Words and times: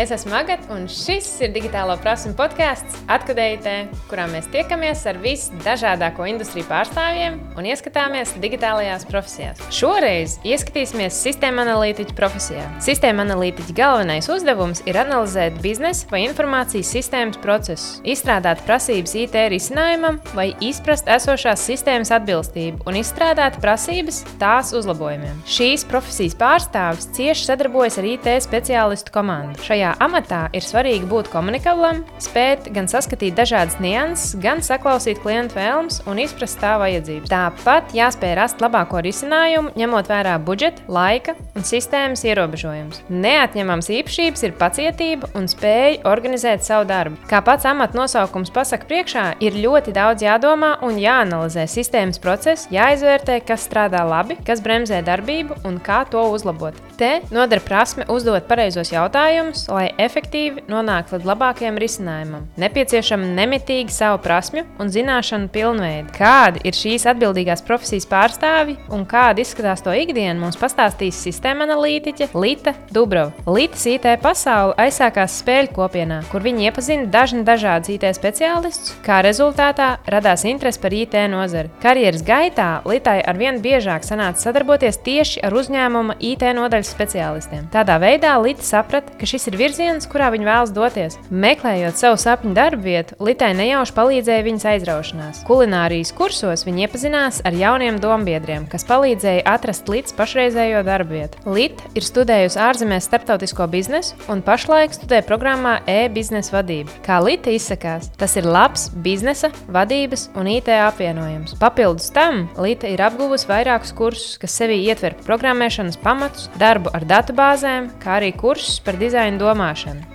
Es 0.00 0.08
esmu 0.14 0.32
Agatē, 0.32 0.64
un 0.72 0.86
šis 0.88 1.26
ir 1.44 1.50
digitālo 1.52 1.92
prasmu 2.00 2.30
podkāsts 2.32 3.02
Atkudējotē, 3.12 3.72
kurā 4.08 4.24
mēs 4.30 4.46
tiekamies 4.48 5.02
ar 5.10 5.18
visdažādāko 5.20 6.24
industriju 6.30 6.64
pārstāvjiem 6.70 7.34
un 7.60 7.68
ieskatāmies 7.68 8.32
digitālajās 8.40 9.04
profesijās. 9.10 9.60
Šoreiz 9.76 10.38
ieskatīsimies 10.48 11.18
sistēma 11.20 11.66
analītiķa 11.66 12.16
profesijā. 12.16 12.62
Sistēma 12.80 13.26
analītiķa 13.26 13.76
galvenais 13.76 14.30
uzdevums 14.32 14.80
ir 14.88 14.96
analizēt 15.02 15.58
biznesa 15.60 16.08
vai 16.08 16.22
informācijas 16.30 16.94
sistēmas 16.96 17.36
procesus, 17.44 18.00
izstrādāt 18.00 18.64
prasības 18.64 19.12
IT 19.26 19.36
risinājumam 19.52 20.16
vai 20.32 20.54
izprast 20.64 21.12
esošās 21.12 21.66
sistēmas 21.68 22.14
atbilstību 22.16 22.88
un 22.88 23.02
izstrādāt 23.02 23.60
prasības 23.60 24.22
tās 24.40 24.72
uzlabojumiem. 24.80 25.44
Šīs 25.44 25.84
profesijas 25.92 26.40
pārstāvis 26.40 27.12
cieši 27.20 27.50
sadarbojas 27.52 28.00
ar 28.00 28.10
IT 28.14 28.32
speciālistu 28.48 29.12
komandu. 29.12 29.60
Šajā 29.68 29.89
Šajā 29.90 30.06
amatā 30.06 30.40
ir 30.54 30.62
svarīgi 30.62 31.06
būt 31.10 31.28
komunikablam, 31.32 32.04
spēt 32.22 32.68
gan 32.70 32.86
saskatīt 32.86 33.34
dažādas 33.34 33.80
nianses, 33.82 34.36
gan 34.38 34.60
saklausīt 34.62 35.18
klientu 35.18 35.56
vēlmes 35.56 35.96
un 36.06 36.20
izprast 36.22 36.60
tā 36.62 36.76
vajadzības. 36.78 37.26
Tāpat 37.30 37.90
jāspēj 37.96 38.34
rast 38.38 38.62
labāko 38.62 39.00
risinājumu, 39.02 39.72
ņemot 39.74 40.10
vērā 40.12 40.36
budžeta, 40.46 40.84
laika 40.86 41.34
un 41.58 41.66
sistēmas 41.66 42.22
ierobežojumus. 42.22 43.00
Neatņemams 43.10 43.90
īpašības 43.96 44.46
ir 44.46 44.54
pacietība 44.60 45.32
un 45.34 45.50
spēja 45.50 46.04
organizēt 46.06 46.62
savu 46.62 46.86
darbu. 46.86 47.18
Kā 47.26 47.42
pats 47.42 47.66
amata 47.66 47.98
nosaukums 47.98 48.54
pasaka 48.54 48.86
priekšā, 48.86 49.26
ir 49.42 49.58
ļoti 49.58 49.96
daudz 49.96 50.22
jādomā 50.22 50.76
un 50.86 51.02
jāanalizē 51.02 51.66
sistēmas 51.66 52.22
process, 52.22 52.70
jāizvērtē, 52.70 53.40
kas 53.42 53.66
strādā 53.66 54.06
labi, 54.06 54.38
kas 54.46 54.62
bremzē 54.62 55.02
darbību 55.02 55.64
un 55.66 55.82
kā 55.82 56.04
to 56.06 56.22
uzlabot. 56.30 56.78
Te 57.00 57.16
noder 57.34 57.62
prasme 57.64 58.04
uzdot 58.12 58.44
pareizos 58.46 58.92
jautājumus, 58.92 59.66
lai 59.72 59.79
efektīvi 60.00 60.66
nonāktu 60.70 61.16
līdz 61.16 61.28
labākajam 61.30 61.78
risinājumam. 61.80 62.46
Nepieciešama 62.60 63.28
nemitīgi 63.38 63.94
savu 63.94 64.20
prasmju 64.24 64.66
un 64.80 64.90
zināšanu 64.92 65.50
pilnveidi. 65.54 66.12
Kādi 66.16 66.62
ir 66.68 66.76
šīs 66.76 67.06
atbildīgās 67.10 67.64
profesijas 67.66 68.08
pārstāvji 68.10 68.76
un 68.94 69.06
kāda 69.08 69.42
izskatās 69.44 69.84
to 69.84 69.94
ikdiena, 69.96 70.38
mums 70.40 70.58
pastāstīs 70.60 71.18
sistēma 71.24 71.66
analītiķe 71.68 72.30
Lita 72.34 72.74
Dubrova. 72.92 73.32
Litas 73.50 73.86
IT 73.90 74.06
pasaule 74.22 74.76
aizsākās 74.80 75.38
spēļu 75.40 75.72
kopienā, 75.76 76.20
kur 76.30 76.44
viņi 76.44 76.68
iepazina 76.68 77.08
dažni 77.10 77.44
dažādus 77.46 77.92
IT 77.94 78.06
speciālistus, 78.18 78.94
kā 79.06 79.20
rezultātā 79.26 79.92
radās 80.10 80.44
interese 80.48 80.80
par 80.82 80.94
IT 80.96 81.16
nozari. 81.32 81.72
Karjeras 81.82 82.24
gaitā 82.26 82.70
Litai 82.88 83.20
arvien 83.26 83.60
biežāk 83.62 84.04
sanāca 84.06 84.42
sadarboties 84.46 85.00
tieši 85.04 85.44
ar 85.46 85.54
uzņēmuma 85.56 86.18
IT 86.18 86.44
nodaļas 86.56 86.92
speciālistiem. 86.94 87.68
Tādā 87.72 87.98
veidā 88.02 88.36
Lita 88.42 88.64
saprata, 88.66 89.14
ka 89.18 89.28
šis 89.28 89.50
ir 89.50 89.58
virziens, 89.70 90.08
kurā 90.10 90.30
viņa 90.34 90.46
vēlas 90.48 90.72
doties. 90.74 91.16
Meklējot 91.30 91.98
savu 92.00 92.18
sapņu 92.18 92.54
darbu 92.56 92.82
vietu, 92.82 93.16
Litai 93.22 93.52
nejauši 93.54 93.94
palīdzēja 93.94 94.44
viņas 94.46 94.66
aizraušanās. 94.72 95.42
Kulinārijas 95.46 96.10
kursos 96.16 96.64
viņa 96.66 96.86
iepazinās 96.86 97.38
ar 97.46 97.54
jauniem 97.54 98.00
dombiedriem, 98.02 98.66
kas 98.70 98.86
palīdzēja 98.88 99.44
atrast 99.46 99.86
līdz 99.90 100.16
pašreizējo 100.18 100.82
darbu 100.86 101.14
vietu. 101.14 101.42
Lita 101.46 101.86
ir 101.94 102.06
studējusi 102.06 102.58
ārzemēs 102.66 103.06
starptautisko 103.06 103.68
biznesu 103.70 104.18
un 104.32 104.42
pašlaik 104.42 104.96
studē 104.96 105.20
programmā 105.28 105.76
e-biznesa 105.86 106.56
vadība. 106.56 106.96
Kā 107.06 107.20
Lita 107.22 107.54
izsakās, 107.54 108.10
tas 108.18 108.34
ir 108.40 108.48
labs 108.48 108.88
biznesa, 109.04 109.52
vadības 109.70 110.28
un 110.40 110.50
IT 110.50 110.72
apvienojums. 110.80 111.54
Papildus 111.62 112.10
tam 112.16 112.48
Lita 112.58 112.90
ir 112.90 113.04
apguvusi 113.06 113.46
vairākus 113.50 113.94
kursus, 113.94 114.34
kas 114.42 114.58
sevī 114.58 114.80
ietver 114.88 115.14
programmēšanas 115.28 116.00
pamatus, 116.02 116.50
darbu 116.58 116.90
ar 116.96 117.06
datubāzēm, 117.06 117.92
kā 118.02 118.18
arī 118.18 118.34
kursus 118.34 118.80
par 118.82 118.98
dizaina 118.98 119.38
domāšanu, 119.38 119.59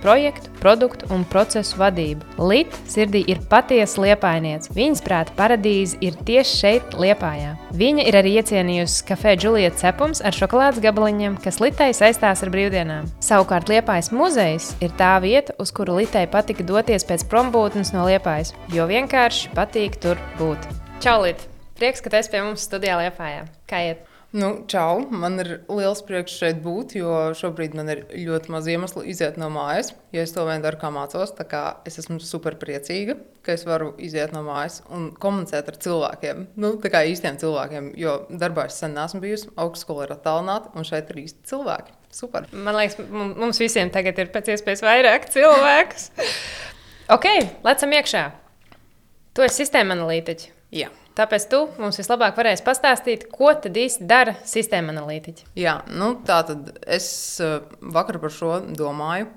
projektu, 0.02 0.50
produktu 0.60 1.06
un 1.14 1.24
procesu 1.24 1.78
vadību. 1.80 2.24
Lita 2.38 2.78
sirdī 2.90 3.22
ir 3.30 3.40
patiesa 3.50 4.02
liepainiece. 4.02 4.72
Viņas 4.76 5.02
prāta 5.04 5.34
paradīze 5.36 5.98
ir 6.00 6.16
tieši 6.26 6.56
šeit, 6.60 6.96
Liepājā. 6.96 7.54
Viņa 7.76 8.06
ir 8.08 8.18
arī 8.20 8.36
iecienījusi 8.40 9.04
kafē 9.08 9.36
Julieta 9.36 9.76
cepums 9.84 10.22
ar 10.24 10.36
šokolādes 10.36 10.82
gabaliņiem, 10.84 11.38
kas 11.44 11.60
Litai 11.60 11.92
saistās 11.96 12.42
ar 12.44 12.52
brīvdienām. 12.54 13.10
Savukārt 13.24 13.70
Liepājas 13.72 14.12
muzejs 14.14 14.72
ir 14.84 14.94
tā 14.98 15.16
vieta, 15.24 15.56
uz 15.62 15.72
kuru 15.74 15.98
Litai 16.00 16.26
patika 16.30 16.66
doties 16.66 17.06
pēc 17.06 17.26
prombūtnes 17.30 17.92
no 17.96 18.06
Liepājas, 18.08 18.54
jo 18.72 18.88
vienkārši 18.90 19.52
patīk 19.56 20.00
tur 20.02 20.20
būt. 20.40 20.70
Čau, 21.04 21.20
Lita! 21.26 21.52
Prieks, 21.76 22.00
ka 22.00 22.08
tu 22.08 22.16
esi 22.16 22.32
pie 22.32 22.40
mums 22.40 22.62
studijā 22.64 22.96
Liepājā. 23.02 23.42
Kā 23.68 23.82
iet? 23.84 24.05
Nu, 24.34 24.48
čau! 24.66 25.04
Man 25.14 25.38
ir 25.38 25.48
liels 25.70 26.00
prieks 26.04 26.34
šeit 26.34 26.58
būt, 26.64 26.96
jo 26.98 27.10
šobrīd 27.38 27.76
man 27.78 27.88
ir 27.92 28.00
ļoti 28.10 28.50
maz 28.50 28.66
iemeslu 28.68 29.04
iziet 29.06 29.38
no 29.38 29.46
mājas. 29.54 29.92
Ja 30.12 30.24
es 30.26 30.34
to 30.34 30.42
vien 30.48 30.64
daru, 30.64 30.80
kā 30.80 30.90
mācos, 30.92 31.30
tad 31.38 31.54
es 31.86 32.00
esmu 32.02 32.18
super 32.20 32.56
priecīga, 32.58 33.14
ka 33.46 33.54
es 33.54 33.62
varu 33.68 33.92
iziet 34.02 34.34
no 34.34 34.42
mājas 34.44 34.80
un 34.90 35.12
komunicēt 35.22 35.70
ar 35.70 35.78
cilvēkiem. 35.86 36.42
Nu, 36.58 36.74
tā 36.82 36.90
kā 36.92 37.04
īstiem 37.06 37.38
cilvēkiem, 37.40 37.92
jo 38.02 38.18
darbā 38.42 38.66
es 38.66 38.80
sen 38.82 38.98
neesmu 38.98 39.22
bijusi, 39.22 39.52
augstskola 39.62 40.08
ir 40.08 40.16
attālināta, 40.18 40.74
un 40.74 40.88
šeit 40.88 41.14
ir 41.14 41.22
īsti 41.22 41.46
cilvēki. 41.52 41.96
Super. 42.16 42.50
Man 42.50 42.76
liekas, 42.80 42.98
mums 43.14 43.62
visiem 43.62 43.94
tagad 43.94 44.18
ir 44.18 44.34
pēc 44.34 44.52
iespējas 44.56 44.82
vairāk 44.84 45.30
cilvēku. 45.36 46.28
ok, 47.14 47.32
lecam 47.64 47.94
iekšā. 48.02 48.28
Tu 49.36 49.46
esi 49.46 49.62
sistēma 49.62 49.94
analītiķis. 49.94 50.50
Jā. 50.74 50.90
Tāpēc 51.16 51.46
tu 51.48 51.62
mums 51.80 51.96
vislabāk 51.96 52.36
varēsi 52.36 52.64
pastāstīt, 52.66 53.24
ko 53.32 53.48
tad 53.56 53.76
īsti 53.80 54.04
dara 54.08 54.34
sistēma 54.44 54.92
analītiķi. 54.92 55.46
Jā, 55.56 55.78
nu, 55.88 56.10
tā 56.28 56.42
tad 56.44 56.74
es 56.84 57.08
eh, 57.40 57.62
vakar 57.80 58.18
par 58.20 58.34
šo 58.34 58.58
domāju, 58.76 59.30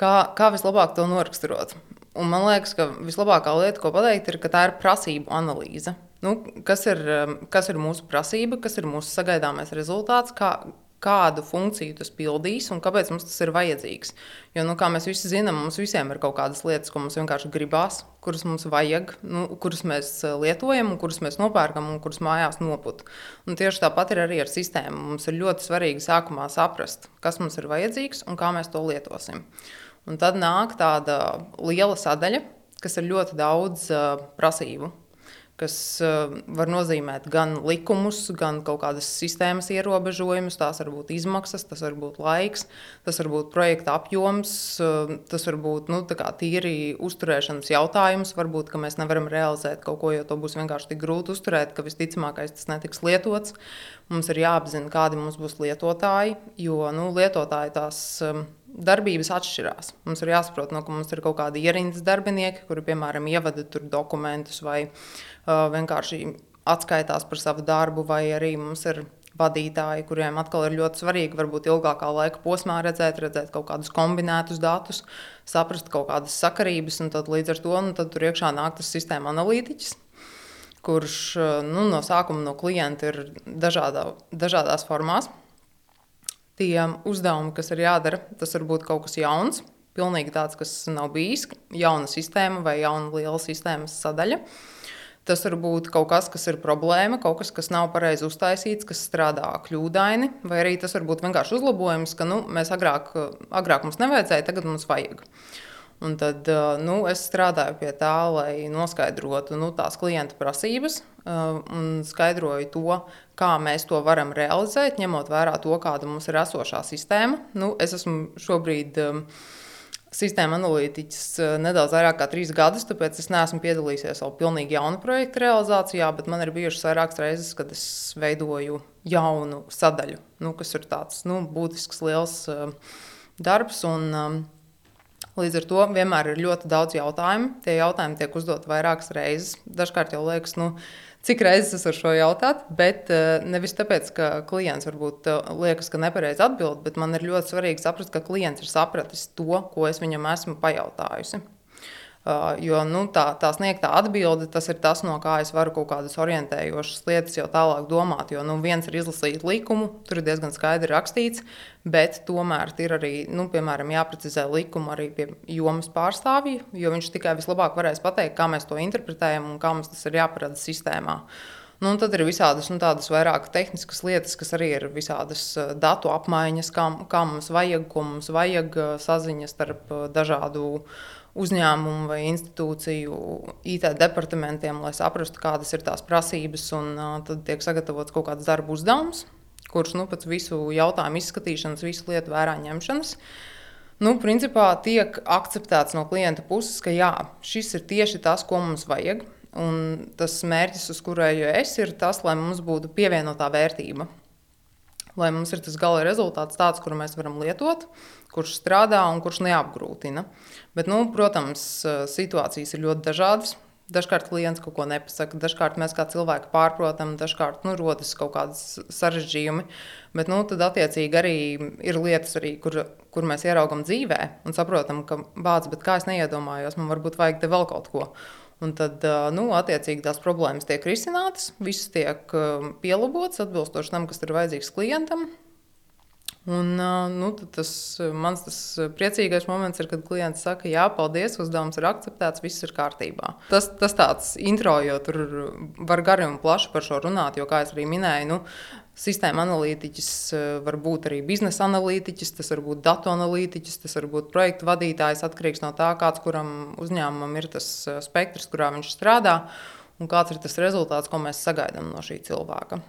kā, 0.00 0.12
kā 0.36 0.50
vislabāk 0.52 0.92
to 0.98 1.06
noraksturot. 1.08 1.72
Un 2.20 2.28
man 2.30 2.44
liekas, 2.50 2.76
ka 2.76 2.90
vislabākā 3.00 3.56
lieta, 3.62 3.80
ko 3.80 3.94
pateikt, 3.94 4.28
ir, 4.28 4.38
ka 4.42 4.52
tā 4.52 4.66
ir 4.68 4.76
prasību 4.82 5.32
analīze. 5.32 5.96
Nu, 6.24 6.36
kas, 6.68 6.84
ir, 6.92 7.00
eh, 7.00 7.32
kas 7.54 7.72
ir 7.72 7.80
mūsu 7.80 8.04
prasība, 8.10 8.60
kas 8.60 8.76
ir 8.76 8.90
mūsu 8.90 9.08
sagaidāmais 9.08 9.72
rezultāts, 9.72 10.36
kā, 10.36 10.58
kādu 11.02 11.42
funkciju 11.44 11.96
tas 11.98 12.10
pildīs 12.14 12.70
un 12.72 12.80
kāpēc 12.84 13.10
mums 13.12 13.26
tas 13.26 13.36
ir 13.44 13.52
vajadzīgs. 13.54 14.14
Jo, 14.56 14.64
nu, 14.68 14.76
kā 14.80 14.88
mēs 14.92 15.08
visi 15.08 15.30
zinām, 15.32 15.58
mums 15.60 15.78
visiem 15.80 16.10
ir 16.12 16.20
kaut 16.22 16.36
kādas 16.38 16.64
lietas, 16.66 16.92
ko 16.92 17.02
mums 17.02 17.18
vienkārši 17.18 17.50
gribās, 17.54 18.02
kuras 18.24 18.46
mums 18.48 18.66
vajag, 18.70 19.14
nu, 19.26 19.44
kuras 19.60 19.84
mēs 19.88 20.12
eh, 20.24 20.36
lietojam, 20.40 20.94
kuras 21.00 21.20
mēs 21.24 21.38
nopērkam 21.42 21.90
un 21.92 22.00
kuras 22.04 22.22
mājās 22.24 22.60
noput. 22.62 23.04
Un 23.48 23.60
tieši 23.60 23.84
tāpat 23.84 24.14
ir 24.14 24.24
arī 24.24 24.40
ar 24.44 24.50
sistēmu. 24.50 25.10
Mums 25.12 25.28
ir 25.30 25.38
ļoti 25.42 25.68
svarīgi 25.68 26.04
sākumā 26.04 26.48
saprast, 26.52 27.10
kas 27.24 27.40
mums 27.42 27.60
ir 27.60 27.70
vajadzīgs 27.72 28.26
un 28.28 28.40
kā 28.40 28.54
mēs 28.56 28.72
to 28.72 28.84
lietosim. 28.86 29.44
Un 30.08 30.20
tad 30.20 30.36
nāk 30.36 30.76
tāda 30.80 31.20
liela 31.58 31.96
sadaļa, 31.96 32.44
kas 32.84 33.00
ir 33.00 33.08
ļoti 33.08 33.38
daudz 33.40 33.88
uh, 33.92 34.20
prasību 34.36 34.92
kas 35.60 35.74
uh, 36.02 36.32
var 36.58 36.70
nozīmēt 36.70 37.28
gan 37.30 37.60
likumus, 37.62 38.24
gan 38.34 38.58
kaut 38.66 38.80
kādas 38.82 39.06
sistēmas 39.20 39.70
ierobežojumus. 39.70 40.58
Tās 40.58 40.80
var 40.82 40.90
būt 40.90 41.12
izmaksas, 41.14 41.66
tas 41.70 41.84
var 41.84 41.94
būt 41.98 42.18
laiks, 42.22 42.66
tas 43.06 43.20
var 43.22 43.30
būt 43.30 43.52
projekta 43.54 43.94
apjoms, 43.94 44.54
uh, 44.82 45.14
tas 45.30 45.46
var 45.46 45.58
būt 45.62 45.92
nu, 45.94 46.02
tīri 46.40 46.74
uzturēšanas 46.98 47.70
jautājums. 47.70 48.34
Varbūt 48.34 48.74
mēs 48.82 48.98
nevaram 48.98 49.30
realizēt 49.30 49.84
kaut 49.86 50.00
ko, 50.02 50.10
jo 50.16 50.26
to 50.26 50.38
būs 50.42 50.58
vienkārši 50.58 50.90
tik 50.90 51.02
grūti 51.04 51.36
uzturēt, 51.36 51.76
ka 51.76 51.86
visticamākais 51.86 52.56
tas 52.58 52.70
netiks 52.72 53.04
lietots. 53.06 53.54
Mums 54.10 54.28
ir 54.34 54.42
jāapzina, 54.42 54.90
kādi 54.92 55.20
mums 55.20 55.38
būs 55.40 55.60
lietotāji, 55.62 56.34
jo 56.66 56.82
nu, 56.92 57.08
lietotāji 57.14 57.76
tās. 57.78 58.04
Um, 58.26 58.46
darbības 58.74 59.30
atšķirās. 59.36 59.92
Mums 60.08 60.22
ir 60.24 60.32
jāsaprot, 60.34 60.72
no, 60.74 60.82
ka 60.84 60.92
mums 60.92 61.12
ir 61.14 61.22
kaut 61.24 61.38
kādi 61.38 61.62
ierindas 61.62 62.02
darbinieki, 62.06 62.66
kuri, 62.68 62.82
piemēram, 62.88 63.28
ievada 63.30 63.64
dokumentus 63.92 64.62
vai 64.66 64.86
uh, 64.88 65.68
vienkārši 65.74 66.24
atskaitās 66.68 67.26
par 67.28 67.40
savu 67.40 67.64
darbu, 67.66 68.06
vai 68.08 68.24
arī 68.34 68.54
mums 68.58 68.84
ir 68.90 69.04
vadītāji, 69.38 70.06
kuriem 70.06 70.38
atkal 70.38 70.68
ir 70.68 70.76
ļoti 70.78 71.02
svarīgi, 71.02 71.38
varbūt 71.38 71.66
ilgākā 71.70 72.08
laika 72.14 72.40
posmā 72.44 72.78
redzēt, 72.86 73.18
redzēt 73.22 73.50
kaut 73.54 73.66
kādus 73.70 73.90
kombinētus 73.94 74.60
datus, 74.62 75.02
saprast 75.48 75.90
kaut 75.92 76.08
kādas 76.12 76.36
sakarības, 76.38 77.00
un 77.02 77.10
tad 77.14 77.30
līdz 77.32 77.54
ar 77.54 77.62
to 77.64 77.80
nu, 77.88 77.94
tur 77.98 78.28
iekšā 78.30 78.52
nāk 78.54 78.78
tas 78.78 78.92
sistēma 78.94 79.34
analītiķis. 79.34 79.96
Kurš 80.84 81.16
nu, 81.64 81.86
no 81.88 82.02
sākuma 82.04 82.44
no 82.44 82.52
klienta 82.60 83.08
ir 83.10 83.20
dažādā, 83.46 84.10
dažādās 84.30 84.84
formās, 84.86 85.30
tie 86.60 86.78
uzdevumi, 87.08 87.54
kas 87.56 87.72
ir 87.74 87.84
jādara, 87.84 88.20
tas 88.40 88.54
var 88.56 88.66
būt 88.68 88.86
kaut 88.88 89.06
kas 89.06 89.18
jauns, 89.18 89.62
pilnīgi 89.94 90.34
tāds, 90.34 90.58
kas 90.58 90.72
nav 90.90 91.12
bijis, 91.14 91.46
jauna 91.74 92.10
sistēma 92.10 92.62
vai 92.66 92.80
jauna 92.82 93.12
liela 93.14 93.40
sistēmas 93.42 93.96
sadaļa. 94.02 94.40
Tas 95.24 95.40
var 95.46 95.54
būt 95.56 95.86
kaut 95.88 96.10
kas, 96.10 96.26
kas 96.28 96.42
ir 96.50 96.58
problēma, 96.60 97.16
kaut 97.22 97.38
kas, 97.38 97.48
kas 97.54 97.70
nav 97.72 97.88
pareizi 97.94 98.26
uztaisīts, 98.26 98.84
kas 98.84 99.06
strādā 99.06 99.46
kļūdaini, 99.64 100.28
vai 100.44 100.58
arī 100.60 100.74
tas 100.80 100.92
var 100.98 101.06
būt 101.08 101.24
vienkārši 101.24 101.56
uzlabojums, 101.56 102.12
ka 102.18 102.26
nu, 102.28 102.42
mēs 102.52 102.72
agrāk, 102.74 103.14
agrāk 103.48 103.86
mums 103.86 103.96
nevajadzēja, 104.02 104.44
tagad 104.50 104.68
mums 104.68 104.84
vajag. 104.90 105.24
Un 106.04 106.18
tad 106.20 106.48
nu, 106.84 106.98
es 107.08 107.22
strādāju 107.30 107.78
pie 107.80 107.90
tā, 107.96 108.14
lai 108.34 108.66
noskaidrotu 108.72 109.56
nu, 109.56 109.70
tās 109.76 109.96
klienta 110.00 110.36
prasības, 110.36 111.00
un 111.24 112.02
skaidroju 112.04 112.68
to, 112.74 112.98
kā 113.40 113.54
mēs 113.62 113.86
to 113.88 114.02
varam 114.04 114.34
realizēt, 114.36 115.00
ņemot 115.00 115.30
vērā 115.32 115.56
to, 115.64 115.72
kāda 115.80 116.08
mums 116.08 116.28
ir 116.28 116.40
esošā 116.42 116.82
sistēma. 116.84 117.40
Nu, 117.56 117.72
es 117.80 117.96
esmu 117.96 118.34
šobrīd 118.40 119.00
sistēma 120.14 120.60
analītiķis 120.60 121.58
nedaudz 121.64 121.96
vairāk 121.96 122.20
kā 122.20 122.28
trīs 122.30 122.52
gadus, 122.54 122.84
tāpēc 122.86 123.18
es 123.18 123.30
neesmu 123.32 123.58
piedalījies 123.64 124.20
vēl 124.22 124.34
pilnīgi 124.38 124.76
jaunu 124.76 125.00
projektu 125.02 125.42
realizācijā, 125.42 126.10
bet 126.14 126.28
man 126.30 126.44
ir 126.44 126.52
bijušas 126.54 126.84
vairākas 126.90 127.22
reizes, 127.24 127.54
kad 127.58 127.72
es 127.74 127.86
veidoju 128.20 128.82
jaunu 129.08 129.64
sadaļu, 129.72 130.20
nu, 130.44 130.52
kas 130.58 130.76
ir 130.76 130.86
tāds 130.90 131.24
nu, 131.28 131.40
būtisks, 131.56 132.04
liels 132.04 132.36
darbs. 133.40 133.82
Un, 133.88 134.44
Līdz 135.34 135.56
ar 135.58 135.64
to 135.70 135.86
vienmēr 135.96 136.28
ir 136.30 136.42
ļoti 136.44 136.68
daudz 136.70 136.94
jautājumu. 136.94 137.56
Tie 137.64 137.74
jautājumi 137.80 138.18
tiek 138.20 138.36
uzdoti 138.38 138.70
vairākas 138.70 139.10
reizes. 139.16 139.56
Dažkārt 139.66 140.14
jau 140.14 140.20
liekas, 140.22 140.54
nu, 140.60 140.68
cik 141.26 141.42
reizes 141.42 141.74
es 141.80 141.86
varu 141.88 141.98
šo 141.98 142.12
jautāt, 142.14 142.62
bet 142.78 143.10
uh, 143.10 143.42
nevis 143.42 143.74
tāpēc, 143.74 144.12
ka 144.14 144.28
klients 144.46 144.86
varbūt 144.86 145.26
uh, 145.32 145.50
liekas, 145.58 145.90
ka 145.90 145.98
nepareizi 145.98 146.44
atbild, 146.46 146.84
bet 146.86 147.00
man 147.02 147.18
ir 147.18 147.26
ļoti 147.26 147.50
svarīgi 147.50 147.82
saprast, 147.82 148.12
ka 148.14 148.22
klients 148.22 148.62
ir 148.62 148.70
sapratis 148.70 149.26
to, 149.34 149.58
ko 149.74 149.88
es 149.90 149.98
viņam 150.04 150.30
esmu 150.36 150.54
pajautājusi. 150.62 151.42
Uh, 152.24 152.54
jo 152.64 152.78
nu, 152.88 153.02
tā, 153.12 153.26
tā 153.36 153.50
sniegtā 153.52 153.90
atbilde, 153.98 154.46
tas 154.48 154.70
ir 154.72 154.78
tas, 154.80 155.02
no 155.04 155.18
kā 155.20 155.34
es 155.44 155.50
varu 155.52 155.74
kaut 155.76 155.90
kādas 155.90 156.14
orientējošas 156.16 157.02
lietas 157.04 157.34
jau 157.36 157.44
tālāk 157.52 157.84
domāt. 157.90 158.30
Jo 158.32 158.40
nu, 158.48 158.54
viens 158.64 158.86
ir 158.88 158.96
izlasīt 158.96 159.42
likumu, 159.44 159.90
tur 160.08 160.22
ir 160.22 160.24
diezgan 160.30 160.54
skaidri 160.54 160.88
rakstīts, 160.88 161.42
bet 161.84 162.22
tomēr 162.24 162.72
ir 162.80 162.94
arī, 162.96 163.10
nu, 163.28 163.44
piemēram, 163.52 163.92
jāprecizē 163.92 164.46
likumu 164.48 164.94
arī 164.94 165.10
pie 165.12 165.26
jomas 165.52 165.90
pārstāvja, 165.92 166.62
jo 166.72 166.94
viņš 166.94 167.10
tikai 167.12 167.34
vislabāk 167.36 167.76
varēs 167.76 168.00
pateikt, 168.00 168.38
kā 168.38 168.48
mēs 168.48 168.64
to 168.70 168.80
interpretējam 168.80 169.50
un 169.50 169.60
kā 169.60 169.74
mums 169.76 169.92
tas 169.92 170.00
ir 170.08 170.16
jāparāda 170.16 170.56
sistēmā. 170.56 171.18
Nu, 171.84 171.90
tad 172.00 172.14
ir 172.16 172.22
visādas 172.24 172.70
nu, 172.72 172.78
tādas 172.80 173.10
vairāk 173.12 173.50
tehniskas 173.52 174.00
lietas, 174.06 174.38
kas 174.40 174.54
arī 174.56 174.70
ir 174.78 174.86
visādas 174.94 175.42
datu 175.76 176.08
apmaiņas, 176.14 176.70
kā, 176.72 176.86
kā 177.12 177.24
mums 177.28 177.50
vajag, 177.52 177.84
ko 177.92 178.06
mums 178.06 178.32
vajag 178.32 178.78
saziņas 179.04 179.52
starp 179.52 179.92
dažādu 180.14 180.78
uzņēmumu 181.34 182.08
vai 182.10 182.20
institūciju 182.28 183.16
IT 183.66 183.88
departamentiem, 183.98 184.78
lai 184.84 184.92
saprastu, 184.94 185.40
kādas 185.42 185.72
ir 185.74 185.82
tās 185.86 186.04
prasības. 186.06 186.68
Un, 186.78 186.92
uh, 186.94 187.16
tad 187.26 187.42
tiek 187.46 187.64
sagatavots 187.64 188.14
kaut 188.14 188.28
kāds 188.28 188.46
darba 188.46 188.74
uzdevums, 188.74 189.24
kurš 189.72 189.96
nu, 189.98 190.06
pēc 190.10 190.28
visu 190.30 190.60
jautājumu 190.74 191.20
izskatīšanas, 191.20 191.84
visu 191.86 192.06
lietu 192.12 192.34
vērā 192.34 192.56
ņemšanas. 192.62 193.16
Nu, 194.02 194.16
principā 194.22 194.72
tiek 194.82 195.20
akceptēts 195.22 195.94
no 195.94 196.02
klienta 196.10 196.42
puses, 196.46 196.80
ka 196.82 196.94
jā, 196.94 197.12
šis 197.46 197.76
ir 197.78 197.86
tieši 197.90 198.20
tas, 198.22 198.46
ko 198.46 198.58
mums 198.62 198.88
vajag. 198.90 199.22
Un 199.54 200.08
tas 200.18 200.40
mērķis, 200.42 200.88
uz 200.90 200.98
kurēju 201.06 201.46
es, 201.46 201.76
ir 201.78 201.94
tas, 201.98 202.24
lai 202.26 202.34
mums 202.38 202.58
būtu 202.64 202.90
pievienotā 202.96 203.46
vērtība. 203.54 204.08
Lai 205.20 205.30
mums 205.34 205.52
ir 205.54 205.62
tas 205.62 205.76
gala 205.78 206.02
rezultāts 206.06 206.58
tāds, 206.58 206.82
kuru 206.82 206.98
mēs 206.98 207.14
varam 207.18 207.36
lietot, 207.42 207.86
kurš 208.34 208.56
strādā 208.58 209.04
un 209.12 209.20
kurš 209.22 209.44
neapgrūtina. 209.46 210.24
Bet, 210.74 210.90
nu, 210.90 211.04
protams, 211.14 211.62
situācijas 212.10 212.74
ir 212.74 212.82
ļoti 212.86 213.06
dažādas. 213.06 213.54
Dažkārt 213.92 214.30
klients 214.30 214.62
kaut 214.64 214.72
ko 214.78 214.86
nepasaka, 214.88 215.36
dažkārt 215.36 215.74
mēs 215.76 215.92
kā 215.92 216.06
cilvēki 216.08 216.48
pārprotam, 216.54 217.18
dažkārt 217.20 217.66
nu, 217.68 217.74
rodas 217.76 218.14
kaut 218.16 218.32
kādas 218.32 218.78
sarežģījumi. 218.88 219.66
Bet 220.16 220.30
nu, 220.32 220.38
tad, 220.48 220.64
attiecīgi, 220.64 221.18
arī 221.20 221.34
ir 221.84 221.98
lietas, 222.00 222.32
arī, 222.40 222.54
kur, 222.64 222.78
kur 223.12 223.28
mēs 223.28 223.44
ieraugam 223.44 223.84
dzīvē 223.84 224.18
un 224.48 224.56
saprotam, 224.56 225.02
ka 225.04 225.20
bācis, 225.36 225.68
bet 225.74 225.84
kā 225.84 225.98
es 226.00 226.08
neiedomājos, 226.08 226.78
man 226.80 226.88
varbūt 226.94 227.20
vajag 227.20 227.44
te 227.44 227.52
vēl 227.52 227.68
kaut 227.68 227.92
ko. 227.92 228.08
Un 228.64 228.72
tad, 228.78 229.04
nu, 229.36 229.48
attiecīgi, 229.56 230.04
tās 230.04 230.20
problēmas 230.24 230.64
tiek 230.68 230.84
risinātas, 230.88 231.52
viss 231.62 231.90
tiek 231.92 232.30
pielabots 232.80 233.42
atbilstoši 233.44 233.92
tam, 233.92 234.06
kas 234.08 234.22
ir 234.24 234.32
vajadzīgs 234.36 234.72
klientam. 234.72 235.28
Un, 236.44 236.74
nu, 237.16 237.30
tas 237.56 237.70
mans 238.12 238.42
tas 238.44 238.56
priecīgais 238.98 239.46
moments 239.48 239.80
ir, 239.80 239.88
kad 239.88 240.02
klients 240.04 240.42
saka, 240.44 240.68
jā, 240.68 240.84
paldies, 240.92 241.38
uzdevums 241.40 241.78
ir 241.80 241.86
akceptēts, 241.88 242.42
viss 242.44 242.66
ir 242.66 242.74
kārtībā. 242.76 243.30
Tas, 243.48 243.70
tas 243.80 243.96
tāds 243.96 244.34
intro, 244.36 244.76
jo 244.84 244.98
tur 245.06 245.20
var 245.88 246.04
gari 246.04 246.28
un 246.28 246.36
plaši 246.42 246.68
par 246.74 246.84
šo 246.84 247.00
runāt, 247.06 247.40
jo, 247.40 247.48
kā 247.48 247.62
jau 247.62 247.72
arī 247.72 247.86
minēju, 247.94 248.28
nu, 248.28 248.42
sistēma 248.98 249.42
analītiķis 249.46 250.10
var 250.66 250.78
būt 250.80 251.08
arī 251.10 251.20
biznesa 251.26 251.64
analītiķis, 251.66 252.34
tas 252.38 252.52
var 252.54 252.62
būt 252.66 252.82
datu 252.84 253.10
analītiķis, 253.12 253.80
tas 253.82 253.96
var 253.98 254.08
būt 254.12 254.30
projektu 254.34 254.68
vadītājs, 254.68 255.24
atkarīgs 255.26 255.64
no 255.64 255.72
tā, 255.76 255.90
kāds 256.00 256.22
kuram 256.24 256.76
uzņēmumam 256.82 257.34
ir 257.40 257.50
tas 257.56 257.66
spektrs, 258.06 258.46
kurā 258.52 258.70
viņš 258.76 258.92
strādā, 258.94 259.40
un 259.98 260.10
kāds 260.10 260.34
ir 260.34 260.42
tas 260.42 260.58
rezultāts, 260.62 261.10
ko 261.10 261.22
mēs 261.22 261.42
sagaidām 261.42 261.90
no 261.90 262.04
šī 262.06 262.20
cilvēka. 262.30 262.80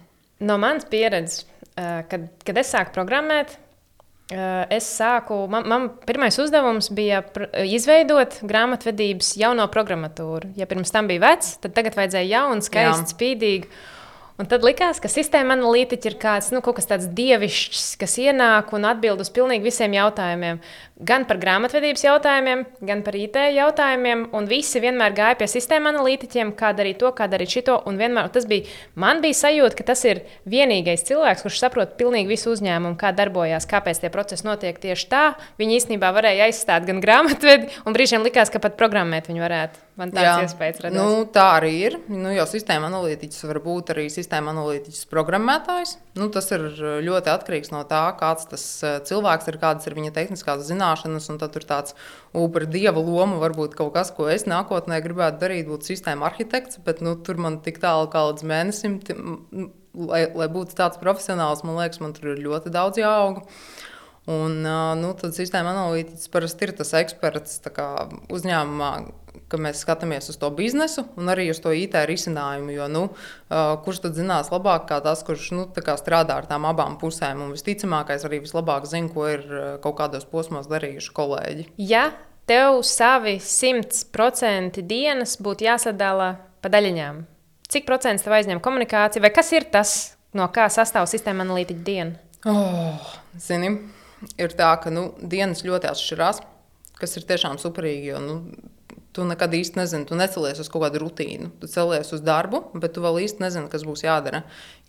No 0.46 0.58
manas 0.60 0.84
pieredzes 0.90 1.46
Eh, 1.76 2.02
kad, 2.08 2.22
kad 2.40 2.56
es 2.56 2.70
sāku 2.72 2.94
programmēt, 2.94 3.50
eh, 4.32 4.62
es 4.78 4.86
sāku, 4.96 5.42
man, 5.52 5.66
man 5.68 5.90
pirmais 6.08 6.38
uzdevums 6.40 6.88
bija 6.96 7.18
izveidot 7.68 8.38
grāmatvedības 8.48 9.34
jauno 9.36 9.66
programmatūru. 9.72 10.54
Ja 10.56 10.64
pirms 10.70 10.94
tam 10.94 11.10
bija 11.10 11.20
vecs, 11.26 11.58
tad 11.60 11.74
tagad 11.76 11.98
vajadzēja 11.98 12.30
jaunu, 12.30 12.64
skaistu, 12.64 13.12
spīdīgu. 13.12 13.68
Un 14.36 14.48
tad 14.50 14.64
likās, 14.66 14.98
ka 15.00 15.08
sistēma 15.08 15.54
analītiķi 15.56 16.10
ir 16.10 16.18
kāds, 16.20 16.50
nu, 16.52 16.60
kaut 16.64 16.76
kas 16.76 16.90
tāds 16.90 17.06
dievišķs, 17.16 17.84
kas 18.00 18.18
ienāk 18.20 18.74
un 18.76 18.84
atbild 18.84 19.22
uz 19.24 19.30
pilnīgi 19.32 19.64
visiem 19.64 19.96
jautājumiem. 19.96 20.60
Gan 20.96 21.26
par 21.28 21.36
grāmatvedības 21.36 22.06
jautājumiem, 22.06 22.62
gan 22.88 23.02
par 23.04 23.16
IT 23.20 23.34
jautājumiem. 23.52 24.22
Un 24.32 24.46
visi 24.48 24.80
vienmēr 24.80 25.12
gāja 25.12 25.36
pie 25.36 25.48
sistēma 25.52 25.90
analītiķiem, 25.92 26.54
kā 26.56 26.70
darīt 26.72 27.02
to, 27.02 27.10
kā 27.12 27.26
darīt 27.28 27.52
šito. 27.52 27.74
Un 27.84 28.00
vienmēr 28.00 28.30
tas 28.32 28.48
bija, 28.48 28.64
man 28.96 29.20
bija 29.20 29.36
sajūta, 29.36 29.76
ka 29.76 29.84
tas 29.92 30.06
ir 30.08 30.22
vienīgais 30.48 31.04
cilvēks, 31.04 31.44
kurš 31.44 31.60
saprot 31.60 31.98
pilnīgi 32.00 32.32
visu 32.32 32.48
uzņēmumu, 32.54 32.96
kā 32.96 33.12
darbojās, 33.12 33.68
kāpēc 33.68 34.00
tie 34.00 34.12
procesi 34.14 34.48
notiek 34.48 34.80
tieši 34.80 35.10
tā. 35.12 35.24
Viņi 35.60 35.82
īstenībā 35.82 36.14
varēja 36.16 36.48
aizstāt 36.48 36.88
gan 36.88 37.04
grāmatvedi, 37.04 37.68
un 37.84 37.96
brīžiem 37.96 38.24
likās, 38.24 38.48
ka 38.48 38.62
pat 38.64 38.80
programmēt 38.80 39.28
viņi 39.28 39.44
varētu. 39.44 39.84
Man 39.96 40.10
tāds 40.12 40.26
Jā, 40.28 40.32
iespējas 40.44 40.80
radās. 40.84 40.96
Nu, 40.96 41.22
tā 41.32 41.44
arī 41.56 41.70
ir. 41.88 41.94
Nu, 42.12 42.28
jo 42.28 42.44
sistēma 42.48 42.90
analītiķis 42.90 43.46
var 43.48 43.62
būt 43.64 43.94
arī 43.94 44.10
sistēma 44.12 44.52
analītiķis 44.52 45.06
programmētājs. 45.08 45.94
Nu, 46.20 46.28
tas 46.32 46.50
ir 46.52 46.66
ļoti 47.04 47.32
atkarīgs 47.32 47.72
no 47.72 47.80
tā, 47.88 48.02
kāds 48.20 48.44
tas 48.50 48.66
eh, 48.84 48.98
cilvēks 49.08 49.48
ir, 49.48 49.56
kādas 49.62 49.88
ir 49.88 49.96
viņa 49.96 50.12
tehniskās 50.18 50.66
zināšanas. 50.68 50.85
Tad 51.40 51.54
tur 51.54 51.66
tāds 51.68 51.96
upura 52.36 52.68
dieva 52.70 53.00
loma 53.00 53.40
varbūt 53.42 53.74
kaut 53.78 53.94
kas, 53.96 54.12
ko 54.14 54.28
es 54.32 54.46
nākotnē 54.50 55.00
gribētu 55.04 55.42
darīt, 55.42 55.66
būt 55.70 55.88
sistēma 55.88 56.30
arhitekts. 56.30 56.80
Bet 56.86 57.02
nu, 57.04 57.16
tur 57.16 57.40
man 57.42 57.60
tik 57.64 57.80
tālu 57.82 58.10
kā 58.12 58.28
līdz 58.30 58.46
mēnesim, 58.52 59.00
lai, 59.96 60.22
lai 60.30 60.48
būtu 60.52 60.78
tāds 60.78 61.00
profesionāls, 61.02 61.64
man 61.66 61.80
liekas, 61.80 62.02
man 62.04 62.16
tur 62.16 62.34
ir 62.34 62.42
ļoti 62.46 62.72
daudz 62.74 63.02
jāauga. 63.02 63.44
Un, 64.26 64.58
nu, 64.98 65.12
tad 65.14 65.36
sistēma 65.36 65.70
analītiķis 65.70 66.32
parasti 66.32 66.66
ir 66.66 66.72
tas 66.80 66.90
eksperts 66.98 67.60
uzņēmumā, 68.34 68.90
ka 69.52 69.58
mēs 69.62 69.80
skatāmies 69.84 70.30
uz 70.32 70.38
to 70.40 70.50
biznesu 70.54 71.04
un 71.18 71.30
arī 71.30 71.48
uz 71.52 71.60
to 71.62 71.70
IT 71.74 71.94
risinājumu. 72.10 72.72
Jo, 72.74 72.88
nu, 72.90 73.02
kurš 73.84 74.02
tad 74.06 74.18
zinās 74.18 74.50
labāk, 74.50 74.88
kā 74.90 74.98
tas, 75.04 75.22
kurš 75.26 75.50
nu, 75.54 75.66
strādā 76.00 76.40
ar 76.40 76.48
tām 76.50 76.66
abām 76.66 76.98
pusēm? 77.00 77.44
Un 77.44 77.54
visticamākais 77.54 78.26
arī 78.26 78.42
vislabāk 78.42 78.88
zina, 78.90 79.12
ko 79.12 79.28
ir 79.30 79.46
kaut 79.84 79.98
kādos 80.00 80.26
posmos 80.28 80.66
darījuši 80.70 81.14
kolēģi. 81.16 81.68
Ja 81.78 82.10
tev 82.50 82.82
savi 82.86 83.38
100% 83.42 84.82
dienas 84.86 85.36
būtu 85.42 85.66
jāsadala 85.66 86.36
pa 86.62 86.70
daļiņām, 86.72 87.24
cik 87.70 87.86
procents 87.86 88.26
tev 88.26 88.36
aizņem 88.38 88.62
komunikācija, 88.62 89.22
vai 89.22 89.32
kas 89.34 89.52
ir 89.54 89.66
tas, 89.70 89.96
no 90.34 90.46
kā 90.54 90.68
sastāv 90.72 91.08
sistēma 91.10 91.46
analītiķa 91.46 91.86
diena? 91.86 92.18
Oh, 92.46 93.14
zini, 93.42 93.72
ir 94.38 94.54
tā, 94.58 94.70
ka 94.82 94.92
nu, 94.94 95.08
dienas 95.18 95.64
ļoti 95.66 95.90
atšķirās, 95.90 96.42
kas 97.00 97.18
ir 97.18 97.26
tiešām 97.26 97.58
superīgi. 97.62 98.12
Jo, 98.12 98.22
nu, 98.22 98.36
Tu 99.16 99.24
nekad 99.24 99.54
īsti 99.56 99.78
nezini, 99.80 100.04
tu 100.04 100.16
necelies 100.18 100.58
uz 100.60 100.68
kaut 100.68 100.82
kādu 100.82 101.00
rutīnu. 101.00 101.48
Tu 101.62 101.70
celies 101.72 102.10
uz 102.12 102.20
darbu, 102.20 102.58
bet 102.76 102.92
tu 102.92 103.00
vēl 103.00 103.22
īsti 103.22 103.40
nezini, 103.40 103.70
kas 103.72 103.86
būs 103.88 104.02
jādara. 104.04 104.42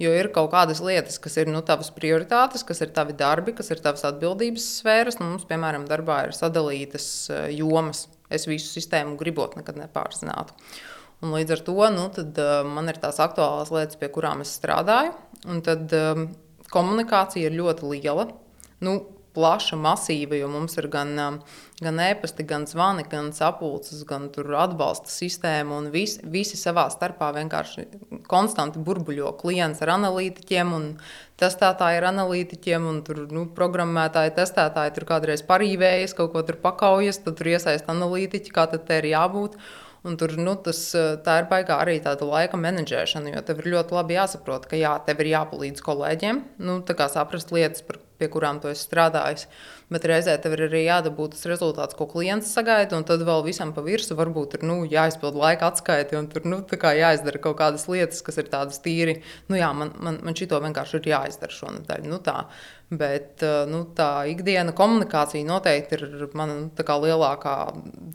Jo 0.04 0.12
ir 0.12 0.28
kaut 0.36 0.50
kādas 0.52 0.82
lietas, 0.84 1.16
kas 1.24 1.38
ir 1.40 1.48
nu, 1.48 1.62
tavas 1.64 1.94
prioritātes, 1.96 2.66
kas 2.68 2.84
ir 2.84 2.92
tavi 2.92 3.16
darbi, 3.16 3.54
kas 3.56 3.72
ir 3.72 3.80
tavas 3.86 4.04
atbildības 4.10 4.66
sfēras. 4.82 5.22
Nu, 5.22 5.30
mums, 5.32 5.48
piemēram, 5.48 5.88
darbā 5.88 6.26
ir 6.28 6.36
sadalītas 6.36 7.08
eh, 7.32 7.48
jomas. 7.56 8.10
Es 8.28 8.50
visu 8.52 8.68
sistēmu 8.68 9.16
gribot 9.16 9.56
nekad 9.56 9.80
nepārzinātu. 9.80 10.58
Un 11.24 11.32
līdz 11.32 11.56
ar 11.56 11.64
to 11.70 11.78
nu, 11.96 12.10
tad, 12.14 12.36
uh, 12.44 12.68
man 12.68 12.92
ir 12.92 13.00
tās 13.02 13.22
aktuālās 13.24 13.72
lietas, 13.72 13.96
pie 13.98 14.12
kurām 14.12 14.44
es 14.44 14.52
strādāju. 14.60 15.16
Un 15.48 15.64
tad 15.66 15.96
um, 15.96 16.28
komunikācija 16.74 17.48
ir 17.48 17.56
ļoti 17.56 17.96
liela. 17.96 18.28
Nu, 18.84 19.00
plaša, 19.38 19.78
masīva, 19.78 20.40
jo 20.40 20.50
mums 20.50 20.78
ir 20.82 20.90
gan, 20.94 21.14
um, 21.22 21.40
gan 21.84 22.02
e-pasta, 22.02 22.46
gan 22.48 22.66
zvani, 22.70 23.06
gan 23.12 23.30
sapulces, 23.38 24.02
gan 24.10 24.28
atbalsta 24.34 25.14
sistēma. 25.14 25.78
Un 25.78 25.92
vis, 25.94 26.18
visi 26.26 26.58
savā 26.58 26.88
starpā 26.94 27.30
vienkārši 27.38 27.86
konstanti 28.32 28.82
burbuļo 28.82 29.36
klients 29.42 29.84
ar 29.86 29.94
analītiķiem. 30.00 30.76
Testētāji 31.38 32.00
ir 32.00 32.08
analītiķiem, 32.10 32.86
un 32.90 33.02
tur 33.06 33.28
nu, 33.30 33.46
programmētāji, 33.58 34.34
testētāji 34.40 34.96
tur 34.96 35.06
kādreiz 35.12 35.46
parīvējas, 35.46 36.18
kaut 36.18 36.34
ko 36.34 36.42
tur 36.48 36.58
pakaujas, 36.64 37.22
tad 37.22 37.38
tur 37.38 37.54
iesaist 37.54 37.92
analītiķi, 37.94 38.56
kā 38.56 38.66
tad 38.72 38.88
te 38.90 38.98
ir 39.04 39.12
jābūt. 39.14 39.60
Un 40.08 40.16
tur 40.16 40.34
nu, 40.40 40.54
tas, 40.64 40.80
tā 41.26 41.40
ir 41.42 41.48
baigā 41.50 41.82
arī 41.84 41.98
tāda 42.04 42.26
laika 42.30 42.58
menedžēšana, 42.62 43.34
jo 43.34 43.42
tev 43.44 43.64
ir 43.64 43.72
ļoti 43.74 43.96
labi 43.98 44.16
jāsaprot, 44.16 44.68
ka 44.70 44.80
jā, 44.80 44.94
tev 45.08 45.24
ir 45.24 45.34
jāpalīdz 45.34 45.84
kolēģiem, 45.84 46.44
nu, 46.64 46.78
saprast 47.12 47.52
lietas, 47.52 47.84
par, 47.84 48.00
pie 48.20 48.30
kurām 48.34 48.62
tu 48.62 48.72
esi 48.72 48.86
strādājis. 48.86 49.48
Bet 49.94 50.04
reizē 50.10 50.34
tev 50.44 50.58
ir 50.58 50.66
arī 50.66 50.82
jādabū 50.84 51.30
tas 51.32 51.46
rezultāts, 51.48 51.96
ko 51.96 52.10
klients 52.12 52.50
sagaida, 52.52 52.98
un 52.98 53.06
tad 53.08 53.22
vēl 53.28 53.46
visam 53.46 53.72
pa 53.76 53.84
virsmu 53.86 54.18
varbūt 54.20 54.58
ir 54.58 54.66
nu, 54.68 54.82
jāizpild 54.92 55.38
laika 55.40 55.70
atskaiti, 55.72 56.18
un 56.20 56.28
tur 56.32 56.44
nu, 56.50 56.60
jāizdara 56.68 57.40
kaut 57.40 57.56
kādas 57.62 57.88
lietas, 57.88 58.20
kas 58.26 58.42
ir 58.42 58.52
tādas 58.52 58.82
tīri. 58.84 59.22
Nu, 59.48 59.56
jā, 59.60 59.72
man, 59.72 59.94
man, 60.04 60.20
man 60.28 60.36
šito 60.36 60.60
vienkārši 60.64 61.00
ir 61.00 61.14
jāizdara 61.14 61.56
šonadēļ. 61.56 62.10
Nu, 62.12 62.20
tā. 62.26 62.42
Bet 62.88 63.42
eh, 63.44 63.66
nu, 63.68 63.82
tā 63.96 64.24
ikdiena 64.32 64.72
komunikācija 64.76 65.44
noteikti 65.48 65.98
ir 65.98 66.28
mana 66.38 66.54
nu, 66.62 67.00
lielākā 67.04 67.56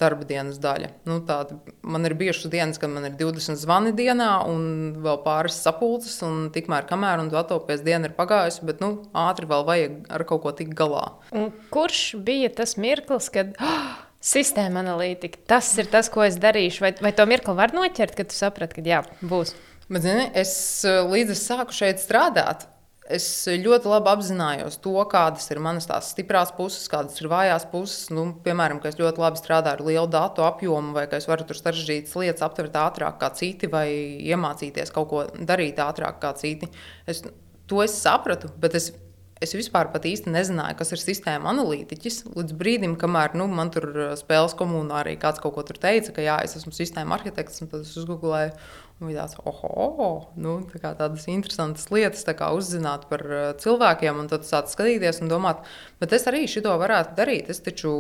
darba 0.01 0.25
dienas 0.29 0.57
daļa. 0.63 0.89
Nu, 1.09 1.19
tāda, 1.29 1.59
man 1.85 2.09
ir 2.09 2.15
bijušas 2.17 2.49
dienas, 2.53 2.81
kad 2.81 2.93
man 2.93 3.05
ir 3.05 3.19
20 3.21 3.61
zvani 3.61 3.93
dienā 3.97 4.31
un 4.49 4.63
vēl 5.05 5.19
pāris 5.27 5.59
sapulces, 5.61 6.15
un 6.25 6.47
tikmēr, 6.55 6.87
kamēr 6.89 7.21
tu 7.29 7.37
atopies, 7.37 7.85
diena 7.85 8.09
ir 8.09 8.17
pagājusi, 8.17 8.65
bet 8.65 8.81
nu, 8.81 8.95
ātri 9.13 9.51
vēl 9.51 9.67
vajag 9.69 9.99
ar 10.09 10.25
kaut 10.31 10.45
ko 10.47 10.55
tikt 10.57 10.73
galā. 10.79 11.05
Un 11.37 11.53
kurš 11.75 12.17
bija 12.25 12.49
tas 12.63 12.79
mirklis, 12.81 13.29
kad. 13.35 13.53
Oh! 13.61 13.93
Sistēma 14.23 14.85
analītika. 14.85 15.41
Tas 15.51 15.67
ir 15.83 15.89
tas, 15.91 16.07
ko 16.07 16.23
es 16.23 16.37
darīšu. 16.39 16.85
Vai, 16.85 16.93
vai 17.03 17.11
to 17.11 17.25
mirkli 17.27 17.57
var 17.59 17.73
noķert, 17.75 18.15
kad 18.15 18.29
tu 18.31 18.37
saprati, 18.37 18.77
ka 18.79 18.85
jā, 18.87 19.01
būs? 19.19 19.51
Bet, 19.89 20.05
zini, 20.05 20.29
es 20.39 20.53
eh, 20.87 21.01
līdz 21.11 21.35
es 21.35 21.43
sāku 21.49 21.75
šeit 21.75 21.99
strādāt, 21.99 22.69
Es 23.11 23.25
ļoti 23.51 23.91
labi 23.91 24.13
apzinājos 24.13 24.77
to, 24.83 24.95
kādas 25.11 25.49
ir 25.51 25.59
manas 25.63 25.89
tās 25.91 26.13
stiprās 26.15 26.53
puses, 26.55 26.87
kādas 26.91 27.19
ir 27.19 27.27
vājās 27.33 27.67
puses. 27.73 28.07
Nu, 28.15 28.29
piemēram, 28.45 28.79
ka 28.83 28.93
es 28.93 28.99
ļoti 29.01 29.25
labi 29.25 29.41
strādāju 29.41 29.81
ar 29.81 29.87
lielu 29.89 30.11
datu 30.13 30.47
apjomu, 30.47 30.95
vai 30.95 31.09
ka 31.11 31.19
es 31.19 31.27
varu 31.27 31.47
tur 31.49 31.59
sarežģītas 31.59 32.15
lietas 32.23 32.47
aptvert 32.47 32.79
ātrāk 32.79 33.19
kā 33.19 33.33
citi, 33.35 33.71
vai 33.73 33.89
iemācīties 34.23 34.95
kaut 34.95 35.11
ko 35.11 35.25
darīt 35.35 35.83
ātrāk 35.83 36.23
kā 36.23 36.31
citi. 36.39 36.71
Es, 37.11 37.25
to 37.67 37.83
es 37.83 37.99
sapratu, 37.99 38.53
bet 38.63 38.79
es 38.79 38.93
Es 39.43 39.57
vispār 39.59 39.89
īsti 39.91 40.31
nezināju, 40.31 40.77
kas 40.79 40.93
ir 40.95 41.01
sistēma 41.03 41.51
analītiķis. 41.51 42.21
Līdz 42.37 42.55
brīdim, 42.59 42.95
kamēr 43.01 43.35
nu, 43.35 43.49
man 43.51 43.73
tur 43.75 43.89
spēles 44.21 44.55
komunā 44.55 45.01
arī 45.01 45.17
kāds 45.19 45.43
kaut 45.43 45.57
ko 45.57 45.65
teica, 45.67 46.13
ka 46.15 46.23
jā, 46.23 46.37
es 46.47 46.55
esmu 46.61 46.71
sistēma 46.77 47.17
arhitekts, 47.19 47.59
un 47.65 47.71
tad 47.73 47.83
es 47.83 47.97
uzgooglēju 47.99 48.53
Un 49.03 49.09
bija 49.11 49.25
tāds, 49.25 49.35
oh, 49.43 50.29
nu, 50.39 50.53
tā 50.79 50.93
tādas 50.95 51.25
interesantas 51.27 51.89
lietas 51.91 52.23
tā 52.23 52.37
uzzināt 52.55 53.09
par 53.11 53.23
uh, 53.27 53.41
cilvēkiem, 53.59 54.21
un 54.23 54.29
tad 54.31 54.45
sākt 54.47 54.71
skatīties 54.71 55.19
un 55.25 55.31
domāt, 55.33 55.65
bet 55.99 56.13
es 56.15 56.29
arī 56.31 56.45
šo 56.47 56.77
varētu 56.79 57.17
darīt. 57.19 57.49
Es 57.51 57.59
taču 57.67 57.91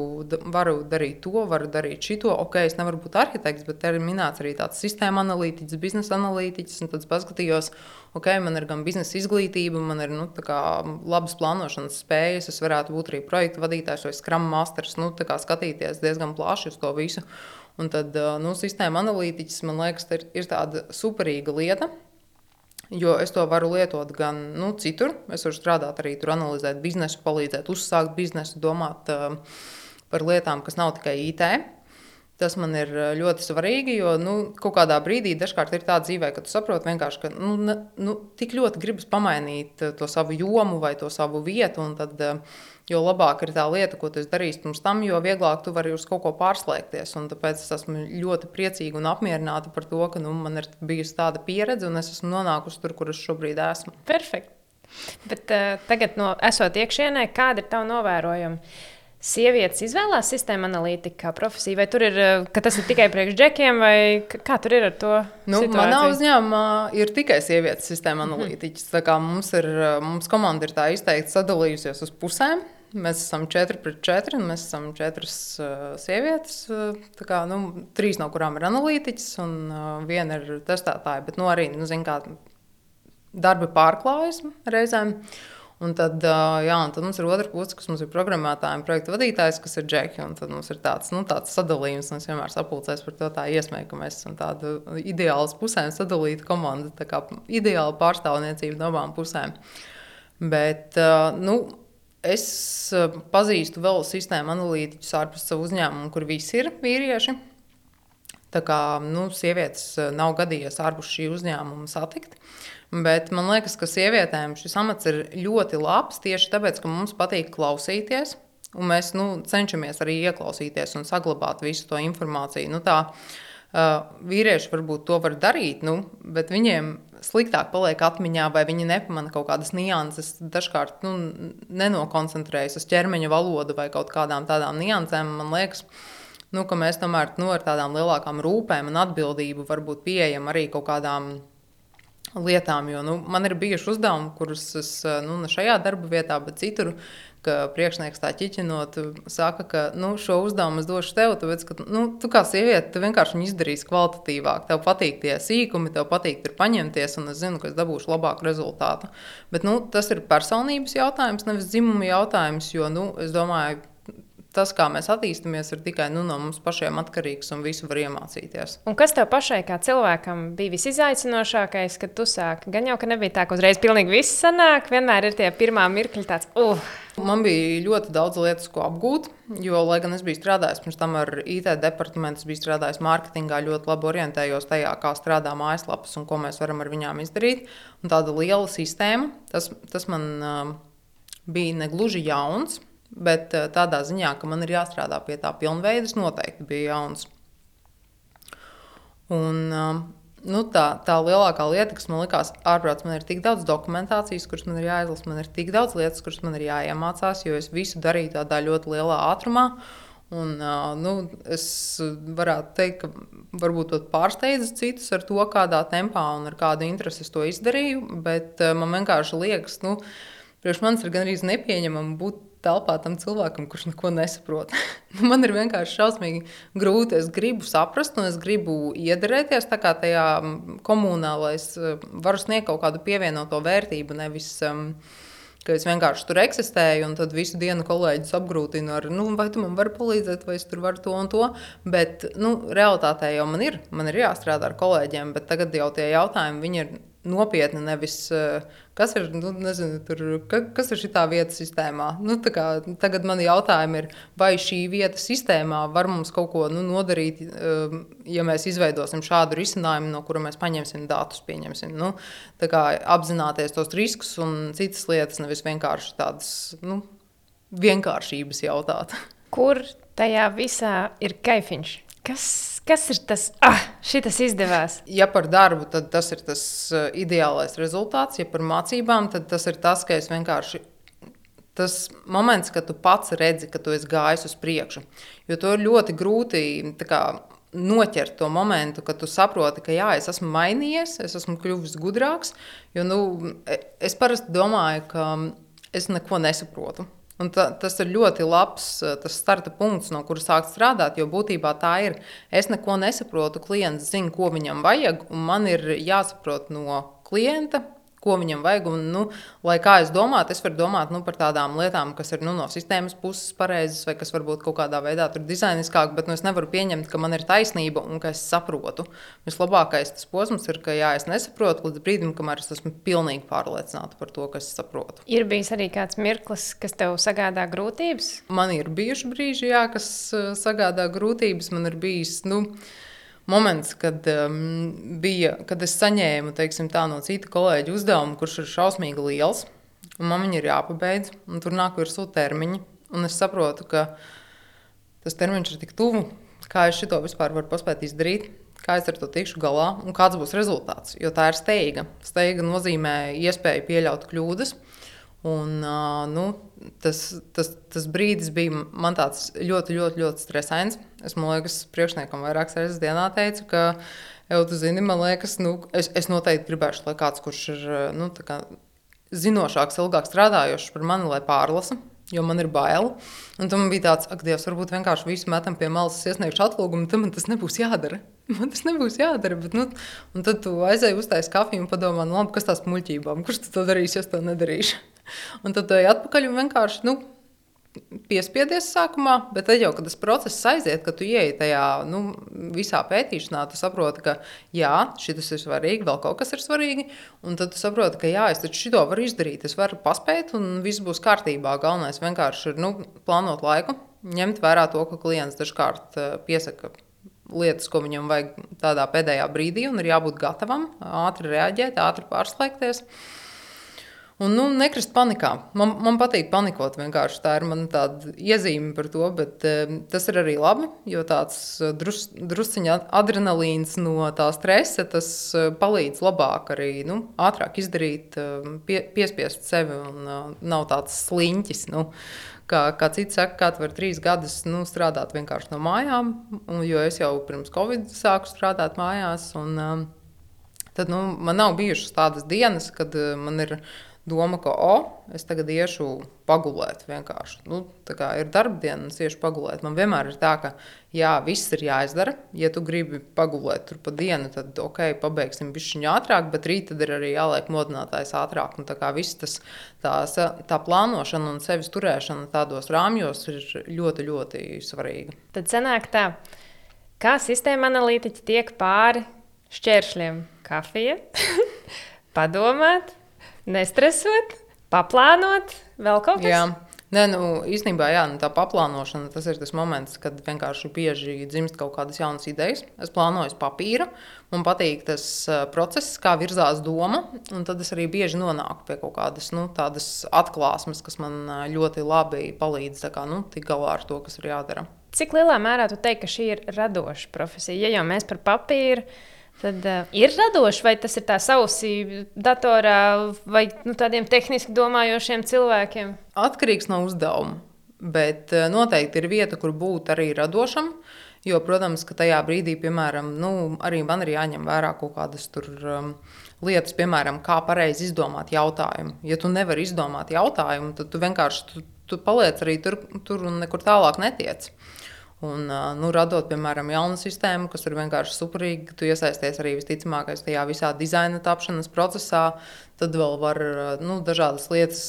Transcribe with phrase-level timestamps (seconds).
[0.54, 2.30] varu darīt to, varu darīt šito.
[2.44, 6.84] Ok, es nevaru būt arhitekts, bet ir minēts arī tāds sistēma analītiķis, biznesa analītiķis.
[6.92, 7.72] Tad paskatījos,
[8.14, 10.28] ok, man ir gan biznesa izglītība, man ir nu,
[11.02, 16.36] labas plānošanas spējas, es varētu būt arī projektu vadītājs vai skram masters, nu, skatīties diezgan
[16.38, 17.26] plaši uz to visu.
[17.82, 21.90] Un tad nu, sistēma analītiķis man liekas, ir, ir tāda superīga lieta.
[22.92, 25.14] Jo es to varu lietot gan nu, citur.
[25.32, 29.38] Es varu strādāt arī tur, analizēt biznesu, palīdzēt uzsākt biznesu, domāt uh,
[30.12, 31.46] par lietām, kas nav tikai IT.
[32.42, 36.42] Tas man ir ļoti svarīgi, jo nu, kaut kādā brīdī dažkārt ir tā dzīvē, ka
[36.44, 41.10] tu saproti, ka nu, ne, nu, tik ļoti gribas pamainīt to savu jomu vai to
[41.12, 41.86] savu vietu.
[41.96, 45.74] Tad, uh, jo labāk ir tā lieta, ko tu darīsi pirms tam, jo vieglāk tu
[45.74, 47.14] vari uz kaut ko pārslēgties.
[47.20, 51.16] Un tāpēc es esmu ļoti priecīga un apmierināta par to, ka nu, man ir bijusi
[51.18, 53.94] tāda pieredze un es esmu nonākusi tur, kur es šobrīd esmu.
[54.08, 54.58] Perfekti.
[55.28, 58.74] Bet uh, tagad, no, esot iekšienē, kāda ir tava novērojuma?
[59.22, 62.16] Sievietes izvēlās sistēmu analītiku kā profesiju, vai tur ir,
[62.50, 65.12] tas ir tikai priekš džekiem, vai kā tur ir ar to?
[65.46, 65.78] Nu, situāciju?
[65.78, 66.64] manā uzņēmumā
[66.98, 68.88] ir tikai sievietes sistēma analītiķis.
[68.90, 69.28] Mm -hmm.
[69.28, 69.68] Mums, ir,
[70.02, 72.66] mums komanda ir tā izteikti sadalījusies uz pusēm.
[72.92, 76.68] Mēs esam četri pret četri, un mēs esam četras uh, sievietes.
[76.68, 81.22] Uh, kā, nu, trīs no kurām ir analītiķis, un uh, viena ir testētāja.
[81.24, 82.20] Bet nu, arī nu, zin, kā,
[83.32, 85.16] darbi pārklājas reizēm.
[85.82, 88.84] Un tad, uh, jā, un tad mums ir otra puse, kas mums ir programmētāji un
[88.86, 90.22] projekta vadītājs, kas ir džeki.
[90.38, 93.88] Tad mums ir tāds, nu, tāds sadalījums, un es vienmēr sapulcēs par to tā iesmēju,
[93.90, 99.56] ka mēs esam tāda ideāla pusēm sadalīta komanda, tā kā ideāla pārstāvniecība no abām pusēm.
[100.52, 101.58] Bet, uh, nu,
[102.22, 102.44] Es
[103.34, 107.34] pazīstu vēl sistēmu analītiķus ārpus savu uzņēmumu, kur visi ir vīrieši.
[108.54, 112.36] Tā kā nu, sievietes nav gadījies ārpus šī uzņēmuma satikt.
[112.92, 117.48] Bet man liekas, ka sievietēm šis amats ir ļoti labs tieši tāpēc, ka mums patīk
[117.54, 118.36] klausīties.
[118.76, 122.68] Un mēs nu, cenšamies arī ieklausīties un saglabāt visu to informāciju.
[122.72, 123.96] Nu, tā, uh,
[124.28, 126.94] vīrieši varbūt to var darīt, nu, bet viņiem
[127.24, 130.34] sliktāk paliek atmiņā, vai viņi nepamana kaut kādas nianses.
[130.40, 131.14] Dažkārt nu,
[131.68, 135.36] nenokoncentrējas uz ķermeņa valodu vai kaut kādām tādām niansēm.
[135.40, 135.86] Man liekas,
[136.52, 140.88] nu, ka mēs tomēr nu, ar tādām lielākām rūpēm un atbildību varbūt pieejam arī kaut
[140.88, 141.34] kādām
[142.36, 142.88] lietām.
[142.92, 144.94] Jo nu, man ir bijuši uzdevumi, kurus es
[145.26, 146.94] nu, ne šajā darba vietā, bet citur
[147.42, 148.98] ka priekšnieks tā ķiķinot,
[149.30, 153.02] saka, ka nu, šo uzdevumu es došu tev, tāpēc, ka nu, tu kā sieviete, tu
[153.02, 154.68] vienkārši viņu izdarīsi kvalitatīvāk.
[154.70, 158.46] Tev patīk tie sīkumi, tev patīk tur paņemties, un es zinu, ka es dabūšu labāku
[158.46, 159.10] rezultātu.
[159.54, 163.82] Bet nu, tas ir personības jautājums, nevis dzimuma jautājums, jo nu, es domāju,
[164.56, 168.80] tas, kā mēs attīstāmies, ir tikai nu, no mums pašiem atkarīgs un visu var iemācīties.
[168.88, 172.72] Un kas tev pašai, kā cilvēkam, bija visizaicinošākais, kad tu sāki?
[172.74, 176.28] Gan jau, ka nebija tā, ka uzreiz pilnīgi viss sanāk, vienmēr ir tie pirmā mirkļi
[176.28, 176.92] tāds, uh!
[177.20, 179.26] Man bija ļoti daudz lietas, ko apgūt,
[179.60, 183.58] jo, lai gan es biju strādājis pirms tam ar IT departamentu, es biju strādājis mārketingā,
[183.66, 187.66] ļoti labi orientējos tajā, kā strādā mājaslapas un ko mēs varam ar viņām izdarīt.
[188.00, 190.72] Un tāda liela sistēma, tas, tas man uh,
[191.44, 192.80] bija negluži jauns.
[193.12, 197.26] Bet eh, tādā ziņā, ka man ir jāstrādā pie tā pilnveidas, noteikti bija jauns.
[199.32, 199.98] Un, eh,
[200.48, 204.64] nu, tā, tā lielākā lieta, kas man likās ārprāts, man ir tik daudz dokumentācijas, kuras
[204.68, 208.00] man ir jāizlasa, man ir tik daudz lietas, kuras man ir jāiemācās, jo es visu
[208.02, 209.68] darīju tādā ļoti lielā ātrumā.
[210.32, 211.66] Un, uh, nu, es
[212.00, 217.20] varētu teikt, ka varbūt pat pārsteidzu citus ar to, kādā tempā un ar kādu interesi
[217.26, 218.22] es to izdarīju.
[218.24, 219.98] Bet uh, man vienkārši liekas, nu,
[220.64, 224.74] priekš manis ir gandrīz nepieņemami būt telpā tam cilvēkam, kurš neko nesaprot.
[225.12, 226.38] Nu, man ir vienkārši šausmīgi
[226.80, 227.18] grūti.
[227.18, 230.22] Es gribu saprast, un es gribu iedarēties tajā
[230.86, 234.16] komunā, lai es varu sniegt kaut kādu pievienoto vērtību.
[234.16, 234.86] Nevis, um,
[235.66, 239.60] ka es vienkārši tur eksistēju, un tad visu dienu kolēģis apgrūtina ar, nu, vai tu
[239.60, 241.44] man vari palīdzēt, vai es tur varu to un to.
[241.84, 246.08] Bet, nu, realitātē jau man ir, man ir jāstrādā ar kolēģiem, bet tagad jau tie
[246.14, 246.96] jautājumi ir
[247.28, 250.20] nopietni, nevis uh, Kas ir, nu, nezinu, tur,
[250.76, 252.10] kas ir šī vieta sistēmā?
[252.20, 252.66] Nu, kā,
[253.00, 258.02] tagad man jautājumi ir, vai šī vieta sistēmā var mums kaut ko nu, nodarīt, um,
[258.28, 261.96] ja mēs izveidosim šādu risinājumu, no kura mēs paņemsim datus, pieņemsim.
[261.96, 262.12] Nu,
[262.60, 262.84] kā,
[263.16, 266.52] apzināties tos riskus un citas lietas, nevis vienkārši tādas
[266.84, 267.00] nu,
[267.72, 269.16] vienkāršības jautāt.
[269.56, 269.80] Kur
[270.20, 271.96] tajā visā ir kaifiņš?
[272.28, 272.44] Kas,
[272.88, 275.00] kas ir tas, ah, šis izdevās?
[275.06, 276.62] Ja par darbu, tad tas ir tas
[276.94, 278.40] uh, ideālais rezultāts.
[278.40, 280.82] Ja par mācībām, tad tas ir tas, ka es vienkārši.
[281.78, 285.00] Tas moments, kad tu pats redzi, ka tu esi gājis uz priekšu.
[285.48, 286.62] Jo to ir ļoti grūti
[287.08, 287.22] kā,
[287.72, 292.52] noķert to momentu, kad tu saproti, ka jā, es esmu mainījies, es esmu kļuvis gudrāks.
[292.96, 293.18] Jo nu,
[293.64, 295.26] e, es parasti domāju, ka
[295.96, 297.06] es neko nesaprotu.
[297.40, 298.86] Un ta, tas ir ļoti labs
[299.22, 301.16] tas starta punkts, no kuras sākt strādāt.
[301.18, 302.18] Jo būtībā tā ir.
[302.50, 303.62] Es neko nesaprotu.
[303.64, 307.82] Klients zina, ko viņam vajag, un man ir jāsaprot no klienta,
[308.22, 308.88] ko viņam vajag.
[308.92, 309.24] Un, nu,
[309.66, 312.68] lai kā es domātu, es varu domāt nu, par tādām lietām, kas ir nu, no
[312.72, 316.70] sistēmas puses pareizas, vai kas varbūt kaut kādā veidā ir dizainiskāk, bet nu, es nevaru
[316.72, 319.06] pieņemt, ka man ir taisnība un ka es saprotu.
[319.48, 324.18] Vislabākais tas posms ir, ka jā, es nesaprotu līdz brīdim, kamēr es esmu pilnīgi pārliecināta
[324.20, 325.26] par to, ka es saprotu.
[325.26, 328.32] Ir bijis arī kāds mirklis, kas tev sagādā grūtības?
[328.52, 331.72] Man ir bijuši brīži, jā, kas uh, sagādā grūtības.
[331.74, 332.42] Man ir bijis.
[332.48, 332.64] Nu,
[333.50, 338.70] moments, kad, um, bija, kad es saņēmu teiksim, tā, no cita kolēģa uzdevumu, kurš ir
[338.72, 339.64] šausmīgi liels,
[340.18, 342.82] un man viņa ir jāpabeidz, un tur nāk virsū termiņi.
[343.12, 344.06] Un es saprotu, ka
[345.24, 346.24] tas termiņš ir tik tuvu,
[346.72, 348.50] kā es to vispār varu paspēt izdarīt.
[348.82, 351.14] Kā es ar to tikšu galā un kāds būs rezultāts?
[351.20, 352.02] Jo tā ir steiga.
[352.26, 354.72] Steiga nozīmē iespēju pieļaut kļūdas.
[355.42, 356.44] Un, uh, nu,
[357.02, 357.18] tas,
[357.56, 361.00] tas, tas brīdis bija man tāds ļoti, ļoti, ļoti stresains.
[361.22, 363.82] Es domāju, ka priekšniekam vairākas reizes dienā teicu, ka,
[364.52, 368.30] jau tu zini, man liekas, nu, es, es noteikti gribēšu, lai kāds, kurš ir nu,
[368.46, 368.62] kā,
[369.34, 371.98] zinošāks, ilgāk strādājošs par mani, lai pārlasa.
[372.32, 373.10] Jo man ir bail.
[373.60, 377.20] Un tam bija tāds, ak, Dievs, varbūt vienkārši visu metam pie malas, iesniegšu atlūgumu, tad
[377.20, 378.22] man tas nebūs jādara.
[378.56, 379.58] Man tas nebūs jādara.
[379.60, 379.84] Bet, nu,
[380.36, 383.84] un tad tu aizēji uztaisīt kafiju un padomā, nu, labi, kas tās muļķībām, kurš to
[383.88, 384.98] darīs, ja es to nedarīšu.
[385.62, 387.18] Un tad ej atpakaļ un vienkārši nu,
[388.30, 392.22] piespiedies sākumā, bet tad jau, kad tas process aiziet, kad tu ieej tajā nu,
[392.72, 394.36] visā pētīšanā, tu saproti, ka
[394.76, 397.08] jā, šis ir svarīgi, vēl kaut kas ir svarīgi.
[397.44, 400.80] Un tad tu saproti, ka jā, es taču šo varu izdarīt, es varu paspēt, un
[400.84, 401.76] viss būs kārtībā.
[401.82, 402.94] Galvenais vienkārši ir nu,
[403.28, 406.94] plānot laiku, ņemt vērā to, ka klients dažkārt eh, piesaka.
[407.52, 413.02] Lietas, ko viņam vajag tādā pēdējā brīdī, un ir jābūt gatavam, ātri reaģēt, ātri pārslēgties.
[413.02, 413.41] Uh,
[414.42, 415.50] Un nu, nekrist panikā.
[415.78, 416.96] Man, man patīk panikot.
[416.98, 417.40] Vienkārši.
[417.44, 420.88] Tā ir mana iezīme par to, bet uh, tas ir arī labi.
[421.10, 427.20] Jo tāds uh, drus, drusciņā adrenalīns no tā stresa tas uh, palīdz labāk arī nu,
[427.38, 431.86] ātrāk izdarīt, uh, pie, piespiest sevi un uh, nav tāds sliņķis.
[431.92, 432.08] Nu,
[432.70, 436.82] kā, kā cits saka, kā tu vari trīs gadus nu, strādāt vienkārši no mājām, un,
[436.88, 439.52] jo es jau pirms Covid sāku strādāt mājās.
[439.60, 443.78] Un, uh, tad nu, man nav bijušas tādas dienas, kad uh, man ir
[444.28, 444.94] doma, ka, o,
[445.34, 446.06] es tagad iešu
[446.46, 447.02] pagulēt.
[447.08, 447.64] Vienkārši.
[447.66, 449.82] Nu, tā kā ir darbdiena, es iešu pagulēt.
[449.82, 450.70] Man vienmēr ir tā, ka,
[451.14, 452.36] jā, viss ir jāizdara.
[452.56, 457.02] Ja tu gribi pagulēt tur pa dienu, tad, ok, pabeigsim višķiņu ātrāk, bet rīt tad
[457.02, 458.76] ir arī jāliek modinātājs ātrāk.
[458.78, 459.58] Un tā kā viss tas,
[460.04, 460.14] tā,
[460.70, 465.34] tā plānošana un sevis turēšana tādos rāmjos ir ļoti, ļoti svarīga.
[465.56, 466.28] Tad sanāk tā,
[467.22, 469.24] kā sistēma analītiķi tiek pāri
[469.72, 471.18] šķēršļiem kafija,
[472.36, 473.16] padomāt,
[473.66, 474.56] nestresot,
[474.92, 476.88] paplānot, vēl kaut tāds.
[477.12, 481.76] Nē, nu, īstenībā jā, nu, tā paplānošana tas ir tas moments, kad vienkārši bieži dzimst
[481.76, 482.86] kaut kādas jaunas idejas.
[483.04, 484.06] Es plānoju uz papīra,
[484.54, 485.26] man patīk tas
[485.74, 491.04] process, kā virzās doma, un tad es arī bieži nonāku pie kaut kādas nu, atklāsmes,
[491.04, 491.36] kas man
[491.74, 494.88] ļoti labi palīdz kā, nu, tikt galā ar to, kas ir jādara.
[495.12, 497.76] Cik lielā mērā tu teiksi, ka šī ir radoša profesija?
[497.76, 499.04] Ja jau mēs par papīru
[499.60, 501.92] Tad uh, ir radoši, vai tas ir tā sausī
[502.34, 506.16] datorā, vai nu, tādiem tehniski domājošiem cilvēkiem?
[506.34, 507.60] Atkarīgs no uzdevuma.
[508.02, 510.90] Bet eh, noteikti ir vieta, kur būt arī radošam.
[511.46, 513.50] Jo, protams, ka tajā brīdī, piemēram, nu,
[513.82, 516.12] arī man ir jāņem vērā kaut kādas tur, um,
[516.62, 519.16] lietas, piemēram, kā pareizi izdomāt jautājumu.
[519.26, 523.58] Ja tu nevari izdomāt jautājumu, tad tu vienkārši tu, tu paliec arī tur, tur un
[523.62, 524.70] nekur tālāk netiec.
[525.42, 525.66] Un,
[525.98, 530.92] nu, radot, piemēram, jaunu sistēmu, kas ir vienkārši superīga, tu iesaisties arī visticamākais tajā visā
[530.94, 532.44] dizaina tapšanas procesā,
[533.02, 533.58] tad vēl var
[534.04, 535.02] nu, dažādas lietas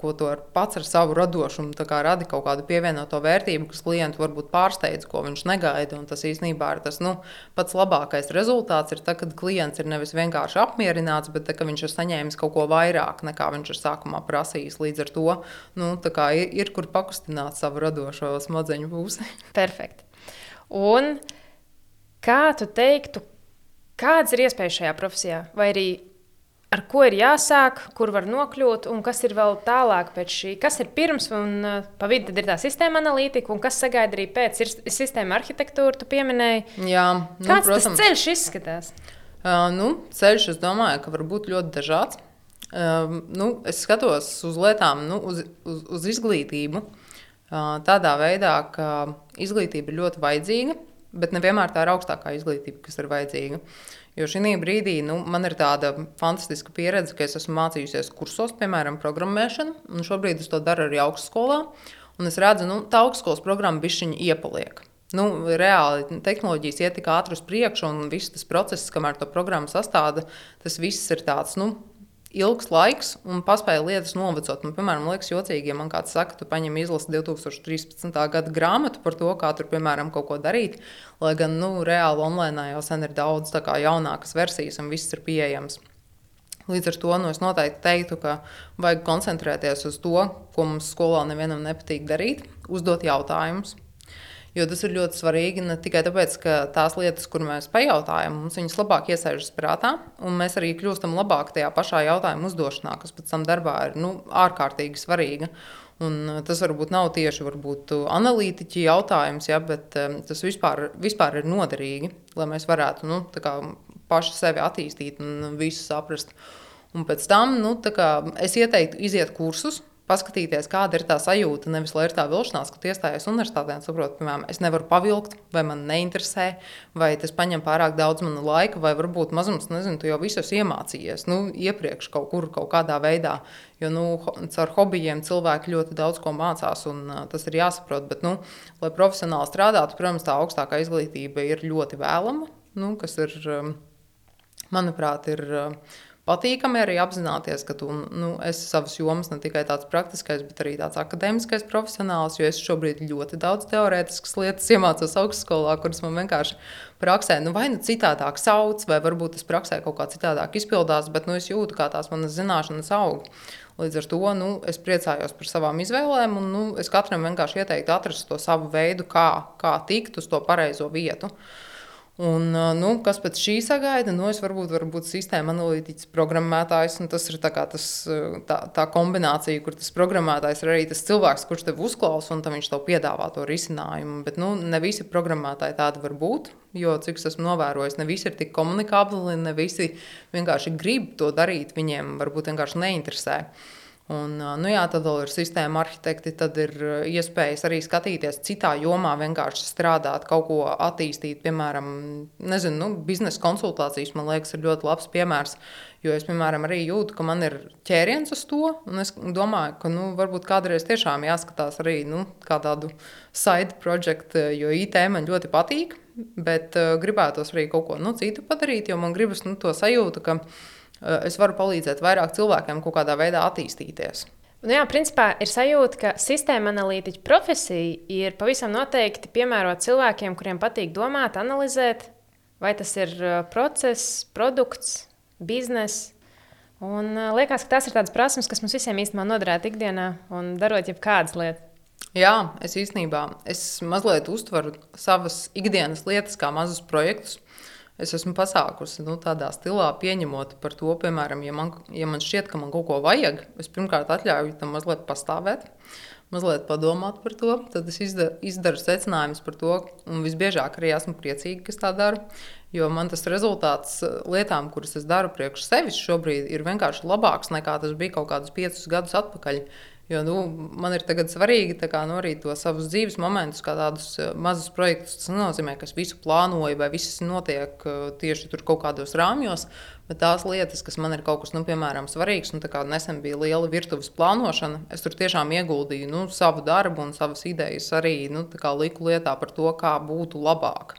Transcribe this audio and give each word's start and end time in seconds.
ko 0.00 0.12
tu 0.18 0.26
ar 0.26 0.40
pats 0.54 0.80
ar 0.80 0.84
savu 0.86 1.14
radošumu 1.14 1.74
radi 2.02 2.26
kaut 2.26 2.44
kādu 2.44 2.64
pievienoto 2.66 3.20
vērtību, 3.22 3.68
kas 3.70 3.82
klientu 3.86 4.18
varbūt 4.18 4.50
pārsteidz, 4.50 5.06
ko 5.06 5.22
viņš 5.22 5.44
negaida. 5.46 6.00
Tas 6.10 6.24
īstenībā 6.26 6.72
ir 6.74 6.80
tas 6.82 6.98
nu, 7.00 7.16
pats 7.54 7.76
labākais 7.78 8.32
rezultāts, 8.34 8.92
ir 8.92 9.02
tad, 9.06 9.20
kad 9.20 9.36
klients 9.38 9.78
ir 9.78 9.86
nevis 9.86 10.14
vienkārši 10.14 10.58
apmierināts, 10.58 11.30
bet 11.34 11.46
tā, 11.46 11.54
viņš 11.54 11.84
ir 11.86 11.92
saņēmis 11.92 12.38
kaut 12.40 12.54
ko 12.56 12.66
vairāk 12.70 13.22
nekā 13.22 13.50
viņš 13.54 13.70
ir 13.70 13.78
sākumā 13.78 14.24
prasījis. 14.26 14.80
Līdz 14.82 15.04
ar 15.04 15.12
to 15.14 15.28
nu, 15.78 15.92
ir, 16.34 16.48
ir 16.50 16.72
kur 16.74 16.90
pakustināt 16.90 17.54
savu 17.60 17.84
radošo 17.84 18.34
smadzeņu 18.42 18.90
pusi. 18.90 19.28
Perfekti. 19.58 20.02
Un 20.74 21.14
kā 22.24 22.42
tu 22.58 22.66
teiktu, 22.66 23.22
kādas 24.00 24.34
ir 24.34 24.48
iespējas 24.48 24.80
šajā 24.80 24.96
profesijā? 24.98 25.40
Vai 25.54 25.70
arī 25.70 25.88
ar 26.74 26.82
ko 26.90 27.04
ir 27.06 27.14
jāsāk, 27.18 27.80
kur 27.96 28.10
var 28.14 28.26
nokļūt, 28.28 28.88
un 28.90 29.02
kas 29.06 29.22
ir 29.26 29.34
vēl 29.36 29.56
tālāk 29.66 30.12
pēc 30.16 30.34
šī. 30.34 30.54
Kas 30.62 30.80
ir 30.82 30.90
pirms, 30.96 31.30
un 31.34 31.56
uh, 31.62 31.88
pa 32.00 32.08
vidu 32.10 32.34
ir 32.34 32.48
tā 32.48 32.56
sistēma 32.60 33.02
analītika, 33.02 33.52
un 33.54 33.62
kas 33.62 33.78
sagaida 33.82 34.16
arī 34.18 34.26
pēc 34.34 34.62
ir 34.64 34.72
sistēma 34.92 35.38
arhitektūra, 35.38 35.94
tu 36.00 36.08
pieminēji. 36.10 36.64
Jā, 36.90 37.06
nu, 37.38 37.46
Kāds 37.46 37.68
protams. 37.68 37.90
tas 37.90 38.00
ceļš 38.02 38.26
izskatās? 38.34 38.92
Uh, 39.44 39.68
nu, 39.74 39.90
ceļš, 40.16 40.48
es 40.54 40.62
domāju, 40.62 41.02
ka 41.04 41.14
var 41.14 41.26
būt 41.30 41.50
ļoti 41.52 41.74
dažāds. 41.78 42.20
Uh, 42.74 43.20
nu, 43.30 43.50
es 43.70 43.84
skatos 43.84 44.30
uz 44.48 44.56
lietām, 44.58 45.04
nu, 45.10 45.20
uz, 45.30 45.44
uz, 45.68 45.82
uz 45.94 46.08
izglītību 46.10 46.80
uh, 46.80 47.76
tādā 47.86 48.16
veidā, 48.18 48.56
ka 48.74 48.88
izglītība 49.38 49.92
ir 49.92 50.00
ļoti 50.00 50.22
vajadzīga, 50.24 50.78
bet 51.14 51.36
nevienmēr 51.36 51.70
tā 51.70 51.84
ir 51.84 51.92
augstākā 51.92 52.32
izglītība, 52.34 52.80
kas 52.88 52.98
ir 52.98 53.10
vajadzīga. 53.12 53.60
Uh, 53.60 53.92
Jo 54.14 54.28
šī 54.30 54.54
brīdī 54.62 55.00
nu, 55.02 55.16
man 55.26 55.42
ir 55.48 55.56
tāda 55.58 55.90
fantastiska 56.20 56.70
pieredze, 56.74 57.16
ka 57.18 57.26
es 57.26 57.34
esmu 57.40 57.56
mācījusies 57.58 58.12
kursos, 58.14 58.54
piemēram, 58.60 59.00
programmēšanu, 59.02 59.74
un 59.90 60.06
šobrīd 60.06 60.42
es 60.42 60.50
to 60.52 60.60
daru 60.62 60.86
arī 60.86 61.00
augstskolā. 61.02 61.64
Un 62.22 62.30
es 62.30 62.38
redzu, 62.38 62.62
ka 62.62 62.70
nu, 62.70 62.76
tā 62.86 63.00
augstskolas 63.02 63.42
programma 63.42 63.82
bišķiņa 63.82 64.20
iepaliek. 64.22 64.84
Nu, 65.14 65.24
reāli 65.58 66.20
tehnoloģijas 66.26 66.78
iet 66.82 66.96
tik 66.98 67.10
ātri 67.10 67.34
uz 67.34 67.42
priekšu, 67.46 67.90
un 67.90 68.12
viss 68.12 68.30
tas 68.34 68.46
process, 68.46 68.92
kamēr 68.94 69.18
to 69.18 69.26
programmu 69.30 69.70
sastāda, 69.70 70.24
tas 70.62 70.78
viss 70.82 71.10
ir 71.14 71.22
tāds 71.26 71.58
nu, 71.58 71.72
ilgs 72.34 72.68
laiks 72.74 73.14
un 73.22 73.42
paspēja 73.46 73.84
lietas 73.84 74.16
novecot. 74.18 74.64
Man, 74.66 74.74
piemēram, 74.76 75.06
liekas, 75.12 75.30
jocīgi, 75.30 75.70
ja 75.70 75.76
man 75.78 75.90
kāds 75.92 76.14
saka, 76.16 76.36
tu 76.38 76.48
paņem 76.50 76.76
izlasi 76.82 77.12
2013. 77.14 78.10
gada 78.34 78.52
grāmatu 78.54 79.02
par 79.04 79.16
to, 79.18 79.30
kā 79.40 79.52
tur, 79.56 79.68
piemēram, 79.70 80.10
kaut 80.14 80.28
ko 80.30 80.38
darīt. 80.42 80.80
Lai 81.22 81.34
gan 81.38 81.58
nu, 81.60 81.76
reāli 81.86 82.24
online 82.26 82.70
jau 82.72 82.82
sen 82.84 83.06
ir 83.06 83.14
daudz 83.16 83.54
jaunākas 83.54 84.34
versijas 84.34 84.80
un 84.82 84.90
viss 84.92 85.12
ir 85.14 85.22
pieejams. 85.26 85.78
Līdz 86.64 86.88
ar 86.88 86.98
to 87.00 87.16
nu, 87.20 87.28
es 87.28 87.42
noteikti 87.44 87.82
teiktu, 87.84 88.16
ka 88.22 88.38
vajag 88.80 89.02
koncentrēties 89.04 89.84
uz 89.90 89.98
to, 90.00 90.16
ko 90.56 90.64
mums 90.64 90.88
skolā 90.94 91.26
nevienam 91.28 91.60
nepatīk 91.60 92.06
darīt, 92.08 92.46
uzdot 92.72 93.04
jautājumus, 93.04 93.74
Jo 94.54 94.68
tas 94.70 94.84
ir 94.86 94.92
ļoti 94.94 95.18
svarīgi 95.18 95.62
ne 95.66 95.74
tikai 95.82 96.04
tāpēc, 96.06 96.34
ka 96.38 96.56
tās 96.74 96.94
lietas, 96.94 97.26
kur 97.30 97.42
mēs 97.42 97.66
pajautājam, 97.72 98.36
mums 98.44 98.54
viņas 98.54 98.76
labāk 98.78 99.08
iesēžas 99.10 99.50
prātā, 99.56 99.96
un 100.22 100.36
mēs 100.38 100.54
arī 100.60 100.76
kļūstam 100.78 101.16
labāk 101.18 101.50
tajā 101.56 101.72
pašā 101.74 102.04
jautājuma 102.06 102.46
uzdošanā, 102.46 102.92
kas 103.02 103.10
pēc 103.16 103.32
tam 103.32 103.46
darbā 103.48 103.74
ir 103.88 103.96
nu, 103.98 104.12
ārkārtīgi 104.44 105.00
svarīga. 105.00 105.50
Un 106.02 106.20
uh, 106.30 106.38
tas 106.46 106.62
varbūt 106.62 106.90
nav 106.94 107.12
tieši 107.14 107.46
varbūt, 107.46 107.96
analītiķi 108.14 108.86
jautājums, 108.86 109.48
ja, 109.50 109.58
bet 109.62 109.94
um, 109.98 110.20
tas 110.26 110.42
vispār, 110.46 110.88
vispār 111.02 111.40
ir 111.40 111.50
noderīgi, 111.50 112.12
lai 112.38 112.46
mēs 112.50 112.66
varētu 112.70 113.10
nu, 113.10 113.20
kā, 113.34 113.56
paši 114.10 114.36
sevi 114.36 114.62
attīstīt 114.62 115.18
un 115.22 115.58
visu 115.58 115.82
saprast. 115.82 116.34
Un 116.94 117.06
pēc 117.06 117.26
tam 117.30 117.58
nu, 117.62 117.74
kā, 117.94 118.10
es 118.42 118.54
ieteiktu 118.58 119.02
iziet 119.02 119.34
kursus, 119.34 119.82
paskatīties, 120.10 120.68
kāda 120.68 120.98
ir 120.98 121.04
tā 121.08 121.16
sajūta. 121.22 121.70
Nevis 121.72 121.94
lai 121.96 122.06
ir 122.08 122.14
tā 122.16 122.26
vilšanās, 122.28 122.70
ka 122.74 122.80
iestājies 122.90 123.26
universitātē 123.30 123.78
un 123.78 123.84
saprotu, 123.84 124.18
piemēram, 124.18 124.44
es 124.52 124.60
nevaru 124.60 124.84
pavilkt, 124.90 125.38
vai 125.54 125.62
man 125.66 125.86
neinteresē, 125.88 126.46
vai 126.98 127.14
tas 127.20 127.32
prasa 127.32 127.60
pārāk 127.64 127.96
daudz 127.96 128.24
mana 128.24 128.42
laika, 128.44 128.80
vai 128.82 128.92
varbūt 128.98 129.32
mazums, 129.36 129.70
nezinu, 129.72 129.98
tu 130.00 130.08
jau 130.10 130.20
visus 130.20 130.52
iemācījies 130.56 131.26
nu, 131.30 131.38
iepriekš 131.52 132.10
kaut 132.12 132.30
kur, 132.32 132.50
kaut 132.52 132.70
kādā 132.72 133.00
veidā. 133.02 133.38
Jo 133.82 133.90
nu, 133.92 134.04
caur 134.54 134.72
hobijiem 134.76 135.24
cilvēki 135.24 135.72
ļoti 135.74 135.96
daudz 135.98 136.20
ko 136.24 136.32
mācās, 136.36 136.86
un 136.90 137.04
uh, 137.08 137.24
tas 137.28 137.44
ir 137.48 137.58
jāsaprot. 137.58 138.08
Bet, 138.08 138.24
nu, 138.24 138.38
lai 138.84 138.92
profesionāli 138.94 139.50
strādātu, 139.50 139.96
protams, 139.98 140.24
tā 140.24 140.36
augstākā 140.40 140.80
izglītība 140.84 141.44
ir 141.48 141.64
ļoti 141.64 142.00
vēlama, 142.00 142.48
nu, 142.80 142.94
kas 143.00 143.16
ir, 143.24 143.38
um, 143.48 143.76
manuprāt, 144.74 145.32
ir. 145.32 145.48
Uh, 145.48 146.02
patīkami 146.28 146.80
arī 146.80 146.96
apzināties, 147.00 147.64
ka 147.68 147.76
tu 147.76 147.90
nu, 147.92 148.30
esi 148.44 148.64
savas 148.66 148.96
jomas 148.96 149.28
ne 149.32 149.38
tikai 149.42 149.64
tāds 149.68 149.88
praktiskais, 149.90 150.44
bet 150.46 150.62
arī 150.64 150.74
tāds 150.80 150.96
akadēmiskais 151.00 151.66
profesionāls. 151.68 152.38
Jo 152.40 152.48
es 152.48 152.60
šobrīd 152.64 153.02
ļoti 153.10 153.38
daudz 153.40 153.68
teorētiskas 153.72 154.36
lietas 154.40 154.70
iemācos 154.72 155.16
augstskolā, 155.20 155.76
kuras 155.82 156.00
man 156.04 156.16
vienkārši 156.22 156.56
praksē 157.02 157.40
nu, 157.44 157.52
vai 157.56 157.66
nu 157.74 157.82
citādāk 157.84 158.40
sauc, 158.40 158.86
vai 158.88 159.00
varbūt 159.04 159.36
tas 159.36 159.48
praksē 159.48 159.82
kaut 159.84 159.98
kā 160.00 160.08
citādāk 160.14 160.56
izpildās, 160.60 161.12
bet 161.12 161.28
nu, 161.28 161.36
es 161.40 161.50
jūtu, 161.52 161.76
kā 161.76 161.90
tās 161.92 162.08
manas 162.12 162.36
zināšanas 162.38 162.88
aug. 162.96 163.28
Līdz 163.80 164.00
ar 164.00 164.08
to 164.08 164.22
nu, 164.38 164.48
es 164.70 164.78
priecājos 164.78 165.34
par 165.34 165.50
savām 165.50 165.82
izvēlēm, 165.82 166.38
un 166.40 166.50
nu, 166.54 166.64
es 166.80 166.88
katram 166.92 167.26
vienkārši 167.26 167.64
ieteiktu 167.64 167.92
atrast 167.92 168.28
to 168.30 168.38
savu 168.40 168.70
veidu, 168.72 169.04
kā, 169.10 169.28
kā 169.60 169.76
tikt 169.88 170.20
uz 170.22 170.30
to 170.30 170.40
pareizo 170.46 170.86
vietu. 170.94 171.32
Uh, 171.34 171.72
Un, 172.22 172.52
nu, 172.78 172.90
kas 173.02 173.16
pēc 173.18 173.40
šī 173.42 173.56
sagaida? 173.66 174.12
Nu, 174.14 174.28
es 174.30 174.38
varbūt 174.38 174.70
varu 174.70 174.86
būt 174.92 175.08
sistēma 175.08 175.50
analītiķis, 175.50 176.06
programmētājs. 176.14 177.00
Tas 177.10 177.26
ir 177.32 177.40
tā, 177.42 177.50
tas, 177.50 177.86
tā, 178.46 178.58
tā 178.76 178.84
kombinācija, 178.94 179.62
kur 179.66 179.74
tas 179.74 179.90
programmētājs 179.96 180.62
ir 180.62 180.70
arī 180.70 180.84
tas 180.92 181.02
cilvēks, 181.08 181.48
kurš 181.50 181.66
tev 181.66 181.82
uzklausa 181.82 182.36
un 182.36 182.44
viņš 182.46 182.70
tev 182.70 182.84
piedāvā 182.86 183.26
to 183.34 183.42
risinājumu. 183.50 184.22
Bet 184.28 184.38
nu, 184.38 184.52
ne 184.54 184.78
visi 184.84 185.02
programmētāji 185.10 185.74
tādi 185.80 186.04
var 186.06 186.14
būt. 186.20 186.52
Jo, 186.78 186.94
cik 187.02 187.18
es 187.18 187.32
esmu 187.32 187.48
novērojis, 187.48 187.98
ne 187.98 188.06
visi 188.06 188.30
ir 188.30 188.38
tik 188.38 188.54
komunikabli, 188.54 189.34
ne 189.38 189.50
visi 189.58 189.96
vienkārši 190.34 190.76
grib 190.78 191.16
to 191.18 191.34
darīt. 191.34 191.74
Viņiem 191.74 192.14
varbūt 192.22 192.52
vienkārši 192.52 192.78
neinteresē. 192.78 193.40
Un, 194.12 194.34
nu 194.36 194.68
jā, 194.68 194.82
tad 194.92 195.06
ir 195.08 195.30
sistēma 195.32 195.80
arhitekti, 195.80 196.34
tad 196.36 196.58
ir 196.60 196.74
iespējas 197.08 197.62
arī 197.64 197.78
skatīties 197.80 198.42
citā 198.44 198.74
jomā, 198.76 199.14
vienkārši 199.16 199.64
strādāt, 199.64 200.26
kaut 200.28 200.44
ko 200.50 200.58
attīstīt. 200.68 201.40
Piemēram, 201.40 201.86
nezinu, 202.36 202.76
nu, 202.82 202.88
biznesa 203.08 203.40
konsultācijas 203.40 204.12
man 204.18 204.28
liekas, 204.28 204.52
ir 204.52 204.66
ļoti 204.66 204.88
labs 204.90 205.08
piemērs. 205.14 205.56
Jo 206.04 206.12
es, 206.12 206.28
piemēram, 206.28 206.68
arī 206.68 206.82
jūtu, 206.82 207.16
ka 207.16 207.24
man 207.24 207.46
ir 207.48 207.58
ķēriens 207.88 208.36
uz 208.36 208.44
to. 208.50 208.74
Es 209.00 209.14
domāju, 209.16 209.78
ka 209.80 209.88
nu, 209.88 210.10
varbūt 210.20 210.44
kādreiz 210.52 210.84
tiešām 210.84 211.24
jāskatās 211.24 211.80
arī 211.80 212.02
nu, 212.04 212.26
kā 212.44 212.60
tādu 212.60 212.92
side 213.32 213.80
project, 213.80 214.36
jo 214.36 214.68
IT 214.68 215.00
man 215.16 215.24
ļoti 215.32 215.48
patīk. 215.48 215.96
Bet 216.36 216.76
uh, 216.76 216.92
gribētos 217.00 217.56
arī 217.56 217.70
kaut 217.72 217.88
ko 217.88 217.96
nu, 217.98 218.12
citu 218.20 218.44
padarīt, 218.46 218.92
jo 218.92 219.00
man 219.00 219.16
gribas 219.16 219.46
nu, 219.48 219.56
to 219.58 219.72
sajūtu, 219.74 220.20
ka 220.22 220.42
Eh, 220.44 220.83
es 221.00 221.38
varu 221.40 221.56
palīdzēt 221.58 222.02
vairāk 222.04 222.34
cilvēkiem 222.36 222.82
kaut 222.84 222.96
kādā 222.98 223.16
veidā 223.18 223.44
attīstīties. 223.48 224.26
Nu 224.64 224.72
jā, 224.72 224.80
principā 224.88 225.34
ir 225.44 225.50
sajūta, 225.50 225.98
ka 226.00 226.10
sistēma 226.20 226.70
analītiķa 226.72 227.20
profesija 227.26 227.98
ir 228.08 228.36
pavisam 228.40 228.72
noteikti 228.72 229.28
piemērota 229.34 229.84
cilvēkiem, 229.84 230.36
kuriem 230.40 230.60
patīk 230.62 230.94
domāt, 230.96 231.36
analizēt, 231.36 232.06
vai 232.64 232.72
tas 232.78 232.94
ir 232.96 233.12
eh, 233.20 233.42
process, 233.52 234.24
produkts, 234.32 235.02
bizness. 235.36 236.14
Un 236.80 237.12
eh, 237.12 237.28
liekas, 237.36 237.66
ka 237.66 237.76
tās 237.76 237.90
ir 237.90 237.96
tādas 237.98 238.14
prasmes, 238.14 238.48
kas 238.48 238.64
mums 238.64 238.76
visiem 238.78 239.04
īstenībā 239.04 239.28
noderētu 239.28 239.68
ikdienā 239.68 240.08
un 240.32 240.54
darot 240.60 240.88
jebkādas 240.88 241.36
lietas. 241.36 241.70
Jā, 242.14 242.54
es 242.62 242.76
īstenībā 242.78 243.24
es 243.50 243.60
mazliet 243.82 244.30
uztveru 244.30 244.72
savas 244.96 245.48
ikdienas 245.58 246.06
lietas 246.06 246.38
kā 246.40 246.48
mazus 246.54 246.80
projektus 246.80 247.40
es 248.00 248.14
esmu 248.16 248.34
pasākusi 248.36 249.04
nu, 249.06 249.18
tādā 249.22 249.50
stilā, 249.54 249.90
pieņemot 250.00 250.56
par 250.62 250.74
to, 250.78 250.90
piemēram, 251.02 251.44
ja 251.46 251.54
man, 251.54 251.70
ja 251.94 252.08
man 252.10 252.22
šķiet, 252.24 252.50
ka 252.50 252.58
man 252.60 252.72
kaut 252.74 252.88
ko 252.88 252.98
vajag, 253.04 253.44
es 253.62 253.70
pirmkārt 253.70 254.10
atļauju 254.14 254.58
tam 254.60 254.74
mazliet 254.74 255.06
pastāvēt. 255.08 255.68
Mazliet 256.34 256.64
padomāt 256.66 257.20
par 257.22 257.34
to, 257.38 257.54
tad 257.70 257.86
es 257.90 258.00
izdaru, 258.02 258.34
izdaru 258.42 258.80
secinājumus 258.80 259.42
par 259.44 259.58
to, 259.60 259.74
un 260.10 260.24
visbiežāk 260.24 260.80
arī 260.80 260.90
esmu 260.96 261.14
priecīga, 261.20 261.62
ka 261.68 261.74
tā 261.84 261.92
daru. 261.94 262.22
Jo 262.74 262.88
man 262.90 263.06
tas 263.06 263.22
rezultāts 263.30 264.00
lietām, 264.26 264.66
kuras 264.74 264.96
es 264.98 265.04
daru 265.06 265.30
priekš 265.36 265.68
sevis 265.68 265.98
šobrīd, 266.00 266.48
ir 266.50 266.64
vienkārši 266.66 267.06
labāks 267.06 267.52
nekā 267.54 267.76
tas 267.84 267.94
bija 268.00 268.16
kaut 268.16 268.32
kādus 268.32 268.50
piecus 268.56 268.88
gadus 268.90 269.14
atpakaļ. 269.20 269.60
Jo 270.12 270.20
nu, 270.20 270.34
man 270.76 270.92
ir 270.92 271.00
svarīgi 271.32 271.78
kā, 271.88 272.02
nu, 272.04 272.18
arī 272.20 272.34
to 272.36 272.52
savus 272.60 272.90
dzīves 272.92 273.14
momentus, 273.16 273.62
kā 273.64 273.72
tādus 273.78 274.10
uh, 274.20 274.34
mazus 274.36 274.68
projektus. 274.68 275.16
Tas 275.16 275.30
nenozīmē, 275.32 275.78
ka 275.80 275.86
es 275.88 275.94
visu 275.96 276.18
plānoju 276.20 276.76
vai 276.76 276.90
viss 276.92 277.22
notiek 277.24 277.80
uh, 277.88 278.10
tieši 278.20 278.50
tur 278.52 278.60
kaut 278.68 278.82
kādos 278.82 279.16
rāmjos. 279.16 279.64
Bet 280.04 280.20
tās 280.20 280.44
lietas, 280.44 280.82
kas 280.84 280.98
man 281.00 281.16
ir 281.16 281.22
kaut 281.24 281.40
kas, 281.40 281.54
nu, 281.56 281.62
piemēram, 281.64 282.04
svarīgs, 282.12 282.52
nu, 282.52 282.60
kā 282.60 282.82
nesen 282.84 283.22
bija 283.24 283.38
liela 283.40 283.70
virtuves 283.72 284.12
plānošana, 284.12 284.82
es 284.92 285.00
tur 285.00 285.16
tiešām 285.16 285.54
ieguldīju 285.56 286.10
nu, 286.10 286.26
savu 286.28 286.60
darbu 286.66 287.06
un 287.06 287.14
savas 287.16 287.46
idejas 287.48 287.88
arī 287.96 288.28
nu, 288.28 288.44
liku 288.82 289.08
lietā 289.08 289.32
par 289.40 289.56
to, 289.56 289.70
kā 289.80 289.94
būtu 290.04 290.42
labāk. 290.44 290.98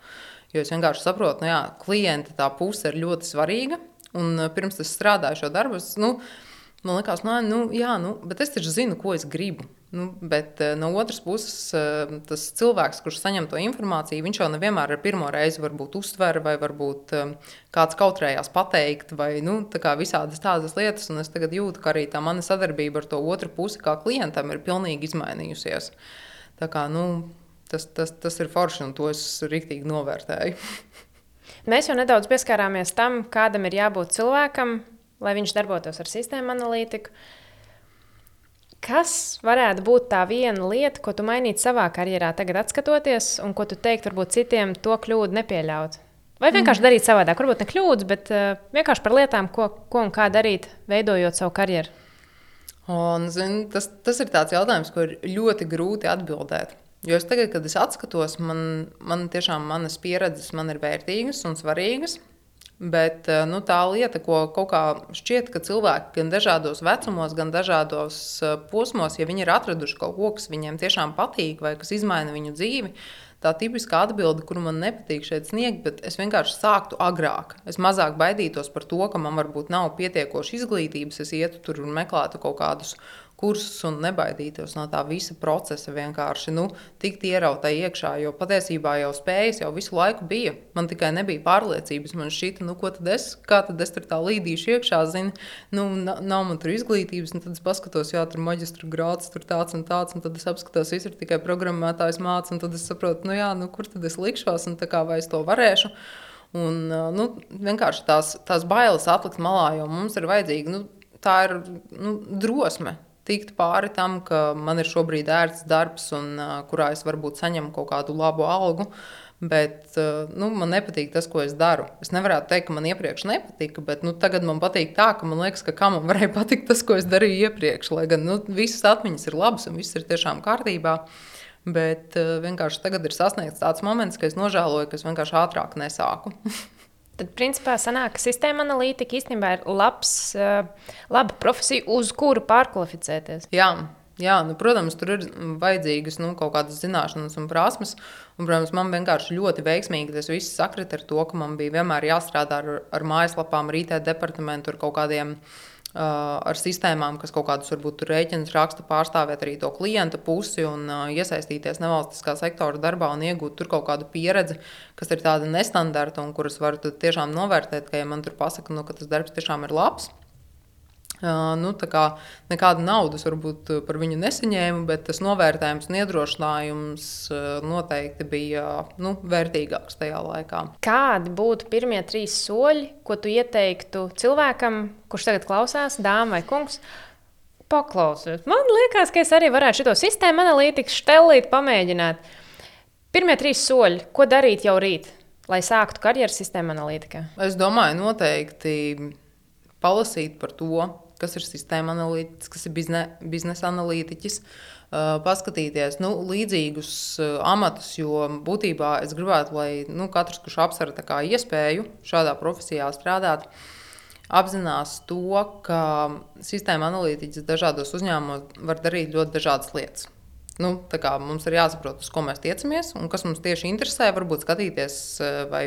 Jo 0.55 0.65
es 0.65 0.73
vienkārši 0.73 1.05
saprotu, 1.05 1.43
ka 1.43 1.45
nu, 1.45 1.77
klienta 1.85 2.33
tā 2.33 2.49
puse 2.57 2.89
ir 2.89 2.97
ļoti 3.05 3.29
svarīga. 3.35 3.77
Un 4.17 4.39
pirms 4.55 4.79
es 4.81 4.93
strādāju 4.95 5.43
šo 5.43 5.53
darbu, 5.53 5.77
es, 5.77 5.93
nu, 6.01 6.15
Man 6.85 6.99
liekas, 6.99 7.23
nu, 7.25 7.33
nu, 7.41 7.59
jā, 7.73 7.95
nu, 7.97 8.11
bet 8.29 8.43
es 8.45 8.51
taču 8.53 8.69
zinu, 8.69 8.93
ko 8.99 9.15
es 9.17 9.23
gribu. 9.25 9.65
Nu, 9.95 10.09
bet 10.21 10.59
no 10.77 10.91
otras 10.99 11.21
puses, 11.23 11.71
tas 12.27 12.43
cilvēks, 12.59 12.99
kurš 13.01 13.17
saņem 13.23 13.47
to 13.49 13.57
informāciju, 13.61 14.25
viņš 14.25 14.39
jau 14.41 14.49
nevienmēr 14.53 14.93
ar 14.93 15.01
pirmo 15.01 15.31
reizi 15.33 15.63
varbūt 15.63 15.95
uztver, 15.97 16.41
vai 16.45 16.57
varbūt 16.61 17.13
kāds 17.73 17.97
kautrējās 17.97 18.51
pateikt, 18.53 19.15
vai 19.17 19.39
nu, 19.45 19.61
tā 19.71 19.95
visādas 19.97 20.43
tādas 20.43 20.75
lietas. 20.77 21.09
Un 21.09 21.23
es 21.23 21.31
tagad 21.33 21.55
jūtu, 21.57 21.81
ka 21.81 21.93
arī 21.93 22.05
tā 22.11 22.21
mana 22.21 22.45
sadarbība 22.45 23.01
ar 23.01 23.09
to 23.15 23.21
otru 23.33 23.49
pusi, 23.55 23.81
kā 23.81 23.95
klientam, 24.03 24.51
ir 24.53 24.61
pilnīgi 24.67 25.09
izmainījusies. 25.09 25.89
Tā 26.59 26.69
kā, 26.69 26.85
nu, 26.91 27.31
tas, 27.71 27.87
tas, 27.97 28.13
tas 28.21 28.41
ir 28.43 28.51
forši, 28.51 28.83
un 28.85 28.93
to 28.97 29.09
es 29.09 29.23
rīktīgi 29.41 29.89
novērtēju. 29.89 30.59
Mēs 31.71 31.89
jau 31.89 31.97
nedaudz 31.97 32.29
pieskārāmies 32.29 32.93
tam, 32.93 33.23
kādam 33.31 33.65
ir 33.65 33.79
jābūt 33.79 34.13
cilvēkam, 34.19 34.83
lai 35.25 35.35
viņš 35.37 35.55
darbotos 35.57 35.99
ar 36.01 36.11
sistēmu 36.11 36.53
analītiku. 36.53 37.11
Kas 38.85 39.41
varētu 39.41 39.81
būt 39.85 40.09
tā 40.11 40.21
viena 40.29 40.67
lieta, 40.69 41.01
ko 41.01 41.15
tu 41.17 41.25
mainītu 41.25 41.63
savā 41.63 41.87
karjerā, 41.93 42.29
tagad 42.37 42.69
skatoties, 42.69 43.39
un 43.41 43.55
ko 43.57 43.65
tu 43.65 43.77
teiktu, 43.79 44.11
varbūt 44.11 44.35
citiem 44.37 44.75
to 44.77 44.93
kļūdu 44.93 45.33
nepieļaut? 45.39 45.97
Vai 46.43 46.51
vienkārši 46.51 46.81
mm. 46.81 46.85
darīt 46.85 47.05
savādāk, 47.07 47.39
varbūt 47.39 47.63
ne 47.63 47.67
kļūdas, 47.69 48.07
bet 48.09 48.31
uh, 48.35 48.57
vienkārši 48.75 49.03
par 49.05 49.15
lietām, 49.15 49.47
ko, 49.55 49.69
ko 49.89 50.03
un 50.05 50.11
kā 50.13 50.27
darīt, 50.29 50.67
veidojot 50.91 51.39
savu 51.39 51.53
karjeru? 51.55 51.93
Un, 52.91 53.29
zin, 53.33 53.63
tas, 53.73 53.87
tas 54.05 54.19
ir 54.21 54.29
tāds 54.33 54.53
jautājums, 54.53 54.91
ko 54.93 55.07
ir 55.07 55.15
ļoti 55.25 55.65
grūti 55.71 56.11
atbildēt. 56.11 56.75
Jo 57.05 57.17
es 57.17 57.25
tagad, 57.29 57.51
kad 57.53 57.65
es 57.65 57.77
atskatos, 57.77 58.37
man, 58.41 58.59
man 59.01 59.27
tiešām 59.33 59.65
manas 59.69 59.97
pieredzes 60.01 60.51
man 60.57 60.69
ir 60.73 60.81
vērtīgas 60.81 61.43
un 61.49 61.57
svarīgas. 61.57 62.19
Bet 62.79 63.29
eh, 63.31 63.45
nu, 63.47 63.61
tā 63.63 63.77
lieta, 63.87 64.19
ko 64.19 64.41
kaut 64.51 64.67
kā 64.73 64.81
šķiet, 65.15 65.47
ka 65.53 65.61
cilvēki 65.63 66.17
gan 66.17 66.31
dažādos 66.33 66.81
vecumos, 66.83 67.35
gan 67.37 67.53
dažādos 67.53 68.17
eh, 68.43 68.57
posmos, 68.71 69.15
ja 69.15 69.27
viņi 69.29 69.45
ir 69.45 69.51
atraduši 69.53 69.95
kaut 70.01 70.17
ko, 70.17 70.33
kas 70.35 70.49
viņiem 70.51 70.79
tiešām 70.81 71.13
patīk 71.15 71.63
vai 71.63 71.77
kas 71.79 71.93
izmaina 71.95 72.35
viņu 72.35 72.51
dzīvi, 72.57 72.91
tā 73.39 73.53
tipiskā 73.55 74.01
atbilde, 74.09 74.43
kuru 74.43 74.65
man 74.67 74.81
nepatīk 74.83 75.23
šeit 75.23 75.47
sniegt, 75.47 75.85
bet 75.85 76.03
es 76.03 76.19
vienkārši 76.19 76.57
sāktu 76.57 76.99
agrāk. 76.99 77.55
Es 77.63 77.79
mazāk 77.79 78.19
baidītos 78.19 78.67
par 78.73 78.83
to, 78.83 78.99
ka 79.07 79.23
man 79.23 79.39
varbūt 79.39 79.71
nav 79.71 79.93
pietiekoši 79.95 80.59
izglītības, 80.59 81.21
es 81.23 81.31
ietu 81.37 81.63
tur 81.63 81.79
un 81.85 81.95
meklētu 81.95 82.43
kaut 82.43 82.59
kādus 82.59 82.97
kursus 83.39 83.83
un 83.87 83.97
nebaidītos 84.03 84.75
no 84.77 84.85
tā 84.91 85.01
visa 85.07 85.35
procesa. 85.39 85.91
Vienkārši 85.95 86.53
nu, 86.55 86.69
tikt 87.01 87.25
ierautai 87.27 87.73
iekšā, 87.83 88.15
jo 88.23 88.31
patiesībā 88.35 88.95
jau 89.01 89.11
spējas 89.15 89.61
jau 89.63 89.71
visu 89.75 89.95
laiku 89.97 90.27
bija. 90.29 90.55
Man 90.77 90.87
tikai 90.91 91.11
nebija 91.15 91.43
pārliecības. 91.45 92.15
Man 92.15 92.31
šķita, 92.33 92.65
nu, 92.67 92.77
ko 92.79 92.93
tad 92.95 93.09
es, 93.11 93.27
kā 93.47 93.61
tad 93.67 93.81
es 93.83 93.91
tur 93.95 94.07
tā 94.07 94.19
līdīšu 94.23 94.75
iekšā, 94.77 95.01
zinu, 95.11 95.35
nu, 95.75 95.87
nav 96.05 96.47
man 96.47 96.59
tur 96.61 96.73
izglītības, 96.75 97.35
un 97.35 97.43
tad 97.43 97.57
es 97.57 97.63
paskatos, 97.65 98.13
jā, 98.15 98.23
tur 98.31 98.43
maģistra 98.45 98.89
grāds, 98.91 99.31
tur 99.33 99.47
tāds 99.47 99.75
un 99.75 99.83
tāds, 99.87 100.15
un 100.15 100.23
tad 100.23 100.37
es 100.39 100.47
apskatos, 100.49 100.93
viss 100.95 101.09
ir 101.09 101.17
tikai 101.19 101.41
programmētājs 101.43 102.21
mācīts, 102.23 102.55
un 102.55 102.63
tad 102.63 102.77
es 102.77 102.87
saprotu, 102.87 103.27
nu, 103.27 103.35
jā, 103.35 103.51
nu, 103.57 103.67
kur 103.71 103.89
tad 103.89 104.05
es 104.07 104.19
likšos, 104.21 104.69
un 104.71 104.79
kā 104.79 105.03
vai 105.07 105.19
es 105.19 105.29
to 105.31 105.41
varēšu. 105.45 105.91
Un, 106.55 106.85
nu, 106.87 107.25
vienkārši 107.51 108.05
tās, 108.07 108.35
tās 108.47 108.63
bailes 108.69 109.09
atlikt 109.11 109.41
malā, 109.43 109.73
jo 109.79 109.89
mums 109.91 110.15
ir 110.15 110.27
vajadzīga 110.29 110.71
nu, 110.71 110.85
tā 111.25 111.39
ir 111.47 111.57
nu, 111.91 112.13
drosme 112.39 112.95
tikt 113.27 113.53
pāri 113.57 113.91
tam, 113.93 114.19
ka 114.25 114.53
man 114.57 114.81
ir 114.81 114.89
šobrīd 114.89 115.29
ērts 115.31 115.65
darbs, 115.69 116.11
un 116.15 116.39
kurā 116.69 116.91
es 116.95 117.05
varbūt 117.07 117.41
saņemu 117.41 117.73
kaut 117.75 117.89
kādu 117.91 118.15
labu 118.17 118.45
algu. 118.47 118.89
Bet 119.45 119.97
nu, 120.31 120.47
man 120.55 120.71
nepatīk 120.71 121.09
tas, 121.13 121.27
ko 121.27 121.41
es 121.43 121.53
daru. 121.59 121.89
Es 122.01 122.13
nevaru 122.15 122.37
teikt, 122.47 122.69
ka 122.69 122.75
man 122.77 122.87
iepriekš 122.87 123.25
nepatika, 123.27 123.83
bet 123.83 124.05
nu, 124.07 124.13
tagad 124.15 124.45
man 124.47 124.61
patīk 124.63 124.93
tā, 124.95 125.09
ka 125.19 125.27
man 125.27 125.43
liekas, 125.43 125.65
ka 125.65 125.75
kā 125.75 125.91
man 125.93 126.07
varēja 126.09 126.31
patikt 126.37 126.69
tas, 126.71 126.83
ko 126.87 126.97
es 126.99 127.07
darīju 127.11 127.49
iepriekš. 127.49 127.91
Lai 127.97 128.05
gan 128.11 128.23
nu, 128.27 128.39
visas 128.47 128.85
atmiņas 128.95 129.27
ir 129.29 129.39
labas 129.41 129.67
un 129.69 129.81
viss 129.81 129.97
ir 129.97 130.07
tiešām 130.07 130.43
kārtībā. 130.45 131.01
Bet 131.65 132.13
vienkārši 132.15 132.83
tagad 132.83 133.07
ir 133.09 133.13
sasniegts 133.15 133.63
tāds 133.63 133.81
moments, 133.85 134.19
ka 134.21 134.29
es 134.29 134.37
nožēloju, 134.37 134.91
ka 134.91 134.99
es 134.99 135.05
vienkārši 135.07 135.37
ātrāk 135.41 135.77
nesāku. 135.81 136.35
Tad, 137.15 137.29
principā, 137.37 137.77
sanāk, 137.79 138.17
ka 138.17 138.23
sistēma 138.23 138.65
analītika 138.65 139.15
īstenībā 139.15 139.53
ir 139.55 139.67
labs, 139.69 140.35
eh, 140.35 140.65
laba 141.09 141.37
profesija, 141.39 141.85
uz 141.87 142.11
kuru 142.11 142.43
pārkvalificēties. 142.43 143.47
Jā. 143.55 143.69
Jā, 144.15 144.37
nu, 144.47 144.53
protams, 144.55 144.95
tur 144.95 145.09
ir 145.11 145.23
vajadzīgas 145.59 146.21
nu, 146.23 146.29
kaut 146.39 146.53
kādas 146.53 146.77
zināšanas 146.79 147.35
un 147.35 147.49
prasmes. 147.51 147.97
Un, 148.39 148.45
protams, 148.45 148.71
man 148.71 148.87
vienkārši 148.93 149.35
ļoti 149.35 149.65
veiksmīgi 149.65 150.15
tas 150.15 150.31
viss 150.31 150.55
sakrita 150.55 150.95
ar 150.95 151.03
to, 151.03 151.19
ka 151.27 151.35
man 151.35 151.57
bija 151.59 151.73
vienmēr 151.81 152.07
jāstrādā 152.07 152.61
ar, 152.61 152.69
ar 152.95 153.03
mājaslapām, 153.03 153.73
IT 153.75 153.91
departamentu, 154.07 154.71
ar 154.71 154.79
kaut 154.79 154.95
kādiem 154.95 155.35
ar 155.95 156.59
sistēmām, 156.59 157.19
kas 157.21 157.31
kaut 157.35 157.47
kādus 157.47 157.71
varbūt 157.71 158.03
rēķinus 158.09 158.51
raksta, 158.55 158.83
pārstāvēt 158.87 159.45
arī 159.45 159.55
to 159.61 159.69
klienta 159.75 160.19
pusi 160.21 160.65
un 160.67 160.89
iesaistīties 161.15 161.79
nevalstiskā 161.83 162.35
sektora 162.39 162.81
darbā 162.81 163.13
un 163.15 163.23
iegūt 163.23 163.55
tur 163.59 163.71
kaut 163.71 163.87
kādu 163.87 164.09
pieredzi, 164.11 164.59
kas 164.99 165.15
ir 165.15 165.23
tāda 165.23 165.47
nestandarta 165.47 166.23
un 166.25 166.35
kuras 166.35 166.59
var 166.59 166.77
tiešām 166.83 167.31
novērtēt, 167.35 167.89
ka 167.91 168.03
ja 168.03 168.09
man 168.09 168.25
tur 168.25 168.35
pasaka, 168.35 168.75
nu, 168.75 168.83
ka 168.83 168.97
tas 168.97 169.11
darbs 169.11 169.35
tiešām 169.35 169.63
ir 169.67 169.75
labs. 169.75 170.11
Nu, 171.25 171.71
nekādu 172.51 172.83
naudas 172.85 173.25
varbūt 173.25 173.71
par 173.87 173.97
viņu 174.01 174.19
nesaņēmu, 174.21 174.83
bet 174.89 175.07
tas 175.07 175.21
novērtējums 175.25 175.89
un 175.89 175.97
iedrošinājums 176.01 177.07
noteikti 177.65 178.27
bija 178.29 178.65
nu, 179.01 179.15
vērtīgāks 179.25 179.97
tajā 180.01 180.21
laikā. 180.21 180.61
Kādi 180.85 181.33
būtu 181.33 181.69
pirmie 181.71 182.03
trīs 182.05 182.35
soļi, 182.45 182.87
ko 183.07 183.17
tu 183.17 183.31
ieteiktu 183.31 184.07
cilvēkam, 184.21 184.79
kurš 185.09 185.29
tagad 185.31 185.49
klausās, 185.49 185.97
dāmas 185.97 186.37
vai 186.37 186.45
kungs? 186.45 186.79
Paklausies. 187.71 188.43
Man 188.45 188.67
liekas, 188.69 189.09
ka 189.09 189.23
es 189.23 189.31
arī 189.33 189.49
varētu 189.49 189.87
šo 189.87 189.95
sistēmu 189.97 190.43
analītikas 190.43 190.99
štelīt, 191.01 191.49
pamēģināt. 191.49 192.19
Pirmie 193.15 193.33
trīs 193.41 193.63
soļi, 193.65 194.03
ko 194.13 194.27
darīt 194.29 194.67
jau 194.67 194.75
rīt, 194.77 195.07
lai 195.49 195.63
sāktu 195.65 196.03
karjeras 196.03 196.37
sistēma 196.37 196.75
analītikā? 196.75 197.23
Es 197.41 197.57
domāju, 197.57 197.97
noteikti 198.03 198.75
palasīt 199.81 200.37
par 200.41 200.53
to, 200.57 200.85
kas 201.21 201.37
ir 201.39 201.45
sistēma 201.45 201.95
analītiķis, 201.95 202.51
kas 202.51 202.65
ir 202.67 202.73
bizne, 202.75 203.03
biznesa 203.21 203.69
analītiķis. 203.71 204.39
Paskatīties 205.25 205.97
nu, 205.99 206.11
līdzīgus 206.29 206.91
amatus, 207.43 207.89
jo 207.97 208.27
būtībā 208.45 208.99
es 209.03 209.15
gribētu, 209.17 209.55
lai 209.57 209.69
nu, 209.89 210.07
katrs, 210.13 210.39
kurš 210.45 210.59
apsver 210.67 210.93
iespēju 210.95 211.87
šādā 212.05 212.35
profesijā 212.39 212.87
strādāt, 212.95 213.49
apzinās 214.29 215.01
to, 215.09 215.41
ka 215.65 215.81
sistēma 216.39 216.93
analītiķis 216.93 217.47
dažādos 217.49 217.95
uzņēmumos 217.97 218.61
var 218.61 218.83
darīt 218.85 219.15
ļoti 219.17 219.35
dažādas 219.39 219.73
lietas. 219.75 220.07
Nu, 220.55 220.69
mums 221.19 221.43
ir 221.49 221.57
jāsaprot, 221.57 221.99
uz 221.99 222.07
ko 222.15 222.21
mēs 222.23 222.39
tiecamies 222.39 222.93
un 222.95 223.09
kas 223.11 223.25
mums 223.27 223.41
tieši 223.43 223.67
interesē. 223.67 224.07
Varbūt 224.15 224.45
skatīties, 224.45 224.95
eh, 225.19 225.41
vai, 225.51 225.65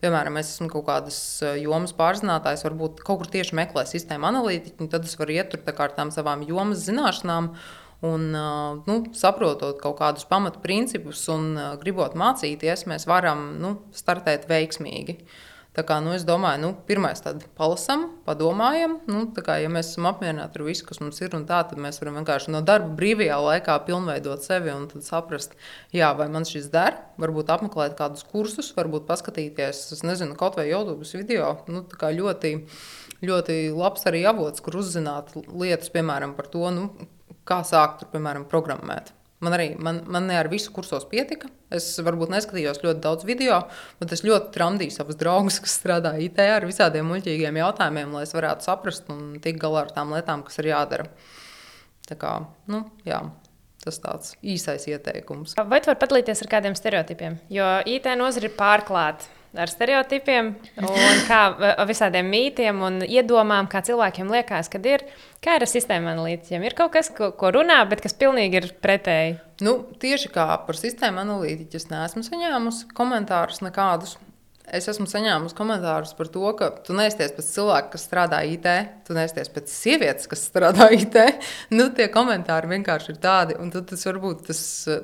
piemēram, 0.00 0.38
es 0.40 0.54
esmu 0.54 0.70
kaut 0.72 0.86
kādas 0.86 1.18
eh, 1.44 1.58
jomas 1.60 1.92
pārzinātājs, 1.92 2.64
varbūt 2.64 3.02
kaut 3.04 3.20
kur 3.20 3.28
tieši 3.34 3.58
meklē 3.58 3.84
sistēmu 3.84 4.30
analītiķu, 4.30 4.88
tad 4.88 5.04
es 5.04 5.18
varu 5.20 5.36
iet 5.36 5.52
tur 5.52 5.60
ar 5.68 5.92
tām 5.98 6.08
savām 6.14 6.46
jomas 6.48 6.86
zināšanām. 6.86 7.52
Un, 8.00 8.26
eh, 8.32 8.80
nu, 8.88 8.98
saprotot 9.12 9.76
kaut 9.82 9.98
kādus 10.00 10.24
pamatprincipus 10.24 11.26
un 11.36 11.52
gribot 11.84 12.16
mācīties, 12.16 12.88
mēs 12.88 13.04
varam 13.04 13.58
nu, 13.60 13.76
startēt 13.92 14.48
veiksmīgi. 14.48 15.20
Uh, 15.20 15.49
Tā 15.70 15.84
kā, 15.86 16.00
nu, 16.02 16.10
es 16.16 16.24
domāju, 16.26 16.58
nu, 16.64 16.68
pirmais 16.88 17.20
tad 17.22 17.44
palasam, 17.54 18.08
padomājam. 18.26 18.96
Nu, 19.06 19.20
kā, 19.36 19.60
ja 19.62 19.68
mēs 19.70 19.92
esam 19.92 20.08
apmierināti 20.10 20.58
ar 20.58 20.64
visu, 20.66 20.82
kas 20.88 20.98
mums 20.98 21.20
ir, 21.22 21.30
tā, 21.46 21.60
tad 21.70 21.78
mēs 21.78 22.00
varam 22.02 22.16
vienkārši 22.18 22.50
no 22.50 22.62
darba 22.66 22.90
brīvajā 22.98 23.36
laikā 23.44 23.76
pilnveidot 23.86 24.42
sevi 24.42 24.74
un 24.74 24.88
saprast, 25.06 25.54
jā, 25.94 26.08
vai 26.18 26.26
man 26.34 26.48
šis 26.48 26.66
der. 26.74 26.98
Varbūt 27.22 27.54
apmeklēt 27.54 27.94
kādus 28.00 28.26
kursus, 28.26 28.72
varbūt 28.74 29.06
paskatīties, 29.06 29.84
es 29.94 30.02
nezinu, 30.02 30.34
kaut 30.40 30.58
vai 30.58 30.66
YouTube 30.72 31.06
video. 31.06 31.52
Nu, 31.70 31.84
ļoti, 32.18 32.52
ļoti 33.22 33.60
labs 33.70 34.10
arī 34.10 34.24
avots, 34.26 34.66
kur 34.66 34.82
uzzināt 34.82 35.36
lietas, 35.38 35.94
piemēram, 35.94 36.34
par 36.34 36.50
to, 36.50 36.66
nu, 36.74 36.90
kā 37.46 37.62
sākt, 37.62 38.08
piemēram, 38.10 38.50
programmēt. 38.50 39.14
Man 39.40 39.56
arī 39.56 39.70
man, 39.80 40.02
man 40.04 40.26
ne 40.28 40.36
ar 40.36 40.50
visu 40.52 40.72
kursos 40.76 41.06
pietika. 41.08 41.48
Es 41.72 41.86
varbūt 42.04 42.32
neskatījos 42.32 42.82
ļoti 42.82 43.00
daudz 43.00 43.24
video, 43.24 43.62
bet 44.00 44.12
es 44.12 44.20
ļoti 44.26 44.52
tramdīju 44.52 44.92
savus 44.92 45.16
draugus, 45.20 45.60
kas 45.64 45.78
strādā 45.80 46.12
IT 46.20 46.42
ar 46.44 46.66
visādiem 46.68 47.08
muļķīgiem 47.08 47.60
jautājumiem, 47.62 48.12
lai 48.16 48.26
es 48.26 48.36
varētu 48.36 48.68
saprast 48.68 49.08
un 49.12 49.38
tikt 49.40 49.62
galā 49.62 49.86
ar 49.86 49.94
tām 49.96 50.12
lietām, 50.12 50.44
kas 50.44 50.60
ir 50.60 50.72
jādara. 50.74 51.08
Tā 52.10 52.18
kā, 52.20 52.34
nu, 52.68 52.82
jā, 53.08 53.22
tas 53.80 54.00
tāds 54.02 54.36
īsais 54.44 54.84
ieteikums. 54.90 55.56
Vai 55.56 55.80
tu 55.80 55.88
vari 55.88 56.02
padalīties 56.02 56.44
ar 56.44 56.52
kādiem 56.58 56.76
stereotipiem? 56.76 57.40
Jo 57.54 57.78
IT 57.88 58.12
nozara 58.20 58.50
ir 58.50 58.56
pārklāta 58.58 59.39
ar 59.58 59.70
stereotipiem, 59.70 60.52
un 60.84 61.20
kā 61.26 61.40
visādiem 61.88 62.28
mītiem 62.30 62.82
un 62.86 63.00
iedomām, 63.06 63.68
kā 63.70 63.82
cilvēkiem 63.86 64.30
liekas, 64.30 64.70
kad 64.72 64.86
ir. 64.86 65.04
Kā 65.40 65.56
ir 65.56 65.64
ar 65.64 65.70
sistēmu 65.70 66.10
analītiķiem? 66.12 66.64
Ir 66.68 66.76
kaut 66.76 66.92
kas, 66.92 67.08
ko, 67.16 67.30
ko 67.32 67.50
runā, 67.56 67.80
bet 67.88 68.02
kas 68.04 68.12
pilnīgi 68.20 68.60
ir 68.60 68.66
pretēji. 68.84 69.38
Nu, 69.64 69.78
tieši 70.02 70.32
kā 70.34 70.46
par 70.66 70.76
sistēmu 70.76 71.22
analītiķu, 71.24 71.80
es 71.80 71.88
neesmu 71.92 72.24
saņēmusi 72.26 72.90
komentārus 72.96 73.62
nekādus. 73.64 74.18
Es 74.70 74.86
esmu 74.86 75.08
saņēmusi 75.10 75.56
komentārus 75.58 76.12
par 76.14 76.28
to, 76.30 76.44
ka 76.54 76.68
tu 76.86 76.94
neesties 76.94 77.32
pēc 77.34 77.46
cilvēka, 77.56 77.88
kas 77.90 78.04
strādā 78.06 78.38
IT, 78.46 78.66
tu 79.06 79.16
neesties 79.16 79.48
pēc 79.50 79.72
sievietes, 79.72 80.28
kas 80.30 80.44
strādā 80.46 80.86
IT. 80.94 81.16
Nu, 81.74 81.88
tie 81.94 82.06
komentāri 82.12 82.70
vienkārši 82.70 83.10
ir 83.10 83.18
tādi, 83.22 83.56
un 83.58 83.72
tas 83.74 84.06
varbūt 84.06 84.44
tas, 84.46 84.60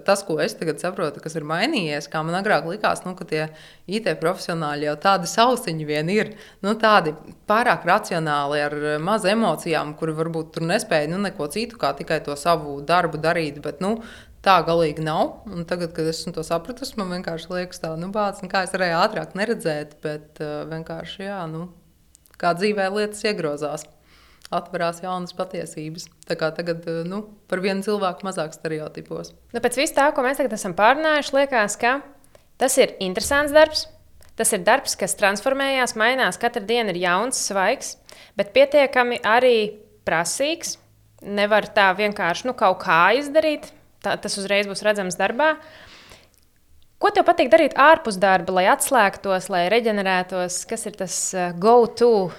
tas, 0.06 0.22
ko 0.26 0.38
es 0.44 0.54
tagad 0.58 0.78
saprotu, 0.82 1.22
kas 1.24 1.34
ir 1.38 1.48
mainījies, 1.50 2.06
kā 2.12 2.22
man 2.26 2.38
agrāk 2.38 2.68
likās, 2.70 3.02
nu, 3.08 3.16
ka 3.18 3.26
tie 3.26 3.48
IT 3.90 4.06
profesionāļi 4.22 4.86
jau 4.86 4.94
tādi 5.02 5.32
sausiņi 5.32 5.88
vien 5.88 6.14
ir, 6.14 6.32
nu, 6.62 6.76
tādi 6.78 7.16
pārāk 7.50 7.88
racionāli, 7.90 8.62
ar 8.68 8.78
maz 9.02 9.26
emocijām, 9.26 9.96
kuri 9.98 10.14
varbūt 10.14 10.54
tur 10.54 10.68
nespēja 10.70 11.10
nu, 11.10 11.18
neko 11.26 11.50
citu, 11.50 11.80
kā 11.82 11.90
tikai 11.98 12.22
to 12.22 12.38
savu 12.38 12.78
darbu 12.86 13.18
darīt. 13.18 13.58
Bet, 13.64 13.82
nu, 13.82 13.96
tā 14.46 14.56
galīgi 14.66 15.04
nav. 15.04 15.42
Un 15.50 15.66
tagad, 15.68 15.92
kad 15.96 16.06
esmu 16.10 16.32
to 16.36 16.44
sapratusi, 16.46 16.96
man 17.00 17.10
vienkārši 17.16 17.50
liekas, 17.52 17.82
tā, 17.82 17.92
nu, 17.98 18.12
bāc, 18.14 18.40
nu, 18.44 18.50
kā 18.52 18.62
es 18.66 18.74
varēju 18.74 19.00
ātrāk 19.00 19.34
neredzēt, 19.38 19.98
bet 20.04 20.40
uh, 20.44 20.62
vienkārši, 20.70 21.26
jā, 21.26 21.42
nu, 21.50 21.68
kā 22.40 22.54
dzīvē 22.58 22.88
lietas 22.94 23.24
iegrozās. 23.26 23.86
Atverās 24.54 25.00
jaunas 25.02 25.34
patiesības. 25.34 26.04
Tā 26.28 26.36
kā 26.38 26.52
tagad 26.54 26.84
uh, 26.86 27.00
nu, 27.08 27.24
par 27.50 27.58
vienu 27.64 27.82
cilvēku 27.82 28.28
mazāk 28.28 28.54
stereotipos. 28.54 29.32
Nu, 29.50 29.62
pēc 29.62 29.80
vis 29.80 29.94
tā, 29.96 30.06
ko 30.14 30.22
mēs 30.22 30.38
tagad 30.38 30.54
esam 30.54 30.76
pārunājuši, 30.78 31.34
liekas, 31.34 31.74
ka 31.82 31.98
tas 32.62 32.78
ir 32.78 32.94
interesants 33.02 33.54
darbs. 33.56 33.88
Tas 34.36 34.52
ir 34.52 34.60
darbs, 34.62 34.94
kas 35.00 35.16
transformējās, 35.16 35.96
mainās. 35.96 36.36
Katru 36.38 36.60
dienu 36.68 36.92
ir 36.92 37.00
jauns, 37.00 37.38
svaigs, 37.48 37.94
bet 38.36 38.52
pietiekami 38.54 39.18
arī 39.24 39.56
prasīgs. 40.06 40.76
Nevar 41.24 41.64
tā 41.74 41.88
vienkārši 41.96 42.46
nu, 42.46 42.52
kaut 42.54 42.82
kā 42.84 43.00
izdarīt, 43.16 43.70
tā, 44.06 44.16
tas 44.22 44.38
uzreiz 44.40 44.70
būs 44.70 44.84
redzams 44.86 45.18
darbā. 45.18 45.56
Ko 46.96 47.10
tev 47.12 47.26
patīk 47.28 47.50
darīt 47.52 47.74
ārpus 47.76 48.16
darba, 48.16 48.54
lai 48.56 48.68
atslēgtos, 48.72 49.50
lai 49.52 49.66
reģenerētos? 49.72 50.62
Kas 50.70 50.86
ir 50.88 50.96
tas 50.96 51.16
uh, 51.36 51.50
go-to? 51.60 52.30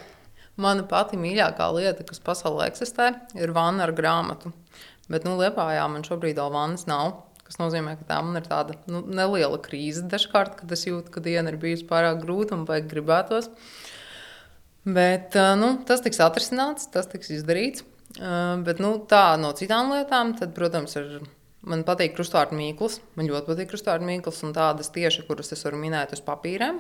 Mana 0.57 0.81
pati 0.89 1.19
mīļākā 1.21 1.67
lieta, 1.75 2.05
kas 2.07 2.23
pasaulē 2.23 2.71
eksistē, 2.71 3.11
ir 3.37 3.53
vanna 3.53 3.85
ar 3.85 3.93
grāmatu. 3.93 4.49
Bet, 5.07 5.27
nu, 5.27 5.35
Lietpājā 5.37 5.83
man 5.91 6.01
šobrīd 6.07 6.39
vēl 6.39 6.49
vannas 6.55 6.87
nav. 6.89 7.21
Tas 7.45 7.61
nozīmē, 7.61 7.93
ka 7.99 8.07
tā 8.09 8.17
man 8.25 8.41
ir 8.41 8.47
tāda 8.49 8.75
nu, 8.91 9.03
neliela 9.05 9.59
krīze 9.63 10.01
dažkārt, 10.09 10.57
kad 10.59 10.73
es 10.73 10.83
jūtu, 10.87 11.13
ka 11.13 11.23
diena 11.23 11.53
ir 11.53 11.59
bijusi 11.61 11.85
pārāk 11.87 12.19
grūta 12.25 12.57
un 12.57 12.65
vajag 12.67 12.89
gribētos. 12.91 13.51
Bet 14.87 15.37
uh, 15.37 15.53
nu, 15.59 15.75
tas 15.87 16.01
tiks 16.03 16.19
atrisināts, 16.23 16.89
tas 16.91 17.07
tiks 17.11 17.29
izdarīts. 17.37 17.85
Uh, 18.17 18.57
bet 18.65 18.81
nu, 18.83 18.95
tā 19.05 19.37
no 19.39 19.53
citām 19.55 19.93
lietām, 19.93 20.33
tad, 20.39 20.57
protams, 20.57 20.97
ir 20.97 21.21
Man 21.67 21.83
patīk 21.87 22.13
krustvārdu 22.15 22.55
mīklas. 22.55 23.01
Man 23.17 23.27
ļoti 23.27 23.49
patīk 23.49 23.71
krustvārdu 23.73 24.07
mīklas 24.07 24.43
un 24.47 24.53
tādas 24.55 24.91
tieši, 24.95 25.25
kuras 25.27 25.51
es 25.51 25.65
varu 25.67 25.79
minēt 25.81 26.13
uz 26.15 26.21
papīriem. 26.23 26.79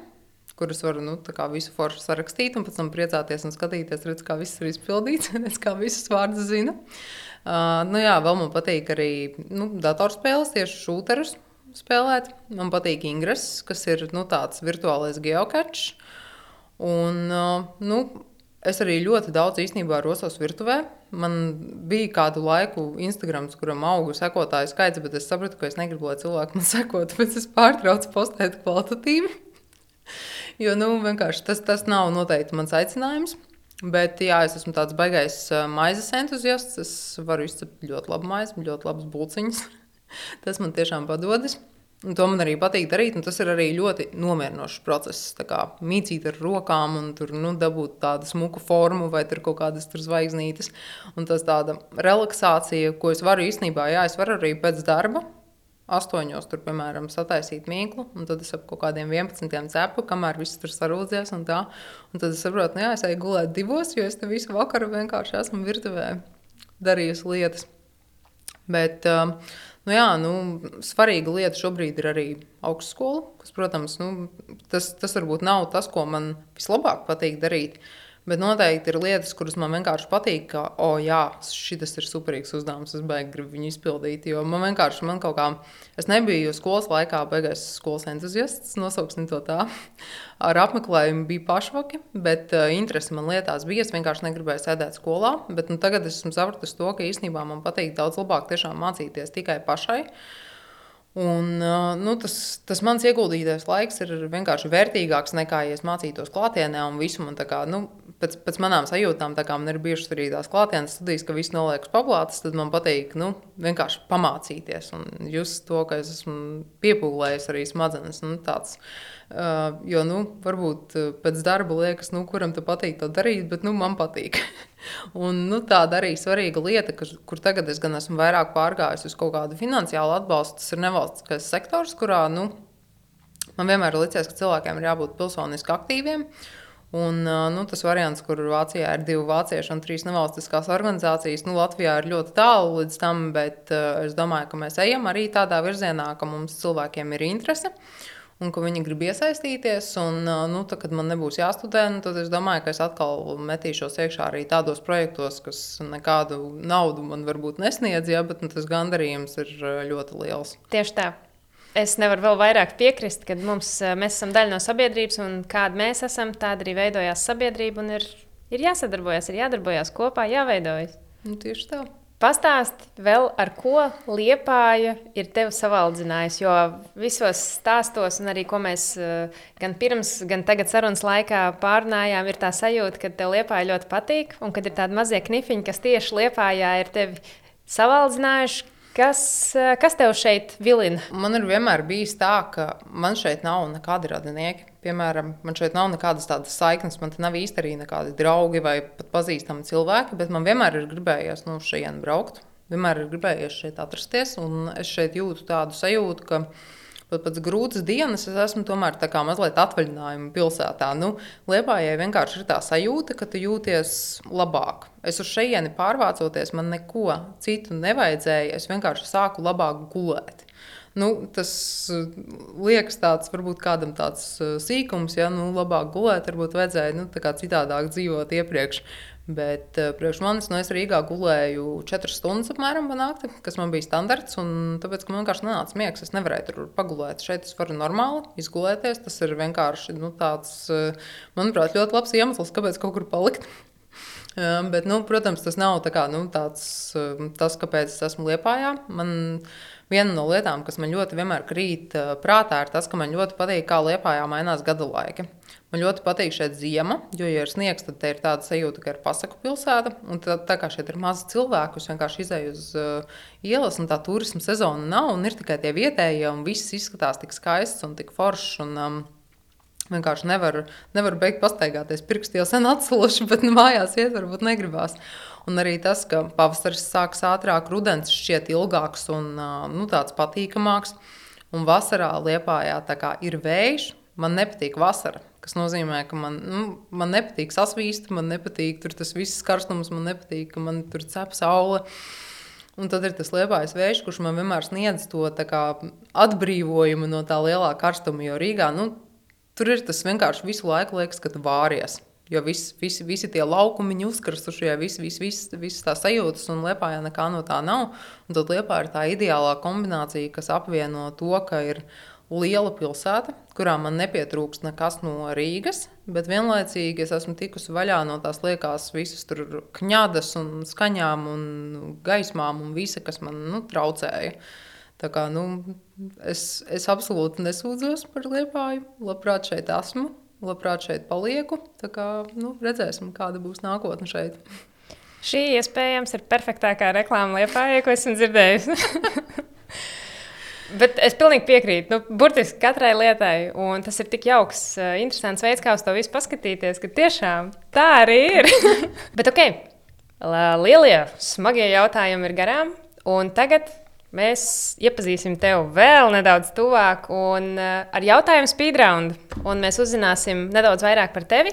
Kuras 0.57 0.79
varu 0.81 1.03
nu, 1.03 1.17
visu 1.53 1.73
foršu 1.75 1.99
sarakstīt, 2.01 2.55
un 2.57 2.63
pēc 2.65 2.79
tam 2.79 2.87
priecāties 2.89 3.43
un 3.45 3.53
skatīties, 3.53 4.05
redz, 4.07 4.23
kā 4.25 4.37
viss 4.39 4.57
ir 4.61 4.71
izpildīts, 4.71 5.33
redz, 5.35 5.59
kā 5.61 5.75
visas 5.77 6.07
vārdas 6.09 6.47
zina. 6.49 6.73
Uh, 7.43 7.83
nu, 7.89 7.99
jā, 8.01 8.15
vēl 8.23 8.39
man 8.39 8.49
patīk 8.55 8.89
arī 8.95 9.11
nu, 9.51 9.69
datorspēles, 9.83 10.55
tieši 10.55 10.79
šūterus 10.85 11.35
spēlēt. 11.77 12.31
Man 12.57 12.71
patīk 12.73 13.05
Ingress, 13.05 13.59
kas 13.67 13.85
ir 13.91 14.07
nu, 14.15 14.23
tāds 14.29 14.63
virtuālais 14.65 15.19
geocache. 15.21 15.93
Un, 16.81 17.21
uh, 17.27 17.69
nu, 17.83 18.01
Es 18.65 18.81
arī 18.81 18.97
ļoti 19.05 19.31
daudz 19.35 19.61
īstenībā 19.61 19.99
rosos 20.01 20.39
virtuvē. 20.41 20.79
Man 21.13 21.35
bija 21.87 22.09
kādu 22.15 22.41
laiku 22.43 22.87
Instagram, 22.99 23.47
kuram 23.59 23.85
auga 23.87 24.15
sekotāju 24.17 24.71
skaits, 24.71 25.01
bet 25.03 25.13
es 25.19 25.27
sapratu, 25.29 25.59
ka 25.59 25.69
es 25.69 25.77
negribu, 25.77 26.09
lai 26.09 26.17
cilvēki 26.19 26.57
man 26.57 26.65
sekotu, 26.73 27.11
tāpēc 27.13 27.37
es 27.37 27.49
pārtraucu 27.53 28.11
postēt 28.15 28.57
kvalitatīvi. 28.63 29.29
jo 30.65 30.73
nu, 30.79 30.89
tas, 31.21 31.61
tas 31.69 31.85
nav 31.87 32.09
noteikti 32.15 32.57
mans 32.57 32.73
aicinājums. 32.75 33.37
Bet 33.85 34.23
jā, 34.25 34.39
es 34.47 34.55
esmu 34.57 34.73
tāds 34.73 34.95
baisais 34.97 35.37
maizes 35.69 36.09
entuziasts. 36.17 36.79
Es 36.81 36.91
varu 37.21 37.45
izcept 37.45 37.85
ļoti 37.85 38.09
labu 38.09 38.29
maizi, 38.31 38.57
ļoti 38.57 38.89
labas 38.89 39.05
būciņas. 39.13 39.59
tas 40.43 40.61
man 40.63 40.73
tiešām 40.73 41.05
padodas. 41.09 41.59
Un 42.05 42.13
to 42.13 42.27
man 42.29 42.43
arī 42.43 42.51
patīk 42.61 42.83
darīt, 42.91 43.15
un 43.17 43.23
tas 43.25 43.39
ir 43.41 43.49
arī 43.49 43.71
ļoti 43.73 44.11
nomierinošs 44.21 44.83
process. 44.85 45.31
Kā 45.49 45.63
mīcīt 45.81 46.27
ar 46.29 46.35
rokām, 46.37 46.93
un 46.99 47.07
tur 47.17 47.31
nu, 47.33 47.55
dabūt 47.57 47.95
tādu 48.03 48.27
smuku 48.29 48.61
formu, 48.61 49.07
vai 49.09 49.23
tur 49.25 49.41
kaut 49.45 49.57
kādas 49.63 49.89
tur 49.89 50.03
zvaigznītes. 50.05 50.69
Un 51.17 51.25
tas 51.25 51.41
tāda 51.47 51.79
relaksācija, 51.97 52.91
ko 53.01 53.09
es 53.15 53.23
varu 53.25 53.47
īstenībā, 53.47 53.87
jā, 53.95 54.03
es 54.05 54.17
varu 54.19 54.35
arī 54.37 54.53
pēc 54.61 54.83
darba. 54.85 55.23
Astoņos 55.97 56.45
tur, 56.51 56.59
piemēram, 56.65 57.07
sataisīt 57.09 57.65
mīklu, 57.71 58.05
un 58.13 58.27
tad 58.29 58.43
es 58.43 58.53
ap 58.53 58.67
kaut 58.69 58.81
kādiem 58.83 59.09
11 59.15 59.71
cepu, 59.71 60.03
kamēr 60.05 60.37
viss 60.37 60.59
tur 60.61 60.69
sarūdzies. 60.73 61.31
Un, 61.33 61.47
tā. 61.47 61.63
un 62.11 62.21
tad 62.21 62.35
es 62.35 62.43
saprotu, 62.45 62.75
ka 62.75 62.83
nu 62.83 62.91
es 62.91 63.05
eju 63.07 63.17
gulēt 63.23 63.55
divos, 63.55 63.95
jo 63.97 64.05
es 64.05 64.19
te 64.19 64.29
visu 64.29 64.53
vakaru 64.53 64.91
vienkārši 64.91 65.39
esmu 65.39 65.63
virtuvē 65.65 66.11
darījusi 66.83 67.31
lietas. 67.31 67.65
Bet, 68.67 69.07
uh, 69.07 69.31
Nu, 69.87 69.93
jā, 69.95 70.07
nu, 70.19 70.31
svarīga 70.83 71.31
lieta 71.31 71.55
šobrīd 71.55 72.01
ir 72.01 72.07
arī 72.09 72.25
augstskola, 72.67 73.21
kas, 73.39 73.53
protams, 73.55 73.93
nu, 74.01 74.27
tas, 74.67 74.89
tas 74.99 75.15
varbūt 75.15 75.45
nav 75.47 75.69
tas, 75.71 75.87
ko 75.87 76.03
man 76.03 76.33
vislabāk 76.57 77.05
patīk 77.07 77.37
darīt. 77.39 77.77
Bet 78.27 78.41
noteikti 78.43 78.91
ir 78.91 78.97
lietas, 78.99 79.29
kuras 79.39 79.55
man 79.55 79.71
vienkārši 79.71 80.09
patīk, 80.11 80.49
ka, 80.51 80.65
oh, 80.83 80.97
jā, 80.99 81.21
šis 81.47 81.93
ir 82.01 82.07
superīgs 82.09 82.51
uzdevums, 82.57 82.91
es 82.97 83.03
beigās 83.07 83.31
gribu 83.31 83.53
viņu 83.55 83.69
izpildīt. 83.71 84.25
Jo 84.27 84.41
man 84.43 84.65
vienkārši, 84.65 85.05
man 85.07 85.21
kaut 85.23 85.37
kā, 85.37 85.45
es 85.95 86.09
nebiju 86.11 86.51
skolas 86.55 86.89
laikā 86.91 87.21
beigās 87.31 87.63
skolas 87.77 88.03
entuziasts, 88.11 88.75
nosauksim 88.81 89.29
to 89.31 89.39
tā. 89.47 89.61
Ar 90.43 90.59
apmeklējumu 90.65 91.23
bija 91.29 91.45
pašvaki, 91.47 92.01
bet 92.27 92.51
uh, 92.51 92.67
interese 92.75 93.15
man 93.15 93.31
lietās 93.31 93.63
bija. 93.69 93.85
Es 93.87 93.93
vienkārši 93.95 94.27
negribēju 94.27 94.65
sēdēt 94.65 94.99
skolā. 94.99 95.37
Bet 95.47 95.71
nu, 95.71 95.79
tagad 95.79 96.03
es 96.03 96.19
esmu 96.19 96.33
sapratusi 96.35 96.75
to, 96.81 96.91
ka 96.99 97.07
īstenībā 97.07 97.47
man 97.47 97.63
patīk 97.63 97.95
daudz 97.95 98.19
labāk 98.19 98.51
mācīties 98.51 99.31
tikai 99.39 99.61
pašai. 99.63 100.01
Un, 101.17 101.57
nu, 101.97 102.13
tas, 102.21 102.33
tas 102.69 102.83
mans 102.85 103.01
ieguldītais 103.07 103.63
laiks 103.65 104.03
ir 104.05 104.11
vienkārši 104.29 104.69
vērtīgāks 104.69 105.33
nekā, 105.33 105.63
ja 105.65 105.73
es 105.73 105.81
mācītos 105.87 106.29
klātienē 106.29 106.83
un 106.91 106.99
visu 107.01 107.23
man 107.25 107.33
tā 107.39 107.47
kā. 107.49 107.63
Nu, 107.65 107.87
Pēc, 108.17 108.33
pēc 108.41 108.55
manām 108.57 108.87
sajūtām, 108.89 109.35
tā 109.37 109.43
kā 109.45 109.53
man 109.61 109.69
ir 109.69 109.77
bijušas 109.77 110.09
arī 110.15 110.23
tās 110.33 110.47
klātienes 110.49 110.95
studijas, 110.97 111.21
ka 111.27 111.35
viss 111.37 111.51
noliekas 111.53 111.91
paplātes, 111.93 112.39
tad 112.41 112.55
man 112.57 112.71
patīk 112.73 113.13
nu, 113.19 113.27
vienkārši 113.61 114.01
pamācīties 114.09 114.89
un 114.97 115.29
just 115.29 115.67
to, 115.67 115.83
ka 115.85 115.99
es 116.01 116.09
esmu 116.15 116.63
piepūlējis 116.81 117.45
arī 117.53 117.61
smadzenes. 117.69 118.23
Nu, 118.25 118.39
tāds, 118.41 118.79
uh, 119.29 119.77
jo, 119.85 120.01
nu, 120.09 120.23
varbūt 120.41 120.97
pēc 121.21 121.45
darba 121.45 121.77
liekas, 121.83 122.09
nu, 122.15 122.25
kuram 122.25 122.57
te 122.57 122.65
patīk 122.65 122.97
to 123.03 123.13
darīt, 123.13 123.45
bet 123.53 123.67
nu, 123.67 123.75
man 123.77 123.93
patīk. 124.01 124.41
Un, 125.27 125.45
nu, 125.51 125.61
tāda 125.69 126.01
arī 126.01 126.15
svarīga 126.17 126.61
lieta, 126.65 126.97
ka, 126.97 127.05
kur 127.29 127.41
tagad 127.43 127.69
es 127.69 127.77
gan 127.83 128.01
esmu 128.01 128.17
vairāk 128.17 128.55
pārgājis 128.57 129.11
uz 129.11 129.17
kaut 129.19 129.35
kādu 129.37 129.61
finansiālu 129.61 130.17
atbalstu, 130.17 130.63
tas 130.63 130.73
ir 130.73 130.87
nevalstiskais 130.89 131.53
sektors, 131.53 131.93
kurā 131.97 132.25
nu, 132.33 132.49
man 133.59 133.69
vienmēr 133.69 133.93
ir 133.93 134.07
licies, 134.07 134.29
ka 134.29 134.41
cilvēkiem 134.41 134.81
ir 134.81 134.89
jābūt 134.89 135.19
pilsoniski 135.21 135.75
aktīviem. 135.75 136.31
Un, 136.95 137.23
nu, 137.51 137.63
tas 137.67 137.81
variants, 137.83 138.21
kur 138.23 138.39
Vācijā 138.47 138.93
ir 138.95 139.01
divi 139.03 139.25
vācieši 139.27 139.73
un 139.75 139.81
trīs 139.83 140.05
nevalstiskās 140.07 140.69
organizācijas, 140.71 141.43
nu, 141.43 141.57
Latvijā 141.57 141.97
ir 141.99 142.07
ļoti 142.13 142.31
tālu 142.37 142.77
līdz 142.77 142.99
tam, 143.01 143.25
bet 143.35 143.73
uh, 143.75 144.05
es 144.05 144.15
domāju, 144.15 144.47
ka 144.53 144.59
mēs 144.61 144.79
ejam 144.79 145.09
arī 145.11 145.25
tādā 145.33 145.59
virzienā, 145.65 146.13
ka 146.15 146.29
mums 146.29 146.55
cilvēkiem 146.61 147.11
ir 147.17 147.27
interese. 147.27 147.73
Un 148.37 148.51
ka 148.53 148.61
viņi 148.61 148.83
grib 148.85 149.01
iesaistīties. 149.01 149.89
Un, 149.97 150.19
nu, 150.53 150.61
tad, 150.69 150.77
kad 150.83 150.91
man 150.93 151.09
nebūs 151.09 151.39
jāstudē, 151.41 151.87
nu, 151.89 152.03
tad 152.05 152.21
es 152.21 152.29
domāju, 152.29 152.67
ka 152.67 152.75
es 152.75 152.79
atkal 152.85 153.33
metīšos 153.41 153.97
iekšā 154.05 154.29
arī 154.29 154.45
tādos 154.47 154.79
projektos, 154.85 155.41
kas 155.43 155.61
nekādu 155.81 156.43
naudu 156.61 157.03
man 157.09 157.25
varbūt 157.27 157.57
nesniedz, 157.63 158.13
ja, 158.13 158.21
bet 158.21 158.45
nu, 158.45 158.53
tas 158.53 158.69
gandarījums 158.69 159.39
ir 159.41 159.55
ļoti 159.89 160.21
liels. 160.21 160.53
Tieši 160.69 161.01
tā. 161.01 161.15
Es 161.77 161.93
nevaru 162.01 162.23
vēl 162.23 162.39
vairāk 162.39 162.73
piekrist, 162.79 163.21
ka 163.27 163.35
mums, 163.37 163.69
mēs 163.99 164.15
esam 164.17 164.31
daļa 164.33 164.55
no 164.55 164.57
sabiedrības, 164.63 165.19
un 165.21 165.37
kāda 165.49 165.77
mēs 165.77 166.01
esam, 166.07 166.31
tāda 166.33 166.65
arī 166.65 166.73
veidojās 166.79 167.27
sabiedrība. 167.27 167.85
Ir, 167.99 168.07
ir 168.49 168.65
jāsadarbojas, 168.65 169.29
ir 169.29 169.43
jādarbojas 169.43 169.93
kopā, 169.93 170.25
jāveidojas. 170.31 170.97
Nu, 171.27 171.37
tieši 171.37 171.69
tā. 171.69 171.85
Pastāsti 172.17 173.03
vēl, 173.05 173.27
ar 173.37 173.51
ko 173.53 173.83
liepāja 174.09 174.95
ir 175.13 175.27
tevi 175.35 175.53
savaldzinājusi. 175.53 176.39
Jo 176.41 176.53
visos 176.97 177.43
stāstos, 177.59 178.17
un 178.23 178.31
arī 178.31 178.41
ko 178.49 178.57
mēs 178.63 178.87
eh, 178.97 179.43
gan 179.61 179.75
pirms, 179.77 180.15
gan 180.25 180.41
tagad 180.47 180.71
sarunas 180.71 181.05
laikā 181.05 181.43
pārnājām, 181.61 182.25
ir 182.25 182.39
tā 182.41 182.49
sajūta, 182.57 183.03
ka 183.03 183.11
tev 183.19 183.35
liepāja 183.35 183.69
ļoti 183.69 183.89
patīk, 183.91 184.33
un 184.41 184.55
kad 184.55 184.65
ir 184.65 184.73
tādi 184.79 184.97
mazie 184.97 185.21
knifiņi, 185.29 185.67
kas 185.67 185.83
tieši 185.83 186.17
liepājā 186.23 186.73
ir 186.81 186.89
tevi 186.95 187.21
savaldzinājuši. 187.69 188.65
Kas, 188.97 189.19
kas 189.77 189.93
tev 189.93 190.15
šeit 190.17 190.55
vilina? 190.57 191.03
Man 191.13 191.37
ir 191.37 191.43
vienmēr 191.45 191.83
bijis 191.85 192.15
tā, 192.17 192.31
ka 192.49 192.63
man 192.89 193.13
šeit 193.19 193.43
nav 193.45 193.67
nekādi 193.69 194.09
radinieki. 194.09 194.65
Piemēram, 194.81 195.35
man 195.45 195.57
šeit 195.59 195.75
nav 195.77 195.91
nekādas 195.91 196.25
tādas 196.25 196.55
saiknes, 196.57 196.97
man 196.97 197.13
te 197.13 197.21
nav 197.21 197.37
īsti 197.37 197.61
arī 197.61 197.75
nekādi 197.77 198.15
draugi 198.17 198.63
vai 198.65 198.79
pat 198.81 199.11
pazīstami 199.13 199.67
cilvēki, 199.69 200.17
bet 200.17 200.33
man 200.33 200.47
vienmēr 200.47 200.79
ir 200.79 200.89
gribējies 200.89 201.45
no 201.45 201.59
nu, 201.59 201.65
šejienes 201.67 202.01
braukt. 202.01 202.41
Vienmēr 202.73 203.03
ir 203.03 203.11
gribējies 203.11 203.59
šeit 203.61 203.77
atrasties, 203.83 204.33
un 204.41 204.71
es 204.73 204.89
šeit 204.89 205.19
jūtu 205.19 205.45
tādu 205.45 205.77
sajūtu, 205.77 206.25
ka 206.31 206.41
pat 207.11 207.23
pēc 207.25 207.39
grūtas 207.43 207.85
dienas 207.87 208.27
es 208.27 208.37
esmu 208.47 208.65
tomēr 208.67 208.97
tā 208.99 209.09
kā 209.11 209.23
mazliet 209.27 209.59
atvaļinājuma 209.61 210.31
pilsētā. 210.35 210.91
Nu, 210.99 211.13
Liepājai 211.49 211.95
vienkārši 212.01 212.41
ir 212.41 212.47
tā 212.49 212.59
sajūta, 212.63 213.15
ka 213.19 213.27
tu 213.31 213.41
jūties 213.41 213.93
labāk. 214.27 214.89
Es 215.07 215.21
uz 215.23 215.29
šejieni 215.31 215.71
pārvācoties, 215.77 216.53
man 216.57 216.73
neko 216.73 217.07
citu 217.43 217.77
nevajadzēja. 217.77 218.57
Es 218.59 218.67
vienkārši 218.71 219.07
sāku 219.07 219.45
labāk 219.45 219.87
gulēt. 219.93 220.43
Nu, 220.97 221.11
tas 221.29 221.51
uh, 221.93 222.07
liekas 222.65 222.97
tāds, 222.97 223.29
varbūt 223.29 223.59
kādam 223.61 223.91
tāds 223.97 224.23
uh, 224.41 224.55
sīkums, 224.61 225.13
ja 225.19 225.27
nu, 225.29 225.51
labāk 225.53 225.91
gulēt, 225.93 226.25
varbūt 226.31 226.57
vajadzēja 226.57 226.95
nu, 226.97 227.05
citādāk 227.13 227.91
dzīvot 227.93 228.33
iepriekš. 228.39 228.81
Bet 229.27 229.75
uh, 229.75 229.89
priekš 229.99 230.21
manis, 230.23 230.45
nu, 230.47 230.55
es 230.61 230.69
Rīgā 230.71 231.01
gulēju 231.09 231.81
4 231.89 232.13
stundas 232.15 232.53
apmēram 232.53 232.85
panākti, 232.87 233.27
kas 233.43 233.57
man 233.59 233.73
bija 233.73 233.83
standarts. 233.83 234.37
Tāpēc, 234.39 235.03
man 235.09 235.19
vienkārši 235.19 235.43
nenāca 235.43 235.79
miegs, 235.79 236.05
es 236.05 236.13
nevarēju 236.15 236.45
tur 236.47 236.69
pagulēt. 236.77 237.25
Šeit 237.27 237.43
es 237.43 237.57
varu 237.59 237.75
normāli 237.75 238.23
izgulēties. 238.39 239.01
Tas 239.03 239.19
ir 239.27 239.35
vienkārši 239.35 239.97
nu, 239.99 240.13
tāds, 240.15 240.53
manuprāt, 241.35 241.75
ļoti 241.75 241.97
labs 241.97 242.15
iemesls, 242.15 242.53
kāpēc 242.55 242.79
kaut 242.79 242.95
kur 242.95 243.07
palikt. 243.11 243.43
Bet, 244.71 244.85
nu, 244.87 245.01
protams, 245.09 245.41
tas 245.43 245.57
nav 245.59 245.79
tā 245.83 245.91
kā, 245.91 246.05
nu, 246.13 246.21
tāds, 246.31 246.63
tas, 247.39 247.57
kāpēc 247.59 247.89
es 247.89 248.03
esmu 248.07 248.29
Liepājā. 248.29 248.75
Man 248.87 249.09
viena 249.91 250.13
no 250.13 250.27
lietām, 250.29 250.63
kas 250.63 250.77
man 250.79 250.93
ļoti 250.93 251.17
vienmēr 251.17 251.43
krīt 251.49 251.97
prātā, 252.23 252.61
ir 252.63 252.71
tas, 252.71 252.87
ka 252.87 252.99
man 253.01 253.15
ļoti 253.17 253.35
patīk, 253.39 253.65
kā 253.67 253.81
Liepājā 253.89 254.29
mainās 254.29 254.63
gadu 254.67 254.87
laiki. 254.93 255.27
Man 255.67 255.81
ļoti 255.81 256.03
patīk 256.05 256.31
šeit 256.31 256.53
zima, 256.55 257.01
jo, 257.19 257.27
ja 257.27 257.41
ir 257.43 257.49
sniegs, 257.51 257.83
tad 257.83 258.03
ir 258.07 258.21
tāda 258.23 258.45
sajūta, 258.45 258.79
ka 258.79 258.93
ir 258.93 259.01
pasaku 259.03 259.35
pilsēta. 259.43 259.91
Un 260.07 260.21
tā, 260.23 260.37
tā 260.47 260.55
kā 260.61 260.69
šeit 260.71 260.87
ir 260.93 260.99
maz 261.01 261.25
cilvēku, 261.27 261.81
es 261.81 261.89
vienkārši 261.91 262.23
izēju 262.23 262.53
uz 262.53 262.69
uh, 262.79 263.17
ielas, 263.43 263.75
un 263.83 263.89
tā 263.91 263.97
turisma 264.05 264.39
sezona 264.45 264.87
nav, 264.87 265.11
un 265.17 265.27
ir 265.27 265.35
tikai 265.35 265.57
tie 265.59 265.73
vietējie, 265.75 266.23
un 266.31 266.45
viss 266.47 266.71
izskatās 266.77 267.19
tik 267.19 267.35
skaists 267.35 267.83
un 267.83 267.97
tik 267.99 268.15
foršs. 268.15 268.57
Un, 268.63 268.73
um, 268.79 269.05
Vienkārši 269.87 270.27
nevaru 270.27 270.65
nevar 270.97 271.15
beigt 271.15 271.37
pastaigāties. 271.39 272.01
Pirksti 272.03 272.41
jau 272.41 272.43
sen 272.47 272.67
atsaluši, 272.67 273.23
bet 273.29 273.45
nu, 273.45 273.53
mājās 273.55 273.93
iet 273.95 274.11
varbūt 274.15 274.43
negribās. 274.43 274.97
Un 275.47 275.61
arī 275.61 275.77
tas, 275.79 276.01
ka 276.11 276.25
pavasaris 276.35 276.83
sākas 276.91 277.23
ātrāk, 277.23 277.69
rudens 277.71 278.11
šķiet 278.11 278.51
ilgāks 278.51 279.07
un 279.15 279.29
nu, 279.71 279.87
tāds 279.87 280.15
patīkamāks. 280.17 280.91
Un 281.55 281.63
vasarā 281.67 282.11
liepājā 282.19 282.81
ir 283.23 283.39
vējš. 283.39 283.93
Man 284.19 284.35
nepatīk 284.35 284.75
vasara, 284.81 285.21
kas 285.47 285.57
nozīmē, 285.57 286.03
ka 286.09 286.19
man, 286.19 286.37
nu, 286.43 286.67
man 286.91 287.15
nepatīk 287.15 287.55
sasvīst, 287.55 288.11
man 288.13 288.29
nepatīk 288.29 288.83
tas 288.83 289.15
viss 289.15 289.41
karstums, 289.47 289.89
man 289.95 290.05
nepatīk, 290.11 290.51
ka 290.53 290.63
man 290.63 290.83
tur 290.91 291.07
cep 291.07 291.33
saule. 291.37 291.85
Un 292.77 292.91
tad 292.93 293.07
ir 293.07 293.15
tas 293.17 293.31
liepais 293.33 293.71
vējš, 293.73 294.03
kurš 294.05 294.21
man 294.21 294.37
vienmēr 294.37 294.67
sniedz 294.67 295.07
to 295.09 295.25
kā, 295.49 295.63
atbrīvojumu 296.13 297.09
no 297.09 297.23
tā 297.25 297.39
lielā 297.41 297.71
karstuma. 297.79 298.27
Jo 298.27 298.35
Rīgā 298.37 298.69
nu, 298.75 298.91
Tur 299.57 299.71
ir 299.73 299.81
tas 299.81 300.03
vienkārši 300.05 300.45
visu 300.45 300.67
laiku 300.69 300.99
liekas, 300.99 301.17
ka 301.17 301.31
tu 301.33 301.39
vāries. 301.41 301.95
Jo 302.29 302.43
vis, 302.45 302.67
visi, 302.77 303.01
visi 303.07 303.29
tie 303.33 303.41
laukumi 303.41 304.05
uzkarstušie, 304.05 304.69
visi, 304.77 305.01
visi, 305.01 305.21
visi, 305.23 305.57
visi 305.57 305.81
tās 305.81 306.03
sajūtas, 306.03 306.43
un 306.53 306.61
liepā 306.67 306.91
jau 306.93 306.99
nekā 307.01 307.25
no 307.33 307.39
tā 307.47 307.57
nav. 307.65 307.95
Un 308.29 308.37
tad 308.37 308.51
liepā 308.53 308.83
ir 308.83 308.91
tā 308.93 309.07
ideālā 309.15 309.55
kombinācija, 309.63 310.29
kas 310.35 310.51
apvieno 310.53 311.07
to, 311.17 311.31
ka 311.49 311.63
ir 311.65 311.81
liela 312.33 312.71
pilsēta, 312.75 313.33
kurā 313.55 313.77
man 313.79 313.97
nepietrūkst 314.01 314.65
nekas 314.65 314.99
no 315.03 315.29
Rīgas, 315.37 315.85
bet 316.11 316.27
vienlaicīgi 316.29 317.05
es 317.05 317.13
esmu 317.15 317.37
tikusi 317.39 317.73
vaļā 317.75 318.01
no 318.07 318.17
tās 318.23 318.41
liekas 318.43 318.89
visas 318.95 319.23
tur 319.29 319.61
kņādas 319.77 320.33
un 320.41 320.51
skaņām 320.67 321.27
un 321.31 321.43
gaismām 322.05 322.61
un 322.65 322.73
visa, 322.75 323.03
kas 323.03 323.21
man 323.23 323.39
nu, 323.51 323.63
traucēja. 323.71 324.35
Tā 324.97 325.11
kā, 325.13 325.27
nu, 325.29 325.75
es, 326.25 326.63
es 326.73 326.87
absolūti 326.89 327.45
nesūdzos 327.45 328.07
par 328.13 328.25
liepāju. 328.25 328.81
Labprāt 329.05 329.51
šeit 329.51 329.69
esmu, 329.69 330.09
labprāt 330.41 330.87
šeit 330.87 331.05
palieku. 331.09 331.59
Tā 331.77 331.91
kā, 331.93 332.07
nu, 332.33 332.55
redzēsim, 332.65 333.13
kāda 333.15 333.41
būs 333.43 333.61
nākotne 333.61 334.09
šeit. 334.09 334.39
Šī 335.27 335.43
iespējams 335.59 336.17
ir 336.17 336.25
perfektākā 336.29 336.89
reklāma 336.97 337.43
liepājai, 337.43 337.83
ko 337.85 337.93
esmu 337.93 338.15
dzirdējusi. 338.17 338.77
Bet 340.81 340.99
es 340.99 341.15
pilnīgi 341.15 341.45
piekrītu. 341.47 341.93
Nu, 341.93 342.17
burtiski 342.19 342.59
katrai 342.59 342.91
lietai, 342.97 343.35
un 343.55 343.85
tas 343.85 343.97
ir 344.03 344.09
tik 344.11 344.27
jauks, 344.27 344.61
uh, 344.81 344.97
interesants 344.99 345.45
veids, 345.45 345.63
kā 345.63 345.77
uz 345.77 345.85
to 345.85 345.95
visu 345.95 346.11
paskatīties, 346.11 346.81
ka 346.83 346.91
tiešām 346.99 347.51
tā 347.75 347.87
arī 348.03 348.21
ir. 348.41 348.51
Bet 349.17 349.31
ok, 349.31 349.43
lielie, 350.63 351.01
smagie 351.23 351.69
jautājumi 351.71 352.27
ir 352.27 352.39
garām, 352.41 352.73
un 353.07 353.31
tagad 353.35 353.71
Mēs 354.15 354.41
iepazīsim 354.79 355.33
tevi 355.35 355.65
vēl 355.75 356.13
nedaudz 356.13 356.53
tuvāk 356.55 357.09
un 357.11 357.57
uh, 357.59 357.83
ar 357.91 358.05
jautājumu 358.07 358.47
speedround. 358.47 359.17
Un 359.43 359.59
mēs 359.59 359.81
uzzināsim 359.83 360.45
nedaudz 360.53 360.85
vairāk 360.85 361.11
par 361.11 361.25
tevi. 361.27 361.51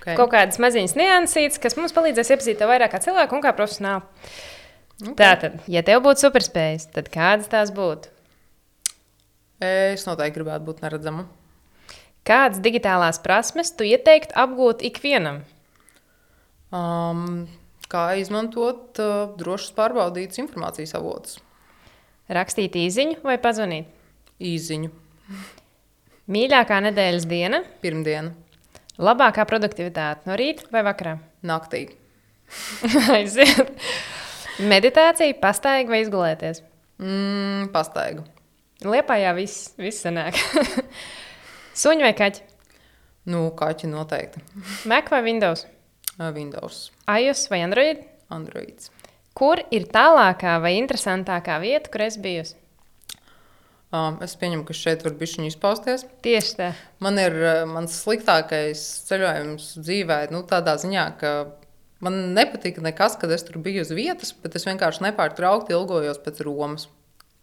Okay. 0.00 0.16
Kaut 0.16 0.32
kādas 0.32 0.58
maziņas 0.62 0.96
niansītas, 0.98 1.60
kas 1.62 1.76
mums 1.78 1.92
palīdzēs 1.94 2.32
iepazīt 2.32 2.58
tevi 2.58 2.72
vairāk 2.72 2.94
kā 2.94 3.02
cilvēku 3.04 3.36
un 3.36 3.44
kā 3.44 3.52
profesionāli. 3.54 4.02
Okay. 5.02 5.14
Tātad, 5.20 5.60
ja 5.70 5.84
tev 5.84 6.00
būtu 6.06 6.24
superspējas, 6.24 6.88
tad 6.96 7.12
kādas 7.12 7.52
tās 7.52 7.70
būtu? 7.76 8.08
Es 9.62 10.06
noteikti 10.08 10.40
gribētu 10.40 10.66
būt 10.66 10.82
neredzama. 10.82 11.28
Kādas 12.26 12.62
digitālās 12.62 13.18
prasmes 13.22 13.72
tu 13.74 13.86
ieteiktu 13.86 14.34
apgūt 14.38 14.82
ikvienam? 14.86 15.42
Um, 16.74 17.46
kā 17.90 18.12
izmantot 18.18 18.98
uh, 19.02 19.32
drošus 19.38 19.74
pārbaudītus 19.76 20.40
informācijas 20.42 20.94
avotus. 20.98 21.40
Rakstīt 22.32 22.78
īsiņu 22.78 23.20
vai 23.26 23.36
pazvanīt? 23.42 23.90
Īsiņu. 24.42 24.90
Mīļākā 26.32 26.78
nedēļas 26.86 27.26
diena? 27.28 27.62
Pirmdiena. 27.82 28.32
Labākā 29.02 29.44
produktivitāte 29.48 30.28
no 30.30 30.36
rīta 30.38 30.68
vai 30.72 30.84
vakarā? 30.86 31.16
Naktī. 31.46 31.86
Aiziet. 33.16 33.74
Meditācija, 34.62 35.34
pastaiga 35.42 35.94
vai 35.94 36.02
izgulēties? 36.04 36.62
Mm, 37.02 37.72
pastaiga. 37.74 38.24
Liepājā 38.88 39.34
viss, 39.36 39.72
viss 39.80 40.04
sanāk. 40.04 40.38
Suņi 41.82 42.04
vai 42.04 42.14
kaķi? 42.16 42.48
Nu, 43.32 43.44
kaķi 43.58 43.90
noteikti. 43.90 44.42
Mac 44.90 45.12
vai 45.12 45.22
Windows? 45.24 45.66
Windows. 46.18 46.90
iOS 47.08 47.46
vai 47.50 47.62
Android? 47.64 48.02
Androids. 48.32 48.90
Kur 49.32 49.62
ir 49.72 49.86
tālākā 49.92 50.58
vai 50.60 50.74
interesantākā 50.76 51.56
vieta, 51.62 51.90
kur 51.92 52.04
es 52.04 52.18
biju? 52.20 52.44
Um, 53.92 54.16
es 54.24 54.34
pieņemu, 54.40 54.64
ka 54.64 54.76
šeit 54.76 55.04
var 55.04 55.14
būt 55.20 55.40
izpausties. 55.46 56.06
Tieši 56.24 56.54
tā. 56.56 56.70
Man 57.04 57.20
ir 57.20 57.36
mans 57.68 57.96
sliktākais 58.04 58.80
ceļojums 59.08 59.74
dzīvē, 59.84 60.18
nu, 60.32 60.40
tādā 60.48 60.78
ziņā, 60.80 61.04
ka 61.20 61.32
man 62.04 62.18
nepatika 62.36 62.84
nekas, 62.84 63.18
kad 63.20 63.32
es 63.32 63.44
tur 63.44 63.60
biju 63.62 63.84
uz 63.84 63.92
vietas, 63.92 64.32
bet 64.32 64.56
es 64.56 64.64
vienkārši 64.68 65.04
nepārtraukti 65.08 65.76
ilgojos 65.76 66.20
pēc 66.24 66.40
Romas. 66.46 66.88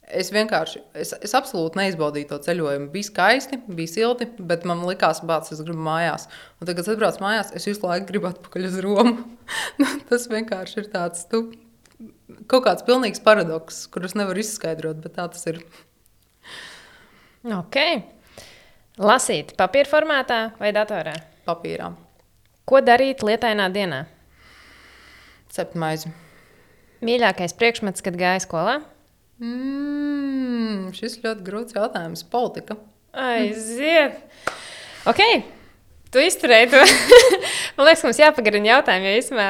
Es 0.10 0.32
vienkārši, 0.34 0.80
es, 0.97 1.12
es 1.22 1.36
absolūti 1.38 1.78
neizbaudīju 1.78 2.32
to 2.32 2.39
ceļojumu. 2.41 2.88
Bija 2.89 3.05
skaisti, 3.12 3.60
bija 3.68 3.91
silti, 3.91 4.26
bet 4.41 4.64
man 4.66 4.82
likās, 4.88 5.22
ka 5.22 5.38
es 5.45 5.62
gribu 5.62 5.84
mājās. 5.86 6.26
Un 6.57 6.66
tagad, 6.66 6.80
kad 6.80 6.88
es 6.88 6.93
atbraucu 6.95 7.22
mājās, 7.22 7.51
es 7.53 7.68
visu 7.70 7.86
laiku 7.86 8.07
gribu 8.10 8.32
atpakaļ 8.32 8.66
uz 8.72 8.80
Romu. 8.86 9.18
Nu, 9.82 9.86
tas 10.10 10.26
vienkārši 10.30 10.82
ir 10.82 10.89
tāds. 10.93 11.24
Tu, 11.30 11.43
kaut 12.49 12.66
kāds 12.66 12.86
pilnīgs 12.86 13.22
paradoks, 13.26 13.84
kurus 13.93 14.18
nevar 14.18 14.38
izskaidrot, 14.41 14.99
bet 15.03 15.18
tā 15.18 15.26
tas 15.30 15.45
ir. 15.49 15.62
Ok. 17.45 17.80
Lasīt 18.99 19.53
papīra 19.57 19.89
formātā 19.89 20.39
vai 20.60 20.74
datorā? 20.76 21.14
Papīrā. 21.45 21.93
Ko 22.70 22.82
darīt 22.86 23.22
lietainā 23.26 23.70
dienā? 23.74 24.03
Cept 25.53 25.78
maizi. 25.80 26.12
Mīļākais 27.05 27.55
priekšmets, 27.57 28.03
kad 28.05 28.18
gāja 28.20 28.41
skolā? 28.43 28.82
Mm, 29.40 30.90
šis 30.96 31.20
ļoti 31.24 31.46
grūts 31.46 31.76
jautājums. 31.78 32.26
Politika. 32.28 32.76
Aiziet! 33.16 34.20
Ok, 35.08 35.22
tu 36.12 36.22
izturēji 36.22 36.74
to. 36.74 36.82
Man 37.78 37.88
liekas, 37.88 38.04
mums 38.06 38.20
jāpagarina 38.20 38.74
jautājumi, 38.74 39.08
jo 39.08 39.22
īstenībā 39.22 39.48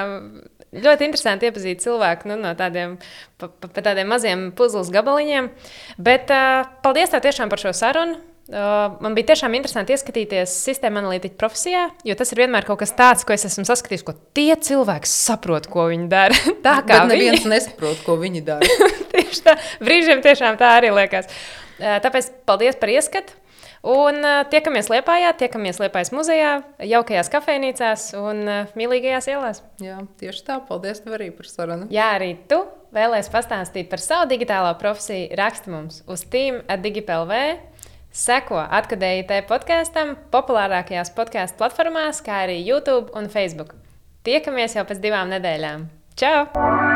ļoti 0.86 1.08
interesanti 1.10 1.50
iepazīt 1.50 1.82
cilvēku 1.82 2.30
nu, 2.30 2.38
no 2.44 2.54
tādiem, 2.58 3.00
pa, 3.42 3.50
pa, 3.50 3.72
pa 3.74 3.84
tādiem 3.90 4.10
maziem 4.12 4.50
puzles 4.56 4.92
gabaliņiem. 4.94 5.50
Bet 5.98 6.30
uh, 6.34 6.70
paldies 6.86 7.10
tev 7.14 7.26
tiešām 7.26 7.50
par 7.50 7.62
šo 7.62 7.74
sarunu. 7.74 8.20
Uh, 8.50 8.96
man 8.98 9.14
bija 9.14 9.28
tiešām 9.30 9.54
interesanti 9.54 9.94
ieskatīties 9.94 10.50
sistēma 10.66 11.04
analītiķa 11.04 11.36
profesijā, 11.38 11.84
jo 12.02 12.16
tas 12.18 12.32
ir 12.34 12.40
vienmēr 12.42 12.66
kaut 12.66 12.80
kas 12.82 12.96
tāds, 12.98 13.22
ko 13.22 13.36
es 13.36 13.46
esmu 13.46 13.62
saskatījis, 13.70 14.02
ko 14.08 14.16
tie 14.34 14.56
cilvēki 14.58 15.06
saprot, 15.12 15.68
ko 15.70 15.86
viņi 15.92 16.08
dara. 16.10 16.40
tā 16.66 16.80
kā 16.82 17.04
Bet 17.04 17.12
neviens 17.12 17.44
viņi... 17.44 17.52
nesaprot, 17.54 18.02
ko 18.08 18.16
viņi 18.18 18.42
dara. 18.48 18.66
Tieši 19.14 19.46
tā, 19.46 19.54
brīžiem 19.86 20.26
tiešām 20.26 20.58
tā 20.58 20.72
arī 20.80 20.90
liekas. 20.98 21.30
Uh, 21.78 22.00
tāpēc 22.02 22.32
paldies 22.50 22.82
par 22.82 22.96
ieskatu. 22.96 23.38
Un 23.86 24.18
uh, 24.18 24.42
tiekamies 24.50 24.90
Lietpājā, 24.96 25.30
tiekamies 25.46 25.78
Lietpājas 25.84 26.10
muzejā, 26.18 26.58
jaukajās 26.90 27.30
kafejnīcās 27.30 28.10
un 28.18 28.42
mīlīgajās 28.74 29.30
ielās. 29.30 29.62
Jā, 29.78 30.02
tieši 30.18 30.46
tā. 30.50 30.58
Paldies 30.66 31.06
tev 31.06 31.22
arī 31.22 31.30
par 31.38 31.54
sarunu. 31.54 31.86
Jā, 31.94 32.16
arī 32.18 32.34
tu 32.50 32.64
vēlēsies 32.98 33.30
pastāstīt 33.30 33.94
par 33.94 34.02
savu 34.02 34.34
digitālo 34.34 34.74
profesiju. 34.82 35.30
Raksti 35.38 35.78
mums 35.78 36.02
uz 36.10 36.26
Team 36.34 36.64
atDigipLV. 36.66 37.69
Seko 38.10 38.58
atkadējot 38.58 39.46
podkāstam, 39.50 40.16
populārākajās 40.34 41.14
podkāstu 41.14 41.62
platformās, 41.62 42.24
kā 42.26 42.44
arī 42.48 42.58
YouTube 42.66 43.14
un 43.14 43.30
Facebook. 43.30 43.76
Tiekamies 44.26 44.76
jau 44.76 44.88
pēc 44.90 45.04
divām 45.04 45.30
nedēļām. 45.36 45.86
Čau! 46.20 46.89